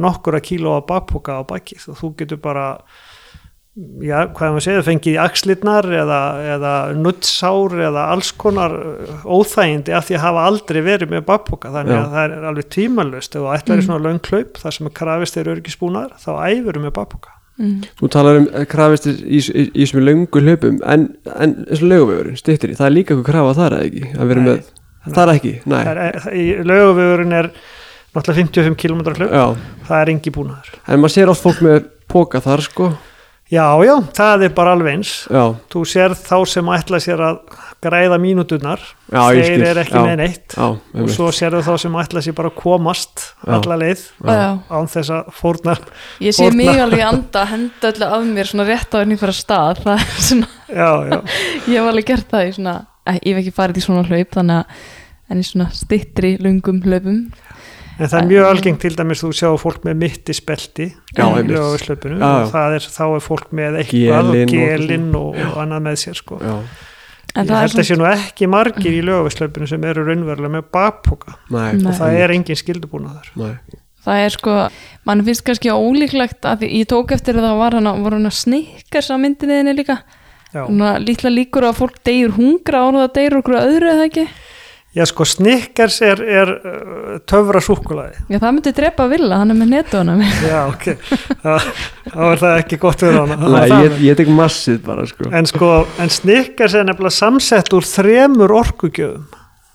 nokkura 0.00 0.40
kíló 0.40 0.78
af 0.78 0.86
bakpóka 0.88 1.36
á 1.36 1.42
baki 1.44 1.76
og 1.92 2.00
þú 2.00 2.10
getur 2.22 2.40
bara 2.40 2.70
já, 3.74 4.18
hvað 4.30 4.44
er 4.46 4.52
maður 4.54 4.60
að 4.60 4.66
segja, 4.68 4.82
fengið 4.86 5.16
í 5.16 5.18
axlirnar 5.18 5.88
eða, 5.98 6.18
eða 6.54 6.72
nuttsár 6.94 7.72
eða 7.88 8.04
alls 8.12 8.30
konar 8.38 8.74
uh, 8.78 9.24
óþægindi 9.26 9.94
af 9.98 10.06
því 10.06 10.18
að 10.18 10.24
hafa 10.28 10.44
aldrei 10.50 10.80
verið 10.86 11.10
með 11.10 11.24
bakpóka 11.26 11.72
þannig 11.74 11.96
Já. 11.96 12.00
að 12.00 12.12
það 12.12 12.36
er 12.36 12.48
alveg 12.50 12.68
tímanlust 12.76 13.38
og 13.40 13.48
ætti 13.50 13.72
að 13.72 13.74
vera 13.74 13.86
svona 13.88 14.04
löng 14.04 14.20
hlaup 14.28 14.60
þar 14.62 14.76
sem 14.76 14.90
er 14.90 14.94
krafist 15.00 15.38
þeir 15.38 15.50
örgisbúnaðar 15.56 16.14
þá 16.22 16.30
æfurum 16.52 16.86
með 16.86 16.94
bakpóka 17.00 17.34
mm. 17.58 17.74
þú 17.98 18.10
talar 18.14 18.38
um 18.38 18.46
eh, 18.52 18.66
krafist 18.70 19.08
í, 19.10 19.14
í, 19.26 19.40
í, 19.42 19.64
í 19.74 19.88
sem 19.90 20.04
löngu 20.06 20.44
hlaupum 20.44 20.78
en, 20.86 21.08
en 21.34 21.56
eins 21.66 21.82
og 21.82 21.90
löguvegurinn, 21.90 22.38
stýttir 22.38 22.76
það 22.78 22.90
er 22.90 22.94
líka 22.94 23.16
eitthvað 23.16 23.30
krafa 23.32 23.56
þar 23.58 23.78
eða 23.80 23.88
ekki 23.90 24.12
að 24.14 24.30
vera 24.30 24.44
Nei. 24.44 24.50
með 24.52 24.68
það 25.08 25.24
er 25.24 25.32
ekki, 25.34 25.56
nei. 25.64 25.80
Það 25.80 26.04
er, 26.04 26.20
það- 26.22 26.36
í 26.38 26.44
laugavegurinn 26.62 27.34
er 27.40 27.50
náttúrulega 28.14 28.46
55 28.46 28.78
km 28.78 29.02
hlaup. 29.10 29.34
Já, 29.34 29.74
það 29.88 29.98
er 29.98 30.12
engi 30.14 30.32
búnaður. 30.32 30.70
En 30.86 31.02
maður 31.02 31.14
sér 31.16 31.32
oft 31.32 31.44
fólk 31.44 31.60
með 31.66 31.88
póka 32.08 32.40
þar 32.44 32.62
sko 32.64 32.88
já, 33.54 33.66
já, 33.86 33.94
það 34.16 34.46
er 34.46 34.54
bara 34.56 34.72
alveg 34.76 34.96
eins. 34.98 35.12
Já, 35.32 35.44
þú 35.72 35.84
sér 35.88 36.14
þá 36.18 36.36
sem 36.50 36.70
ætla 36.74 37.00
sér 37.02 37.22
að 37.24 37.38
græða 37.84 38.18
mínúturnar. 38.22 38.82
Já, 39.12 39.20
ég 39.36 39.50
þeir 39.50 39.64
eru 39.68 39.82
ekki 39.84 39.96
já, 39.96 40.04
með 40.06 40.16
neitt. 40.22 40.56
Já, 40.56 40.66
og 41.04 41.12
svo 41.14 41.28
sér 41.36 41.58
þá 41.64 41.70
sem 41.84 41.98
ætla 42.02 42.24
sér 42.24 42.36
bara 42.38 42.50
að 42.52 42.58
komast 42.60 43.26
alla 43.44 43.78
leið 43.82 44.02
án 44.24 44.90
þess 44.90 45.14
að 45.14 45.30
fórna 45.36 45.76
ég 46.24 46.36
sé 46.36 46.48
mig 46.56 46.72
alveg 46.72 47.02
í 47.02 47.06
anda 47.06 47.44
henda 47.52 47.92
öllu 47.92 48.10
að 48.16 48.26
mér 48.32 48.50
svona 48.50 48.68
rétt 48.68 48.96
á 48.96 49.02
henni 49.02 49.20
fyrir 49.20 49.38
stað. 49.38 49.84
Það 49.84 50.04
er 50.04 50.26
svona, 50.30 50.50
já, 50.68 50.90
já, 51.12 51.16
ég 51.70 51.78
hef 51.78 51.88
alveg 51.92 52.10
gert 52.12 52.34
það 52.34 52.50
í 52.50 52.52
svona, 52.58 52.76
ég 53.14 53.30
hef 53.30 53.42
ekki 53.44 53.56
farið 53.60 53.80
í 53.80 53.86
svona 53.88 54.06
hlaup 54.08 54.38
þannig 54.38 54.62
að 54.62 54.84
en 55.32 55.40
í 55.40 55.46
svona 55.46 55.70
stittri 55.72 56.34
lungum 56.42 56.82
hlaupum 56.84 57.20
en 57.98 58.08
það 58.10 58.16
er 58.20 58.26
mjög 58.30 58.46
algengt 58.50 58.80
til 58.82 58.94
dæmis 58.98 59.22
þú 59.22 59.30
sjá 59.38 59.48
fólk 59.60 59.84
með 59.86 59.94
mittispelti 60.02 60.86
Já, 61.14 61.22
í 61.22 61.28
einmitt. 61.28 61.52
lögavislöpunu 61.54 62.16
Já, 62.18 62.24
já. 62.24 62.40
og 62.42 62.50
það 62.54 62.74
er, 62.78 62.88
þá 62.96 63.04
er 63.18 63.22
fólk 63.28 63.52
með 63.54 63.78
eitthvað 63.82 64.32
Gelin 64.34 64.34
og 64.34 64.42
og- 64.42 64.56
gelinn 64.56 65.14
og, 65.20 65.38
og 65.52 65.62
annað 65.62 65.84
með 65.86 65.96
sér 66.02 66.18
sko. 66.18 66.40
Já, 66.42 66.56
en 67.34 67.44
ég 67.44 67.48
það 67.50 67.54
er 67.56 67.64
held 67.68 67.78
að 67.84 67.88
sé 67.90 67.96
nú 68.00 68.08
ekki 68.10 68.48
margir 68.50 68.92
í 68.98 69.04
lögavislöpunu 69.06 69.68
sem 69.70 69.84
eru 69.84 70.04
raunverulega 70.08 70.54
með 70.58 70.66
bakpoka. 70.74 71.36
Nei, 71.50 71.72
Nei. 71.78 71.86
og 71.86 71.94
það 72.00 72.18
er 72.24 72.34
engin 72.34 72.56
skildubúnaður 72.60 73.30
nei. 73.36 73.54
Það 74.04 74.18
er 74.26 74.34
sko, 74.34 74.54
mann 75.08 75.22
finnst 75.24 75.44
kannski 75.46 75.70
ólíklegt 75.72 76.44
að 76.44 76.58
því, 76.60 76.68
ég 76.82 76.88
tók 76.90 77.12
eftir 77.16 77.38
að 77.40 77.46
það 77.48 77.56
var 77.62 77.72
hana, 77.78 77.94
voru 78.04 78.18
hana 78.18 78.30
snikkars 78.30 79.08
á 79.08 79.16
myndinni 79.16 79.72
líka, 79.78 79.96
já. 80.52 80.66
hana 80.66 80.98
lítla 81.00 81.30
líkur 81.32 81.64
að 81.64 81.78
fólk 81.78 81.96
deyur 82.04 82.34
hungra 82.36 82.82
ára 82.84 83.06
það 83.06 83.14
deyur 83.16 83.38
okkur 83.40 83.56
öðru 83.62 83.88
eða 83.94 84.04
ekki, 84.10 84.26
Já 84.94 85.02
sko 85.10 85.24
Snickers 85.26 85.96
er, 86.06 86.20
er 86.22 86.50
uh, 86.54 87.14
töfra 87.26 87.58
súkulaði. 87.64 88.14
já 88.30 88.38
það 88.38 88.52
myndi 88.54 88.72
drepa 88.76 89.06
Villa, 89.10 89.40
hann 89.40 89.50
er 89.50 89.56
með 89.58 89.72
netóna 89.72 90.14
Já 90.52 90.60
ok, 90.70 90.84
það, 91.42 91.64
þá 92.12 92.20
er 92.28 92.42
það 92.44 92.58
ekki 92.60 92.78
gott 92.84 93.02
hana. 93.02 93.38
Það 93.40 93.56
Nei, 93.56 93.80
ég, 93.88 93.96
ég 94.06 94.20
tek 94.20 94.30
massið 94.30 94.78
bara 94.86 95.06
sko 95.10 95.32
En 95.34 95.50
sko, 95.50 95.70
en 95.98 96.12
Snickers 96.14 96.76
er 96.78 96.86
nefnilega 96.86 97.16
samsett 97.18 97.74
úr 97.74 97.88
þremur 97.90 98.54
orkugjöfum. 98.60 99.26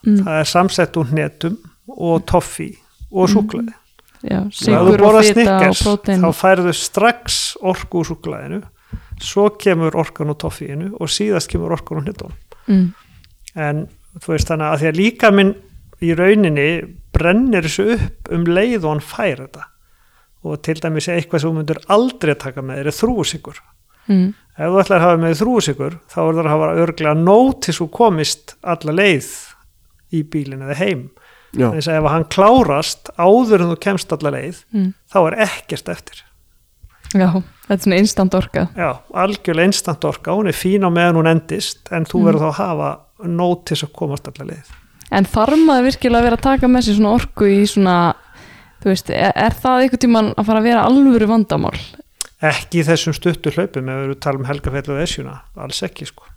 mm, 0.07 0.24
Það 0.24 0.39
er 0.39 0.49
samsett 0.53 1.01
úr 1.03 1.11
netum 1.20 1.59
og 1.99 2.24
toffi 2.30 2.70
og 3.11 3.28
súkulaði. 3.34 3.76
já, 4.24 4.39
Ef 4.39 4.55
þú 4.55 4.65
sigur 4.72 5.05
og 5.09 5.22
fita 5.26 5.59
og 5.67 5.78
prótein 5.84 6.24
þá 6.24 6.30
færðu 6.45 6.74
strax 6.78 7.39
orku 7.59 7.99
úr 8.03 8.07
súkulaðinu, 8.13 8.63
svo 9.20 9.49
kemur 9.59 9.95
orkan 9.99 10.32
úr 10.32 10.38
toffíinu 10.39 10.93
og 10.99 11.11
síðast 11.11 11.49
kemur 11.51 11.76
orkan 11.76 11.99
úr 11.99 12.05
netunum. 12.07 12.36
mm, 12.67 12.91
en 13.59 13.88
þú 14.18 14.34
veist 14.34 14.49
þannig 14.49 14.68
að 14.74 14.80
því 14.84 14.88
að 14.91 14.99
líka 15.01 15.32
minn 15.36 15.51
í 16.01 16.14
rauninni 16.16 16.68
brennir 17.14 17.66
þessu 17.68 17.86
upp 17.97 18.30
um 18.34 18.45
leið 18.47 18.86
og 18.86 18.93
hann 18.93 19.03
fær 19.03 19.41
þetta. 19.45 19.66
Og 20.47 20.62
til 20.64 20.78
dæmis 20.80 21.10
eitthvað 21.12 21.41
sem 21.43 21.49
þú 21.51 21.57
myndir 21.60 21.82
aldrei 21.91 22.34
taka 22.39 22.62
með 22.64 22.78
þér 22.80 22.88
er 22.93 22.95
þrúusikur 22.95 23.57
mm, 24.07 24.28
ef 24.55 24.70
þú 24.72 24.78
ætlar 24.80 25.01
að 25.01 25.03
hafa 25.10 25.18
með 25.26 25.34
þrúusikur 25.41 25.97
þá 26.10 26.18
er 26.24 26.38
það 26.38 26.43
að 26.45 26.51
hafa 26.53 26.70
örglega 26.86 27.16
nót 27.20 27.60
til 27.66 27.76
svo 27.76 27.88
komist 27.91 28.55
alla 28.64 28.95
leið 28.95 29.28
í 30.16 30.24
bílinn 30.24 30.64
eða 30.66 30.78
heim. 30.80 31.03
Þess 31.49 31.89
að 31.89 31.99
ef 31.99 32.07
hann 32.14 32.26
klárast 32.32 33.10
áður 33.20 33.64
en 33.66 33.72
þú 33.74 33.78
kemst 33.84 34.16
alla 34.16 34.32
leið 34.38 34.64
mm, 34.72 34.89
þá 35.12 35.20
er 35.26 35.38
ekkert 35.49 35.91
eftir. 35.91 36.24
Já, 37.10 37.28
þetta 37.66 37.74
er 37.76 37.84
svona 37.84 37.99
instant 37.99 38.36
orka. 38.38 38.64
Já, 38.78 38.89
algjörlega 39.18 39.70
instant 39.74 40.03
orka, 40.05 40.36
hún 40.38 40.47
er 40.51 40.55
fín 40.57 40.86
á 40.86 40.89
meðan 40.93 41.18
hún 41.20 41.30
endist 41.32 41.89
en 41.91 42.05
þú 42.05 42.20
Mm. 42.22 42.26
verður 42.30 42.43
þá 42.45 42.49
að 42.53 42.60
hafa 42.62 42.89
nót 43.28 43.65
til 43.67 43.80
að 43.84 43.93
komast 43.95 44.30
alla 44.32 44.47
leið. 44.53 44.74
En 45.09 45.26
þarf 45.26 45.61
maður 45.65 45.88
virkilega 45.89 46.22
að 46.22 46.28
vera 46.28 46.38
að 46.38 46.45
taka 46.45 46.70
með 46.70 46.86
sér 46.86 46.99
svona 46.99 47.13
orku 47.17 47.47
í 47.49 47.61
svona 47.67 47.95
þú 48.84 48.91
veist, 48.91 49.09
er, 49.13 49.34
er 49.36 49.57
það 49.57 49.86
einhvern 49.86 50.03
tímann 50.05 50.32
að 50.36 50.49
fara 50.49 50.61
að 50.61 50.70
vera 50.70 50.86
alvöru 50.88 51.30
vandamál? 51.30 51.76
Ekki 52.49 52.80
í 52.80 52.86
þessum 52.88 53.15
stuttu 53.15 53.51
hlaupum 53.51 53.89
ef 53.89 53.97
við 53.97 54.05
erum 54.05 54.15
að 54.15 54.22
tala 54.24 54.39
um 54.39 54.47
helgafell 54.47 54.86
og 54.93 55.01
esjuna 55.03 55.36
alls 55.59 55.82
ekki 55.84 56.07
sko. 56.07 56.30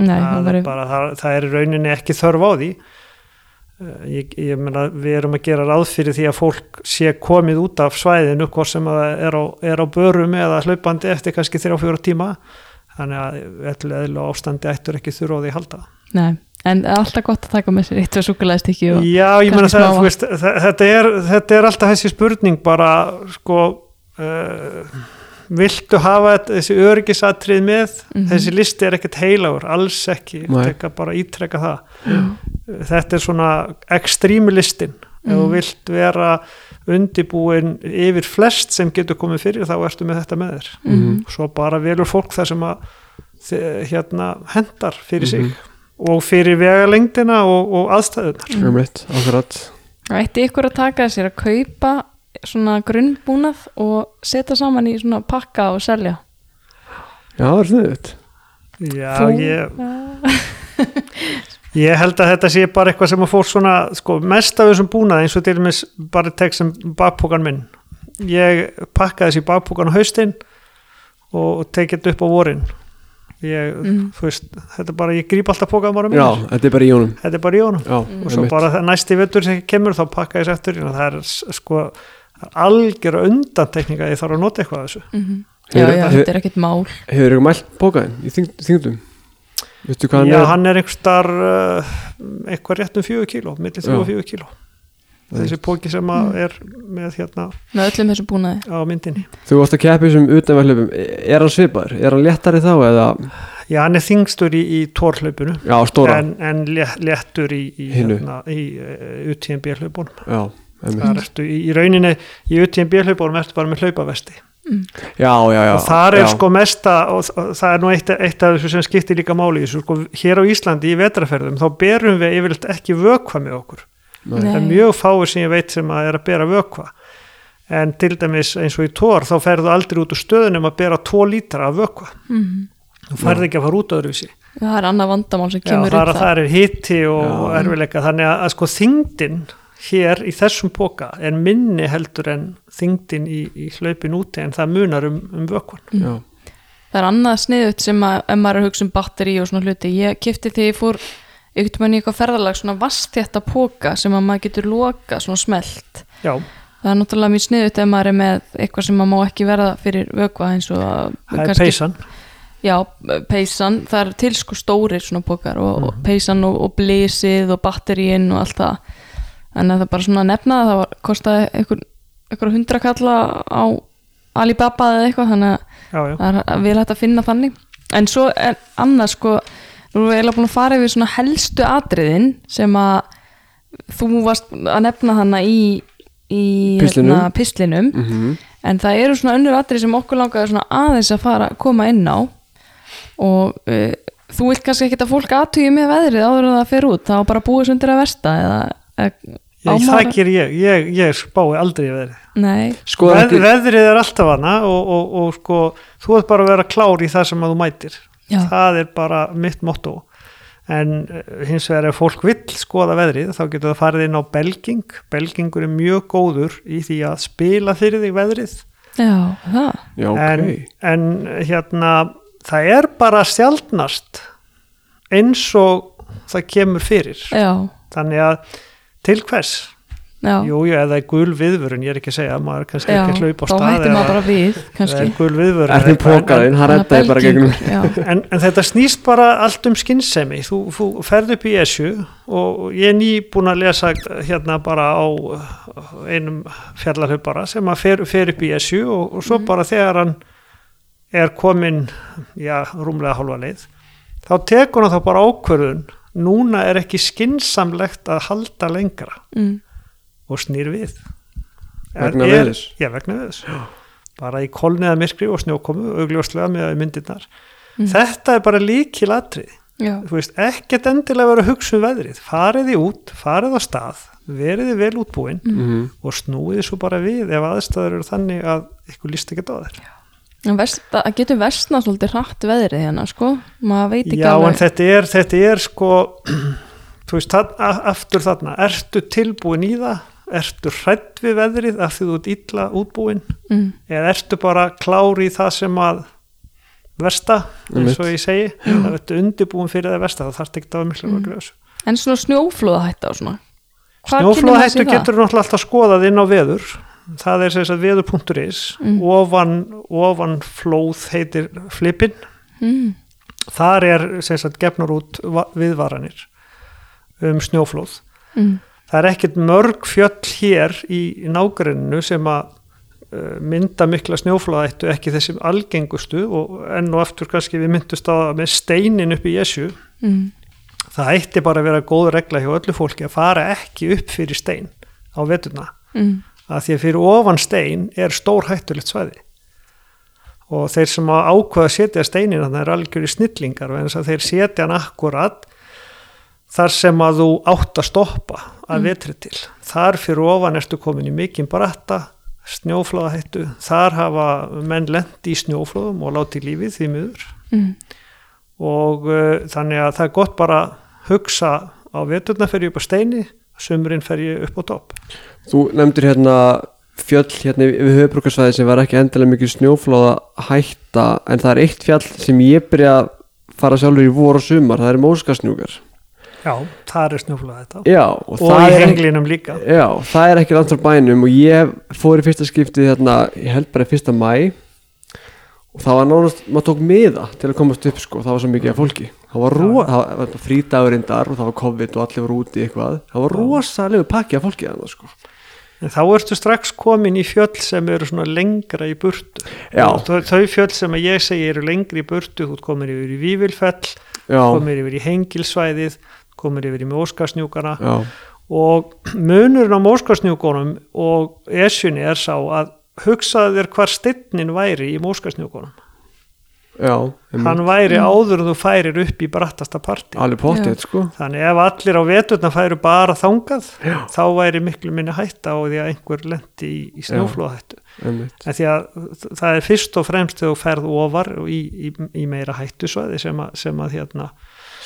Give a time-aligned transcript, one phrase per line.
[0.00, 2.70] Nei, það, það, er bara, það, það er rauninni ekki þörf á því.
[3.80, 7.60] Eh, ég, ég meina við erum að gera ráð fyrir því að fólk sé komið
[7.66, 11.76] út af svæðinu hvort sem er á, er á börum eða hlaupandi eftir kannski þrjá
[11.82, 12.30] fjóra tíma
[12.98, 13.38] þannig að
[13.74, 15.78] öllu eðlu ástandi ættur ekki þurfa á því að halda.
[16.14, 16.30] Nei,
[16.64, 19.68] en er alltaf gott að taka með sér eitt og súkulæðstikki og Já, ég meina
[19.68, 20.26] kannski það, veist,
[20.66, 22.90] þetta, er, þetta er alltaf þessi spurning bara
[23.36, 23.60] sko
[24.18, 25.06] uh,
[25.50, 27.94] viltu hafa þetta- þessi örgisatrið með?
[28.14, 28.26] Mhm.
[28.30, 30.44] þessi listi er ekkert heilagur, alls ekki.
[30.94, 31.78] Bara ítreka það.
[32.90, 33.48] Þetta er svona
[33.90, 34.92] ekstrími listin.
[35.26, 35.50] Ef þú Mhm.
[35.52, 36.28] vilt vera
[36.88, 40.68] undibúin yfir flest sem getur komið fyrir þá ertu með þetta með þér.
[40.84, 41.24] Mhm.
[41.28, 42.76] svo bara velur fólk það sem að
[43.90, 45.52] hérna hendar fyrir sig Mhm.
[46.08, 49.70] og fyrir vegalengdina og, og aðstæðunar um eitt, akkurat.
[50.10, 52.04] Ætti ykkur að taka sér að kaupa
[52.44, 56.18] svona grunnbúnað og setja saman í svona pakka og selja?
[57.38, 58.14] Já, það er sniðut
[58.80, 59.70] Já, Þú- ég,
[61.74, 64.88] ég held að þetta sé bara eitthvað sem að fór svona, sko, mest af þessum
[64.90, 67.62] búnað eins og til dæmis bara tek sem bakpókan minn.
[68.20, 70.34] Ég pakkaði þessi bakpókan á haustinn
[71.32, 72.62] og tekið þetta upp á vorin.
[73.40, 74.10] Ég, Mm.
[74.12, 74.44] þú veist,
[74.76, 76.48] þetta er bara, ég gríp alltaf pókaðum ára Já, mínir.
[76.50, 77.80] þetta er bara í honum Þetta er bara í honum.
[77.86, 78.24] Já, Mm.
[78.26, 78.50] Og svo einmitt.
[78.50, 80.74] bara næsti vettur sem kemur þá pakka ég þessi eftir.
[80.74, 81.20] Það er
[81.52, 81.92] sko
[82.54, 85.02] algjör undantekninga að ég þarf að nota eitthvað af þessu.
[85.12, 88.98] mm já, Hefur- já, þetta er ekkert mál Hefur ykkur mælt bókaðin í hvað
[90.20, 90.48] hann Já, er?
[90.50, 91.94] hann er einhver starf uh,
[92.50, 94.50] eitthvað rétt um fjögur kíló, millir þrjú og fjögur kíló.
[95.30, 96.54] Þessi póki sem að er
[96.90, 97.44] með hérna
[97.78, 99.22] með öllum þessum búnaði á myndinni.
[99.46, 101.94] Þú varst að keppi sem utanverðlöfum Er hann svipaður?
[102.00, 103.04] Er hann léttari þá eða
[103.70, 104.80] Já, hann er þingstur í, í
[105.86, 110.24] stóra en, en lé- léttur í, í, hérna, í uh, UTMB hlaupunum.
[110.26, 110.40] Já,
[110.80, 112.14] Það ertu í, í rauninni
[112.50, 114.34] í UTMB hlaupunum ertu bara með hlaupavesti.
[115.18, 115.74] Já, já, já.
[115.74, 116.30] Og þar er já.
[116.34, 119.66] sko mesta og, það er nú eitt, eitt af þessu sem skiptir líka máli í
[119.66, 123.86] þessu sko, hér á Íslandi í vetraferðum þá berum við yfirleitt ekki vökva með okkur.
[124.20, 124.42] Nei.
[124.44, 126.90] það er mjög fáir sem ég veit sem að er að bera vökva.
[127.70, 130.98] En til dæmis eins og í tór þá ferðu aldrei út úr stöðunum að bera
[131.10, 132.10] 2 lítra af vökva.
[132.28, 132.68] Mm.
[133.10, 134.28] þú ferð ekki að fara út öðruvísi.
[134.58, 138.02] Það er annað vandamál sem kemur það er upp að það er hitti og erfileika
[138.04, 139.40] þannig að, að sko þingdin
[139.88, 142.44] hér í þessum póka er minni heldur en
[142.76, 146.12] þingdin í, í hlaupin úti en það munar um, um vökvan já.
[146.92, 149.64] það er annað sniðut sem að ef maður er að hugsa um batteri og svona
[149.64, 149.92] hluti.
[149.96, 151.00] Ég kifti því ég fór
[151.60, 156.04] ykkur mann í eitthvað ferðalag svona vastjætta póka sem að maður getur loka svona smelt.
[156.22, 156.36] Já,
[156.82, 159.70] það er náttúrulega mjög sniðut ef maður er með eitthvað sem maður má ekki verða
[159.82, 161.96] fyrir vökva eins og að það er kannski- peysan.
[162.60, 162.74] Já,
[163.30, 167.62] peysan, það er til sko stórir svona pókar og, og peysan og, og blísið og
[167.64, 168.98] batteríinn og allt það
[169.54, 171.80] en það er bara svona að nefna það var, kostaði einhver,
[172.30, 173.14] einhver hundra kalla
[173.46, 173.64] á
[174.40, 175.54] Alibaba eða eitthvað þannig
[175.90, 177.56] að það er vel hægt að finna þannig.
[177.98, 181.66] En svo er annað sko nú erum við eiginlega búin að fara yfir svona helstu
[181.66, 183.16] atriðin sem að
[183.98, 185.80] þú varst að nefna hana í,
[186.30, 186.44] í
[186.78, 187.16] Pistlinum.
[187.16, 187.90] Hérna, pistlinum.
[187.90, 191.58] Mm en það eru svona önnur atrið sem okkur langaði svona aðeins að fara að
[191.62, 192.18] koma inn á.
[193.20, 193.92] Og uh,
[194.30, 197.06] þú vilt kannski ekkert að fólk aðtugi með veðrið áður en það fer út.
[197.08, 198.60] Þá bara búið svo undir að versta eða,
[199.00, 202.20] ég, það ger ég, ég, ég spái aldrei í veðrið.
[202.40, 205.58] Nei, sko Veð, veðrið er alltaf hana og, og, og sko,
[206.04, 207.98] þú ert bara að vera klár í það sem að þú mætir.
[208.30, 209.96] já, Það er bara mitt motto.
[210.70, 214.22] En eh, hins vegar ef fólk vill skoða veðrið þá getur það farið inn á
[214.36, 214.84] belging.
[215.10, 218.56] Belgingur er mjög góður í því að spila fyrir því veðrið.
[219.00, 219.10] já,
[219.50, 220.44] það já, ok en,
[220.92, 221.04] en
[221.46, 221.90] hérna
[222.46, 224.18] það er bara sjaldnast
[225.10, 227.18] eins og það kemur fyrir.
[227.34, 227.50] já,
[227.90, 228.58] Þannig að
[229.06, 229.52] til hvers?
[230.20, 232.98] já, Jú, jú, eða er gul viðvörun, ég er ekki að segja, maður kannski já
[233.00, 235.72] ekki að hlaupa á þá stað hættir maður bara við kannski er gul viðvörun.
[235.76, 237.78] er því pókaðinn, hann reddaði bara gegnum já.
[238.04, 240.42] En, en þetta snýst bara allt um skinnsemi.
[240.44, 241.88] Þú, þú ferð upp í ESU
[242.28, 243.94] og ég er nýbúin að lesa
[244.28, 245.46] hérna bara á uh,
[246.04, 246.42] einum
[246.82, 250.14] fjallarhlaupara sem að fer, fer upp í ESU og, og svo bara þegar hann
[251.16, 251.86] er komin,
[252.38, 253.64] já, rúmlega hálfa leið,
[254.28, 255.80] þá tekur hann þá bara ákvörðun.
[256.18, 259.60] Núna er ekki skinsamlegt að halda lengra mm.
[260.30, 260.96] og snýr við.
[261.94, 262.64] Vegna Er- veðurs?
[262.80, 263.44] Já, vegna veðurs.
[264.20, 267.24] Bara í kolniða myrkri og snjókomu, augljóslega með myndirnar.
[267.78, 267.86] Mm.
[267.94, 269.54] Þetta er bara líkil atrið.
[269.80, 272.18] já, Þú veist, ekkert endilega vera að hugsa um veðrið.
[272.20, 275.90] Fariði út, farið á stað, veriði vel útbúin Mhm.
[276.04, 279.80] og snúiði svo bara við ef aðstæður eru þannig að ykkur líst ekki á þér.
[279.80, 279.99] Vest,
[280.44, 284.60] það getur vestna svolítið hratt veðrið hérna sko, maður veit ekki Já, en alveg.
[284.62, 285.90] þetta er, þetta er sko,
[287.10, 287.52] þú veist, það,
[287.92, 290.06] aftur þarna, ertu tilbúin í það?
[290.40, 293.22] Ertu hrætt við veðrið af því þú ert illa útbúin?
[293.50, 296.04] mm, eða ertu bara klári í það sem að
[297.00, 297.40] versta,
[297.74, 298.52] eins og ég segi?
[298.62, 300.28] Það ertu undirbúin fyrir það versta?
[300.28, 301.24] Það þarf ekki að hafa miklu mm.
[301.26, 301.50] gröðs
[301.88, 303.38] En svona snjóflóða hætta og svona.
[304.10, 304.90] Maður snjóflóðahættu það?
[304.90, 306.66] getur náttúrulega alltaf skoðað inn á veður
[307.18, 309.00] það er sagt veður.is Mm.
[309.02, 309.52] ofan,
[309.90, 312.12] ofan flóð heitir flipin
[312.60, 312.94] mm,
[313.50, 316.26] þar er sagt gefnur út va- viðvaranir
[317.22, 318.00] um snjóflóð.
[318.36, 318.58] Mm,
[318.90, 322.46] það er ekkert mörg fjöll hér í nágrenninu sem að
[323.12, 328.32] uh, mynda mikla snjóflóðættu ekki þessi algengustu og enn og aftur kannski við myndust á
[328.36, 329.68] með steinin upp í Jesu
[330.00, 330.30] mm,
[330.94, 334.38] það ætti bara að vera góð regla hjá öllu fólki að fara ekki upp fyrir
[334.38, 334.68] stein
[335.16, 335.68] á veturna.
[335.94, 339.20] Mm, að því að fyrir ofan stein er stór hættulegt svæði.
[340.50, 344.00] Og þeir sem að ákveða að setja steinin þannig er algjör í snillingar en þess
[344.00, 345.46] að þeir setja hann akkurat
[346.50, 349.36] þar sem að þú átt að stoppa að vetri til.
[349.70, 352.08] Þar fyrir ofan ertu komin í mikinn bratta
[352.50, 353.46] snjóflóðahættu.
[353.62, 354.28] Þar hafa
[354.66, 357.26] menn lendi í snjóflóðum og láti lífið því miður.
[357.54, 357.68] Mm,
[358.66, 360.74] og uh, þannig að það er gott bara að
[361.10, 361.52] hugsa
[361.90, 363.22] á veturna ég upp á steini
[363.60, 364.94] sumurinn fer ég upp á topp.
[365.50, 366.36] Þú nefndir hérna
[367.00, 370.16] fjöll hérna við höfbrukarsvæði sem var ekki endilega mikið snjóflóða
[370.50, 373.14] hætta en það er eitt fjall sem ég byrja að
[373.60, 375.78] fara sjálfur í vor og sumar, það er móskarsnjúkar
[376.44, 376.54] já,
[376.88, 377.82] það er snjóflóða þetta.
[377.88, 379.56] Já, og, og í henglinum líka.
[379.64, 383.54] Já, það er ekki langt frá bænum og ég fór í fyrsta skiptið hérna, ég
[383.56, 384.50] held bara fyrsta mæ
[385.70, 388.52] og það var nánast, maður tók miða til að komast upp sko, það var svo
[388.54, 389.10] mikið af fólki.
[389.30, 392.38] Það var, ro, það var, það var frídagurindar og það var COVID og allir voru
[392.42, 392.96] úti eitthvað.
[393.12, 395.10] Það var rosalegu pakki af fólki þannig sko.
[395.80, 399.44] En þá ertu strax komin í fjöll sem eru svona lengra í burtu.
[399.72, 403.14] Þau, þau fjöll sem að ég segi eru lengri í burtu þú ert komin yfir
[403.14, 403.94] í Vívilfell
[404.26, 405.96] Já, komin yfir í Hengilsvæðið
[406.40, 407.78] komin yfir í Móskarsnjúkana
[408.50, 412.74] og munurinn á Móskarsnjúkunum og Esjunni er sá að
[413.04, 415.72] hugsaðu þér hvar steinnin væri í einmitt.
[417.44, 420.16] hann væri áður en þú færir upp í brattasta parti.
[420.80, 421.02] Sko.
[421.18, 423.96] Þannig ef allir á veturna færu bara þangað Já.
[424.14, 427.80] þá væri miklu minni hætta á því að einhver lendi í, í snjóflóðahættu.
[428.00, 428.46] Einmitt.
[428.46, 428.88] en því að
[429.42, 433.20] það er fyrst og fremst þegar þú ferð ofar og í, í, í meira hættusvæði
[433.26, 434.30] sem að, sem að hérna,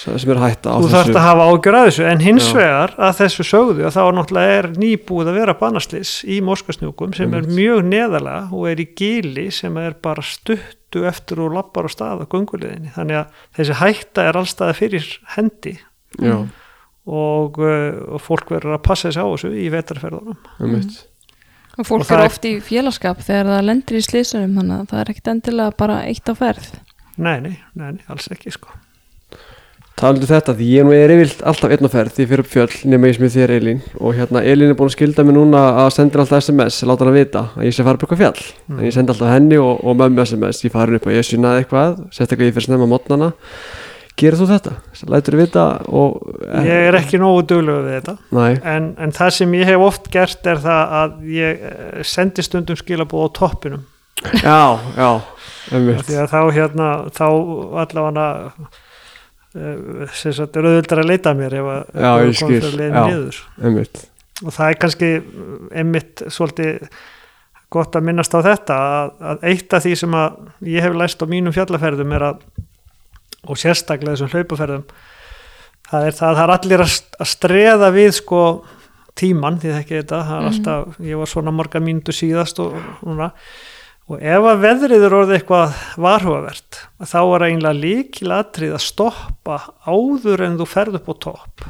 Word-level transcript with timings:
sem 0.04 0.32
er 0.34 0.40
hætta 0.42 0.74
á 0.74 0.78
þú 0.82 0.90
þarfst 0.92 1.16
að 1.16 1.24
hafa 1.24 1.46
ágjör 1.48 1.76
að 1.78 1.86
þessu 1.88 2.06
en 2.08 2.22
hins 2.22 2.48
Já. 2.48 2.56
vegar 2.58 2.94
að 3.06 3.14
þessu 3.20 3.46
sögðu 3.48 3.86
að 3.86 3.94
þá 3.94 4.00
er 4.02 4.16
náttúrulega 4.18 4.58
er 4.58 4.68
nýbúið 4.76 5.30
að 5.30 5.38
vera 5.38 5.54
banaslis 5.60 6.12
í 6.28 6.40
Moskasnjúkum 6.44 7.14
sem 7.16 7.36
er 7.38 7.48
mjög 7.48 7.80
neðalega 7.88 8.42
og 8.52 8.66
er 8.70 8.82
í 8.84 8.88
gili 8.98 9.46
sem 9.54 9.78
er 9.80 9.96
bara 10.04 10.24
stuttu 10.26 11.06
eftir 11.08 11.40
og 11.44 11.56
lappar 11.56 11.88
á 11.88 11.90
stað 11.94 12.24
á 12.24 12.30
gunguliðinni 12.34 12.92
þannig 12.94 13.22
að 13.22 13.40
þessi 13.58 13.80
hætta 13.80 14.28
er 14.28 14.38
allstaða 14.40 14.76
fyrir 14.78 15.08
hendi. 15.38 15.74
Já, 16.20 16.36
og, 17.10 17.58
uh, 17.58 17.98
og 18.14 18.22
fólk 18.22 18.54
verður 18.54 18.76
að 18.76 18.86
passa 18.86 19.10
þessi 19.10 19.24
á 19.24 19.28
þessu 19.32 19.52
í 19.56 19.66
vetarferðunum 19.72 20.38
einmitt. 20.60 21.02
Og 21.74 21.88
fólk 21.88 22.06
Og 22.06 22.14
er 22.14 22.28
oft 22.28 22.46
í 22.46 22.54
félagskap 22.62 23.24
þegar 23.24 23.50
það 23.56 23.68
lendir 23.72 23.98
í 23.98 24.06
slísunum 24.06 24.60
þannig 24.60 24.76
að 24.78 24.88
það 24.92 25.02
er 25.02 25.12
ekkit 25.14 25.32
endilega 25.32 25.76
bara 25.80 26.00
eitt 26.06 26.30
á 26.30 26.34
ferð. 26.38 26.72
Nei, 27.18 27.36
nei, 27.42 27.54
nei, 27.74 27.98
alls 28.10 28.30
ekki 28.30 28.54
sko 28.54 28.70
Talandi 29.94 30.26
um 30.26 30.30
þetta, 30.32 30.56
því 30.58 30.68
ég 30.74 30.86
nú 30.86 30.92
er 30.96 31.12
yfirlt 31.14 31.42
alltaf 31.46 31.70
einn 31.70 31.86
á 31.86 31.90
ferð 31.92 32.16
því 32.16 32.24
ég 32.24 32.30
fyrir 32.32 32.42
upp 32.42 32.50
fjöll 32.50 32.78
nema 32.90 33.10
ég 33.10 33.14
sem 33.14 33.28
þér 33.30 33.52
Elín. 33.54 33.80
Og 34.00 34.16
hérna 34.18 34.42
Elín 34.42 34.72
er 34.72 34.78
búin 34.78 34.90
að 34.90 34.96
skilda 34.96 35.24
mig 35.24 35.36
núna 35.36 35.60
að 35.84 35.92
senda 35.94 36.18
alltaf 36.24 36.42
SMS, 36.42 36.80
láta 36.82 37.06
hann 37.06 37.12
að 37.12 37.20
vita 37.20 37.44
að 37.54 37.68
ég 37.68 37.76
sé 37.76 37.84
að 37.84 37.88
fara 37.88 38.00
upp 38.00 38.06
eitthvað 38.08 38.22
fjall. 38.24 38.44
Mm. 38.66 38.80
en 38.80 38.88
ég 38.88 38.96
sendi 38.96 39.14
alltaf 39.14 39.30
henni 39.30 39.60
og, 39.62 39.84
og 39.86 39.98
mömmu 40.02 40.26
SMS 40.26 40.66
ég 40.66 40.74
farin 40.74 40.98
upp 40.98 41.06
og 41.06 41.14
ég 41.14 41.28
synaði 41.28 41.62
eitthvað, 41.62 42.02
sérstaklega 42.10 42.50
ég 42.50 42.58
fyrir 42.58 42.68
snemma 42.72 42.90
mótnana 42.90 43.30
Gerir 44.14 44.38
þú 44.38 44.46
þetta? 44.46 44.72
Lætur 45.10 45.34
þú 45.34 45.38
vita 45.40 45.62
og 45.90 46.26
ég 46.62 46.84
er 46.88 46.94
ekki 47.00 47.18
nógu 47.18 47.40
duglegu 47.50 47.82
við 47.82 47.96
þetta. 47.96 48.12
En, 48.70 48.92
en 49.02 49.14
það 49.14 49.32
sem 49.34 49.56
ég 49.58 49.70
hef 49.72 49.82
oft 49.82 50.06
gert 50.14 50.46
er 50.46 50.60
það 50.62 50.92
að 51.00 51.16
ég 51.34 51.64
eh, 51.70 52.04
sendi 52.06 52.44
stundum 52.46 52.78
skilabóð 52.78 53.26
á 53.26 53.28
toppinum. 53.40 53.82
Já, 54.38 54.78
já, 54.94 55.10
þá 56.30 56.40
hérna 56.54 56.92
þá 57.10 57.26
sem 59.54 60.32
sagt 60.34 60.56
er 60.58 60.66
auðvöldar 60.66 61.02
að 61.04 61.10
leita 61.12 61.30
að 61.32 61.40
mér 61.42 61.54
ef 61.60 61.68
að 61.70 61.82
ég 62.02 62.64
að 62.68 62.78
leiðin 62.80 62.96
niður. 63.08 63.40
einmitt. 63.62 64.00
Og 64.44 64.50
það 64.56 64.68
er 64.72 64.78
kannski 64.82 65.10
einmitt 65.78 66.22
svolítið 66.34 66.88
gott 67.74 67.96
að 67.98 68.06
minnast 68.06 68.34
á 68.34 68.40
þetta 68.42 68.74
að, 68.78 69.12
að 69.30 69.44
eitt 69.50 69.74
af 69.78 69.82
því 69.86 69.92
sem 69.98 70.14
að 70.18 70.38
ég 70.74 70.82
hef 70.86 70.94
læst 70.98 71.22
á 71.22 71.26
mínum 71.30 71.54
fjallaferðum 71.54 72.12
er 72.18 72.26
að 72.32 72.42
og 73.44 73.58
sérstaklega 73.60 74.14
þessum 74.16 74.32
hlaupaferðum 74.34 74.84
það 75.90 76.06
er 76.08 76.14
það 76.18 76.28
að 76.30 76.38
það 76.38 76.44
er 76.48 76.52
allir 76.56 76.82
að 76.84 76.92
st- 76.94 77.18
að 77.20 77.30
streða 77.34 77.90
við 77.94 78.10
sko 78.18 78.42
tíman 79.14 79.58
því 79.62 79.70
það 79.70 79.80
ekki 79.84 79.98
þetta, 80.00 80.20
það 80.24 80.34
er 80.34 80.44
Mhm. 80.44 80.50
alltaf 80.50 81.00
ég 81.10 81.18
var 81.20 81.30
svona 81.30 81.52
marga 81.54 81.80
mínútu 81.84 82.14
síðast 82.16 82.58
og, 82.64 82.74
núna, 83.06 83.30
og 84.04 84.20
ef 84.20 84.46
að 84.50 84.60
veðrið 84.66 85.06
er 85.06 85.14
orðið 85.16 85.38
eitthvað 85.38 85.78
varhugavert 86.04 86.80
þá 87.08 87.18
er 87.22 87.44
eiginlega 87.46 87.80
líkilatrið 87.80 88.74
að 88.76 88.84
stoppa 88.84 89.58
áður 89.88 90.44
en 90.44 90.58
þú 90.60 90.66
ferð 90.68 90.98
upp 91.00 91.08
á 91.08 91.14
topp 91.28 91.64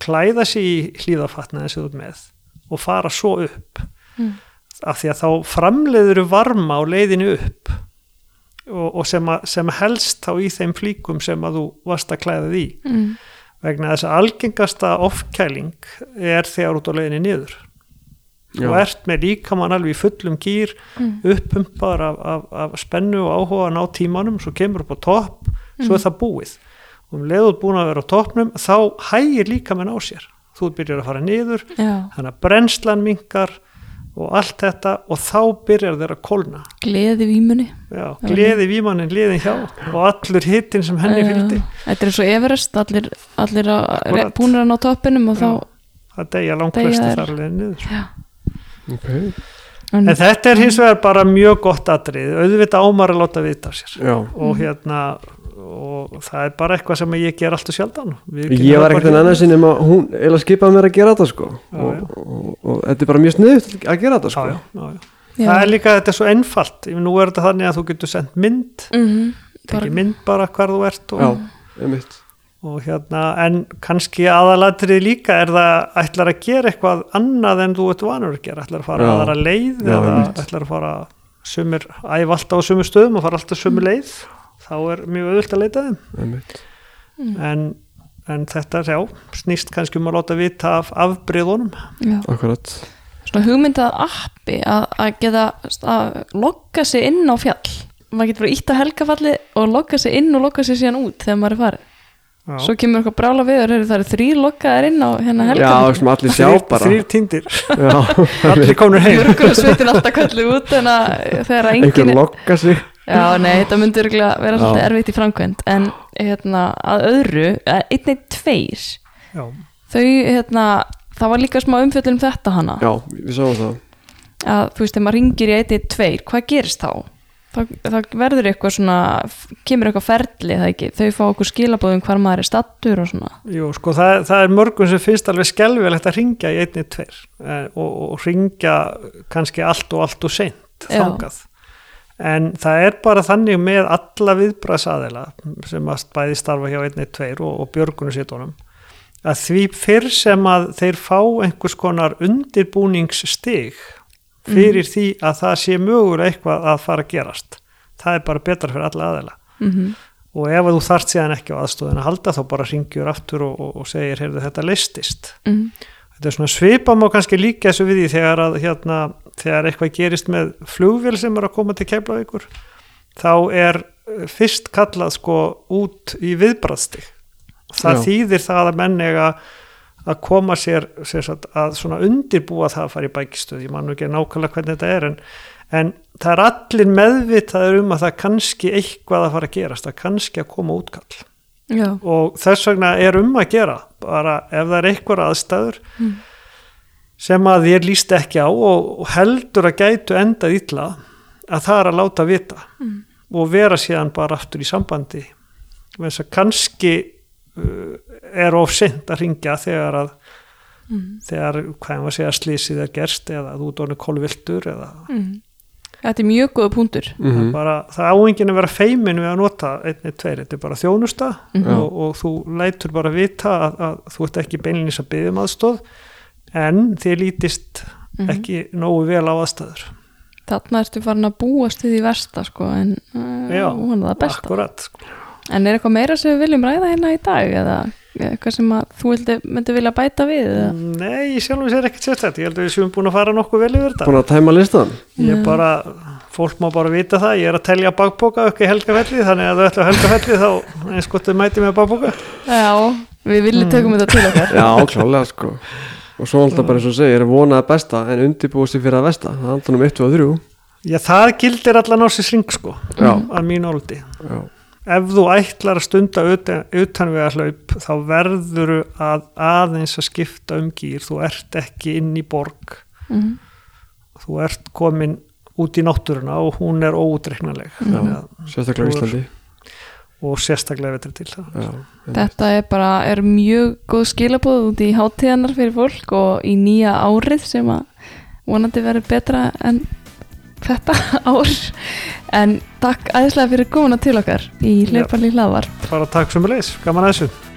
klæða 0.00 0.46
sig 0.48 0.64
í 0.64 0.76
hlýðafatnaði 1.02 1.68
sem 1.72 1.82
þú 1.82 1.88
ert 1.90 1.98
með 2.00 2.24
og 2.68 2.80
fara 2.80 3.12
svo 3.12 3.36
upp 3.44 3.84
Mm. 4.18 4.32
af 4.82 4.98
því 4.98 5.10
að 5.12 5.20
þá 5.20 5.28
framleiður 5.46 6.18
varma 6.26 6.78
á 6.78 6.82
leiðinu 6.90 7.28
upp 7.36 7.70
og, 8.66 8.88
og 8.98 9.06
sem, 9.06 9.28
að, 9.30 9.44
sem 9.46 9.70
helst 9.78 10.24
þá 10.26 10.32
í 10.42 10.48
þeim 10.50 10.72
flíkum 10.74 11.20
sem 11.22 11.44
að 11.46 11.58
þú 11.60 11.62
varst 11.86 12.10
að 12.10 12.20
klæða 12.24 12.48
því 12.50 12.64
mm. 12.82 13.04
vegna 13.62 13.92
þess 13.92 14.08
að 14.08 14.16
algengasta 14.18 14.90
ofkæling 15.06 15.88
er 16.18 16.50
þegar 16.50 16.80
út 16.80 16.90
á 16.90 16.92
leiðinu 16.98 17.20
niður 17.28 17.54
Já, 18.56 18.64
og 18.70 18.76
ert 18.80 19.02
með 19.10 19.24
líkamann 19.26 19.74
alveg 19.76 19.92
í 19.92 19.98
fullum 19.98 20.38
gýr 20.40 20.70
Mm. 20.98 21.20
uppumpar 21.24 22.00
af, 22.00 22.16
af, 22.24 22.42
af 22.52 22.78
spennu 22.80 23.20
og 23.26 23.34
áhuga 23.48 23.68
ná 23.76 23.82
tímanum, 23.92 24.38
svo 24.40 24.52
kemur 24.56 24.80
upp 24.86 24.94
á 24.96 24.98
topp 25.04 25.48
svo 25.84 25.94
er 25.94 26.00
það 26.06 26.16
búið. 26.22 26.56
Og 27.12 27.20
um 27.20 27.28
leiður 27.28 27.58
búin 27.60 27.76
að 27.80 27.90
vera 27.92 28.02
á 28.02 28.10
toppnum 28.10 28.50
þá 28.56 28.76
hægir 29.12 29.48
líkamann 29.52 29.92
á 29.92 29.96
sér. 30.00 30.24
Þú 30.58 30.72
byrjar 30.74 31.00
að 31.04 31.04
fara 31.06 31.20
niður 31.22 31.62
Já, 31.76 32.08
þannig 32.16 32.32
að 32.32 32.40
brennslan 32.42 33.02
minkar 33.04 33.52
og 34.18 34.32
allt 34.34 34.56
þetta 34.58 34.92
og 35.06 35.18
þá 35.22 35.40
byrjar 35.68 35.94
þeir 36.00 36.12
að 36.16 36.22
kolna 36.26 36.62
gleði 36.82 37.26
vímunni. 37.30 37.68
Já, 37.94 38.16
gleði 38.24 38.66
vímannin 38.66 39.12
liðin 39.14 39.38
hjá 39.44 39.52
og 39.92 40.00
allur 40.08 40.42
hittin 40.48 40.82
sem 40.82 40.98
henni 40.98 41.22
fylgdi. 41.22 41.60
Þetta 41.84 42.06
er 42.08 42.10
svo 42.16 42.24
Everest, 42.26 42.74
allir, 42.80 43.06
allir 43.38 43.70
búnir 44.34 44.64
að 44.64 44.70
ná 44.72 44.76
toppinum 44.82 45.28
og 45.30 45.38
þá 45.38 45.50
það 46.16 46.30
degja 46.34 46.56
langt 46.58 46.74
þeir. 46.74 46.98
þar 47.14 47.30
leiðin 47.36 47.58
niður 47.60 47.86
já, 47.86 48.02
ok. 48.96 49.08
En, 49.88 50.04
en 50.04 50.16
þetta 50.18 50.52
er 50.52 50.60
hins 50.60 50.76
vegar 50.76 50.98
bara 51.00 51.24
mjög 51.24 51.62
gott 51.64 51.88
atrið 51.88 52.34
auðvitað 52.42 52.88
ámar 52.88 53.14
að 53.14 53.20
láta 53.22 53.42
vita 53.44 53.72
sér. 53.72 53.94
Já, 54.04 54.16
og 54.20 54.58
hérna 54.58 55.02
og 55.58 56.20
það 56.24 56.44
er 56.44 56.52
bara 56.58 56.76
eitthvað 56.76 57.00
sem 57.00 57.16
ég 57.18 57.36
ger 57.38 57.56
alltaf 57.56 57.76
sjaldan. 57.76 58.14
Við 58.30 58.52
ég 58.62 58.82
var 58.82 58.94
ekkert 58.94 59.10
en 59.10 59.18
annað 59.22 59.38
sinni 59.40 59.56
að 59.58 59.80
hún 59.88 60.04
eða 60.14 60.40
skipaði 60.44 60.76
mér 60.76 60.88
að 60.88 60.94
gera 60.98 61.14
þetta 61.14 61.28
sko. 61.32 61.48
Já, 61.56 61.80
og, 61.80 61.90
já. 61.96 62.04
og, 62.22 62.52
og, 62.62 62.78
þetta 62.84 63.04
er 63.04 63.10
bara 63.12 63.24
mjög 63.24 63.36
sniðut 63.36 63.74
að 63.78 64.04
gera 64.04 64.20
þetta 64.20 64.34
sko. 64.34 64.46
Já, 64.46 64.54
já, 64.54 64.84
já. 64.84 65.10
já. 65.32 65.42
það 65.42 65.64
er 65.64 65.72
líka, 65.72 65.96
þetta 65.98 66.12
er 66.12 66.18
svo 66.20 66.30
einfalt. 66.34 66.92
Nú 67.08 67.16
er 67.18 67.32
þetta 67.32 67.46
þannig 67.48 67.70
að 67.70 67.80
þú 67.80 67.86
getur 67.90 68.12
sendt 68.14 68.40
mynd. 68.46 68.88
Mhm, 68.92 69.34
bara, 69.64 69.74
tekið 69.74 69.98
mynd 70.00 70.24
bara 70.28 70.48
hvar 70.52 70.74
þú 70.76 70.80
ert 70.92 71.16
og, 71.16 71.24
Já, 71.24 71.30
einmitt 71.82 72.22
og 72.66 72.80
hérna, 72.82 73.20
en 73.38 73.60
kannski 73.84 74.24
aðalatrið 74.26 75.04
líka 75.04 75.36
er 75.44 75.52
það 75.54 75.98
ætlar 76.02 76.30
að 76.32 76.40
gera 76.42 76.70
eitthvað 76.72 77.04
annað 77.14 77.60
en 77.62 77.74
þú 77.78 77.84
ert 77.92 78.02
vanur 78.02 78.32
að 78.34 78.40
gera? 78.48 78.64
Ætlar 78.66 78.82
að 78.82 78.88
fara 78.88 79.04
Já. 79.06 79.10
aðra 79.14 79.34
leið 79.38 79.82
Já, 79.84 79.90
eða 79.92 80.08
einmitt. 80.12 80.40
ætlar 80.42 80.64
að 80.64 80.72
fara 80.72 80.90
sumir, 81.46 81.84
æfa 82.02 82.34
alltaf 82.34 82.58
á 82.58 82.62
sumur 82.66 82.88
stöðum 82.88 83.18
og 83.20 83.24
fara 83.28 83.38
alltaf 83.38 83.60
sumur 83.60 83.86
leið? 83.86 84.10
Þá 84.66 84.74
er 84.90 85.02
mjög 85.06 85.28
auðvöld 85.30 85.54
að 85.54 85.62
leita 85.62 85.84
þeim. 85.86 85.98
Einmitt. 86.18 86.56
En, 87.18 87.62
en 88.26 88.46
þetta, 88.50 88.82
já, 88.90 88.98
snýst 89.38 89.70
kannski 89.74 90.00
um 90.00 90.10
að 90.10 90.18
láta 90.18 90.36
vita 90.38 90.72
af 90.80 90.90
afbreyðunum 90.98 91.70
já. 92.02 92.16
Akkurat. 92.26 92.72
Svona 93.28 93.44
hugmyndað 93.46 94.00
appi 94.02 94.58
að, 94.66 94.88
að 94.98 95.12
geta 95.22 95.44
að 95.94 96.18
logga 96.34 96.82
sig 96.88 97.06
inn 97.06 97.22
á 97.30 97.38
fjall. 97.38 97.76
Maður 98.10 98.32
getur 98.32 98.46
bara 98.46 98.52
ítt 98.56 98.74
á 98.74 98.80
helgafalli 98.80 99.36
og 99.60 99.70
logga 99.70 100.00
sig 100.00 100.18
inn 100.18 100.34
og 100.34 100.42
logga 100.48 100.66
sig 100.66 100.80
síðan 100.80 100.98
út 101.04 101.22
þegar 101.22 101.38
maður 101.38 101.54
er 101.54 101.62
farið 101.62 101.86
Já. 102.48 102.56
svo 102.64 102.74
kemur 102.80 103.02
eitthvað 103.02 103.16
brála 103.18 103.44
við 103.44 103.58
og 103.60 103.72
það 103.84 103.94
eru 103.98 104.06
þrýr 104.08 104.38
loggaðir 104.40 104.86
inn 104.88 105.02
á 105.04 105.10
hérna 105.20 105.44
Já, 105.44 105.48
helgafalli 105.50 105.98
sem 105.98 106.08
allir 106.12 106.32
sjá 106.32 106.46
bara. 106.70 106.86
þrír 106.88 107.02
týndir, 107.12 107.48
Já, 107.68 107.96
allir 108.54 108.78
komnir 108.78 109.04
heim. 109.04 109.18
Björgunarsveitin 109.18 109.90
alltaf 109.92 110.14
kallið 110.16 110.52
út 110.54 110.72
en 110.78 110.88
þegar 111.44 111.68
einhver 111.74 112.00
enginn 112.00 112.14
lokka 112.16 112.56
sig. 112.56 112.80
Já, 113.08 113.24
nei, 113.40 113.52
þetta 113.62 113.78
örugglega 114.00 114.30
vera 114.40 114.56
Já. 114.56 114.62
svolítið 114.62 114.86
erfitt 114.86 115.10
í 115.12 115.16
framkvæmt 115.16 115.66
en 115.74 115.90
hérna, 116.16 116.62
að 116.94 117.04
öðru, 117.10 117.44
einnig 117.68 118.24
tveir 118.32 118.86
já, 119.36 119.44
þau, 119.92 120.08
hérna, 120.08 120.64
það 121.20 121.32
var 121.34 121.44
líka 121.44 121.62
smá 121.64 121.78
umfjöllum 121.82 122.16
um 122.16 122.24
þetta 122.24 122.56
hana 122.56 122.78
Já, 122.84 122.90
við 123.12 123.30
sáum 123.38 123.54
það. 123.60 123.78
Að 124.48 124.64
þú 124.72 124.84
veist, 124.84 124.96
þegar 124.96 125.06
maður 125.06 125.18
ringir 125.18 125.52
í 125.52 125.56
einnig 125.60 125.88
tveir 125.92 126.24
hvað 126.28 126.48
gerist 126.52 126.84
þá? 126.84 126.92
Það, 127.48 127.70
það 127.80 128.14
verður 128.20 128.46
eitthvað 128.50 128.74
svona, 128.76 128.96
kemur 129.68 129.88
eitthvað 129.88 130.04
ferli 130.04 130.56
það 130.60 130.70
ekki, 130.72 130.88
þau 130.98 131.06
fá 131.16 131.22
okkur 131.30 131.48
skilabóðum 131.48 132.02
hvar 132.04 132.20
maður 132.20 132.42
er 132.42 132.48
stattur 132.50 133.00
og 133.00 133.08
svona. 133.08 133.30
Jú, 133.48 133.70
sko 133.76 133.94
það, 133.96 134.14
það 134.28 134.44
er 134.44 134.54
mörgum 134.58 134.90
sem 134.90 135.00
finnst 135.00 135.30
alveg 135.32 135.48
skelvilegt 135.48 136.08
að 136.10 136.18
ringja 136.18 136.52
í 136.52 136.60
einni 136.60 136.84
tveir 136.92 137.20
eh, 137.40 137.66
og, 137.72 137.90
og 138.04 138.26
ringja 138.26 138.74
kannski 139.32 139.64
allt 139.64 139.96
og 139.96 140.04
allt 140.04 140.28
og 140.28 140.34
seint 140.34 140.88
Já. 140.90 141.00
þangað. 141.00 141.42
En 142.28 142.52
það 142.58 142.84
er 142.84 142.96
bara 143.02 143.24
þannig 143.24 143.60
með 143.62 143.88
alla 143.96 144.38
viðbrasaðila 144.42 145.26
sem 145.70 145.92
að 145.92 146.08
bæði 146.18 146.40
starfa 146.42 146.72
hjá 146.72 146.80
einni 146.82 147.06
tveir 147.16 147.40
og, 147.40 147.62
og 147.64 147.70
björgunarsítunum 147.76 148.56
að 149.26 149.40
því 149.42 149.62
fyrr 149.74 150.08
sem 150.14 150.44
að 150.46 150.68
þeir 150.78 150.98
fá 151.00 151.18
einhvers 151.44 151.74
konar 151.78 152.14
undirbúningsstig 152.22 153.78
fyrir 154.46 154.86
því 154.86 155.06
að 155.24 155.40
það 155.40 155.56
sé 155.64 155.78
mögulega 155.82 156.30
eitthvað 156.30 156.68
að 156.72 156.84
fara 156.84 157.04
að 157.04 157.10
gerast. 157.14 157.58
Það 157.98 158.14
er 158.14 158.22
bara 158.28 158.44
betra 158.46 158.72
fyrir 158.72 158.90
alla 158.90 159.10
aðeila 159.10 159.34
mm 159.58 159.96
og 160.38 160.48
ef 160.52 160.68
þú 160.68 160.80
þart 160.84 161.12
síðan 161.12 161.34
ekki 161.36 161.54
á 161.56 161.60
aðstóðin 161.62 162.00
að 162.00 162.08
halda 162.08 162.34
þá 162.36 162.40
bara 162.50 162.66
ringjur 162.68 163.10
aftur 163.10 163.44
og, 163.46 163.54
og, 163.58 163.76
og 163.80 163.88
segir 163.88 164.22
heyrðu 164.22 164.42
þetta 164.44 164.64
leistist 164.66 165.30
mm. 165.48 165.60
þetta 166.16 166.30
er 166.30 166.36
svona 166.36 166.52
svipa 166.52 166.96
má 166.98 167.06
kannski 167.12 167.38
líka 167.40 167.70
þessu 167.70 167.86
við 167.88 168.02
því 168.02 168.08
þegar 168.14 168.42
að 168.44 168.58
hérna, 168.64 168.98
þegar 169.40 169.70
eitthvað 169.70 169.94
gerist 169.98 170.32
með 170.32 170.50
flugvél 170.76 171.14
sem 171.20 171.38
er 171.38 171.48
að 171.48 171.54
koma 171.56 171.76
til 171.78 171.88
Keflavíkur 171.90 172.48
þá 173.18 173.32
er 173.56 173.80
eh, 173.82 174.26
fyrst 174.30 174.68
kallað 174.74 175.16
sko 175.16 175.38
út 175.80 176.18
í 176.20 176.34
viðbraðstig 176.38 177.08
það 177.72 177.96
Já. 177.96 178.04
þýðir 178.04 178.44
það 178.44 178.72
að 178.72 178.82
menn 178.82 179.00
eiga 179.00 179.30
að 180.06 180.20
koma 180.24 180.54
sér 180.56 180.86
sagt, 181.04 181.46
að 181.54 181.74
svona 181.76 181.98
undirbúa 182.04 182.68
það 182.72 182.84
að 182.84 182.92
fara 182.94 183.08
í 183.08 183.14
bækistöð 183.18 183.64
ég 183.66 183.70
man 183.74 183.86
nú 183.86 183.92
ekki 183.96 184.08
nákvæmlega 184.08 184.54
hvernig 184.54 184.76
þetta 184.78 184.92
er 184.96 185.04
en, 185.08 185.16
en 185.80 185.90
það 186.22 186.32
er 186.32 186.42
allir 186.44 186.92
meðvitaður 186.98 187.80
um 187.82 187.92
að 187.92 188.04
það 188.04 188.08
er 188.12 188.16
kannski 188.22 188.70
eitthvað 188.78 189.26
að 189.26 189.32
fara 189.36 189.48
að 189.50 189.56
gerast, 189.58 189.84
það 189.84 189.92
er 189.94 190.00
kannski 190.02 190.40
að 190.44 190.48
koma 190.54 190.78
útkall 190.78 191.18
Já, 191.68 191.88
og 192.00 192.38
þess 192.40 192.64
vegna 192.70 192.94
er 193.04 193.18
um 193.20 193.34
að 193.36 193.50
gera 193.52 193.74
bara 194.00 194.38
ef 194.48 194.70
það 194.70 194.78
er 194.78 194.86
eitthvað 194.92 195.24
aðstæður 195.26 195.80
Mm. 195.98 196.14
sem 197.18 197.44
að 197.50 197.64
þér 197.66 197.84
líst 197.84 198.12
ekki 198.14 198.38
á 198.40 198.48
og, 198.48 199.02
heldur 199.12 199.66
að 199.68 199.76
gætu 199.82 200.14
endað 200.16 200.54
illa 200.54 200.86
að 201.50 201.64
það 201.66 201.80
er 201.82 201.90
að 201.90 201.98
láta 202.00 202.24
vita 202.24 202.56
Mm. 202.80 202.96
og 203.34 203.50
vera 203.52 203.76
síðan 203.76 204.12
bara 204.14 204.36
aftur 204.38 204.60
í 204.60 204.64
sambandi 204.64 205.26
kannski 206.30 206.92
uh, 207.58 207.96
er 208.34 208.54
of 208.54 208.72
sent 208.72 209.10
að 209.10 209.20
ringja 209.24 209.56
þegar 209.56 209.94
að 210.02 210.08
mm. 210.90 211.04
þegar, 211.28 211.60
hvað 211.80 212.00
maður 212.04 212.16
segja, 212.18 212.32
slísið 212.32 212.80
er 212.84 212.92
gerst 212.94 213.30
eða 213.30 213.56
þú 213.60 213.68
dórnir 213.80 213.96
kolviltur 214.06 214.68
eða 214.74 214.90
Mm. 215.08 215.40
Þetta 215.98 216.22
er 216.22 216.26
mjög 216.28 216.50
góða 216.54 216.70
punktur 216.70 217.06
það, 217.18 217.38
er 217.42 217.46
bara, 217.52 217.72
það 217.90 218.08
áengin 218.14 218.50
að 218.52 218.54
vera 218.60 218.68
feimin 218.70 219.18
við 219.18 219.26
að 219.32 219.38
nota 219.40 219.70
einni, 219.82 220.12
tveir, 220.14 220.42
þetta 220.44 220.54
er 220.54 220.60
bara 220.62 220.76
þjónusta 220.78 221.28
Mhm. 221.54 221.72
og, 221.74 221.96
og 222.04 222.12
þú 222.20 222.30
lætur 222.60 222.92
bara 222.94 223.10
vita 223.10 223.50
að, 223.66 223.80
að 223.80 223.96
þú 224.14 224.24
ert 224.28 224.36
ekki 224.44 224.60
beinlinis 224.62 225.00
að 225.02 225.08
byggja 225.10 225.32
um 225.32 225.40
aðstóð 225.42 225.80
en 226.54 226.78
þið 226.96 227.16
lítist 227.18 227.82
Mhm. 228.18 228.30
ekki 228.30 228.60
nógu 228.74 229.06
vel 229.06 229.26
á 229.26 229.34
aðstæður 229.42 229.82
Þarna 230.48 230.80
ertu 230.80 231.02
farin 231.04 231.24
að 231.28 231.34
búast 231.42 231.82
við 231.84 231.98
í 231.98 232.02
versta 232.02 232.44
sko 232.46 232.64
en 232.72 232.94
uh, 233.14 233.50
Já, 233.52 233.66
hún 233.74 233.98
er 234.02 234.06
það 234.14 234.18
besta 234.22 234.40
akkurat 234.46 234.80
sko. 234.86 235.00
En 235.50 235.66
er 235.66 235.76
eitthvað 235.78 235.92
meira 235.92 236.16
sem 236.16 236.30
við 236.32 236.40
viljum 236.46 236.64
ræða 236.64 236.88
hérna 236.94 237.10
í 237.12 237.18
dag 237.22 237.50
eða 237.52 237.76
eitthvað 238.26 238.54
sem 238.58 238.72
að 238.76 238.84
þú 239.00 239.14
myndi 239.44 239.74
vilja 239.76 239.92
bæta 239.96 240.26
við 240.28 240.46
eða? 240.46 240.68
Nei, 241.00 241.34
ég 241.34 241.44
sjálfum 241.44 241.70
sér 241.72 241.88
ekkert 241.88 242.08
sérstætt 242.08 242.40
ég 242.40 242.48
held 242.48 242.58
að 242.58 242.66
við 242.66 242.72
séum 242.74 242.92
búin 242.94 243.10
að 243.10 243.18
fara 243.18 243.34
nokkuð 243.36 243.64
vel 243.64 243.70
yfir 243.74 243.92
þetta. 243.94 244.08
Búin 244.08 244.20
að 244.20 244.30
tæma 244.32 244.54
listan 244.56 244.94
ég 245.24 245.44
bara, 245.46 245.68
fólk 246.34 246.62
má 246.62 246.68
bara 246.74 246.92
vita 246.94 247.20
það. 247.22 247.36
Ég 247.42 247.52
er 247.52 247.58
að 247.60 247.66
telja 247.68 247.94
bakbóka 247.98 248.48
upp 248.50 248.62
í 248.62 248.70
helgafelli 248.70 249.28
þannig 249.28 249.52
að 249.52 249.60
þau 249.60 249.68
ætla 249.68 249.86
á 249.86 249.88
helgafelli 249.92 250.40
þá 250.42 250.50
eins 250.96 251.10
gott 251.12 251.30
þau 251.30 251.38
mæti 251.38 251.64
með 251.64 251.76
bakbóka 251.78 252.12
Já, 252.48 252.74
við 253.28 253.46
viljum 253.48 253.72
tökum 253.72 253.96
þetta 253.98 254.10
til 254.14 254.26
okkar. 254.32 254.58
Já, 254.58 254.68
klálega 254.92 255.30
sko. 255.32 255.54
Og 256.18 256.26
svo 256.26 256.42
alltaf 256.42 256.66
bara 256.66 256.80
eins 256.80 256.86
og 256.90 256.96
segir, 256.98 257.22
vonaði 257.28 257.66
besta 257.68 258.02
en 258.10 258.24
undirbúið 258.24 258.72
sér 258.72 258.82
fyrir 258.82 258.98
að 258.98 259.04
vesta 259.06 259.32
Það 259.36 259.48
er 259.48 259.52
alltaf 259.54 259.76
um 259.76 259.84
1 259.86 260.00
og 260.02 260.14
3 260.16 260.30
Já, 260.88 260.98
það 261.02 261.32
gildir 261.42 261.78
allan 261.78 262.06
á 262.06 262.08
sér 262.10 262.26
ring 262.32 262.54
sko 262.54 262.74
Já, 262.98 263.12
að 263.14 263.46
mín 263.46 263.66
áldi 263.68 263.98
já, 264.00 264.38
ef 264.96 265.08
þú 265.12 265.24
ætlar 265.34 265.78
að 265.80 265.84
stunda 265.86 266.24
utan, 266.32 266.64
utan 266.72 267.12
við 267.14 267.24
að 267.26 267.36
hlaup 267.38 267.74
þá 267.84 267.90
verður 268.08 268.72
að 269.04 269.24
aðeins 269.48 269.96
að 270.00 270.06
skipta 270.08 270.58
um 270.62 270.70
gýr 270.72 271.04
þú 271.04 271.20
ert 271.28 271.58
ekki 271.60 271.96
inn 272.00 272.14
í 272.16 272.24
borg. 272.24 272.78
Mhm. 273.08 273.38
þú 274.18 274.40
ert 274.42 274.72
komin 274.74 275.12
út 275.58 275.78
í 275.78 275.82
náttúruna 275.86 276.40
og 276.42 276.56
hún 276.58 276.82
er 276.82 276.94
óútreiknanleg. 276.98 277.70
Þannig 277.78 278.16
að- 278.16 278.48
sérstaklega 278.50 278.88
á 278.88 278.92
Íslandi. 278.94 279.20
Og 280.20 280.38
sérstaklega 280.42 280.96
veitur 280.98 281.12
til 281.14 281.26
það 281.26 281.46
Já, 281.54 281.70
Þetta 282.12 282.46
er 282.56 282.62
bara, 282.70 283.04
er 283.06 283.22
mjög 283.22 283.76
góð 283.86 284.04
skilabóð 284.10 284.72
út 284.72 284.80
í 284.82 284.90
hátíðanar 284.94 285.54
fyrir 285.54 285.72
fólk 285.72 286.12
og 286.12 286.42
í 286.42 286.56
nýja 286.58 286.96
árið 286.98 287.44
sem 287.46 287.66
að 287.66 287.84
vonandi 288.48 288.82
verður 288.82 289.06
betra 289.08 289.52
en 289.60 289.80
þetta 290.66 290.96
ár. 291.32 291.52
En 292.38 292.58
takk 292.82 293.10
aðeinslega 293.16 293.52
fyrir 293.54 293.70
komuna 293.72 293.98
til 294.02 294.16
okkar 294.20 294.44
í 294.60 294.74
hlaupalí 294.90 295.32
hlaðvar 295.32 295.68
bara 295.88 296.08
takk 296.10 296.32
sem 296.34 296.44
leis, 296.50 296.74
gaman 296.84 297.08
að 297.08 297.14
þessu 297.14 297.47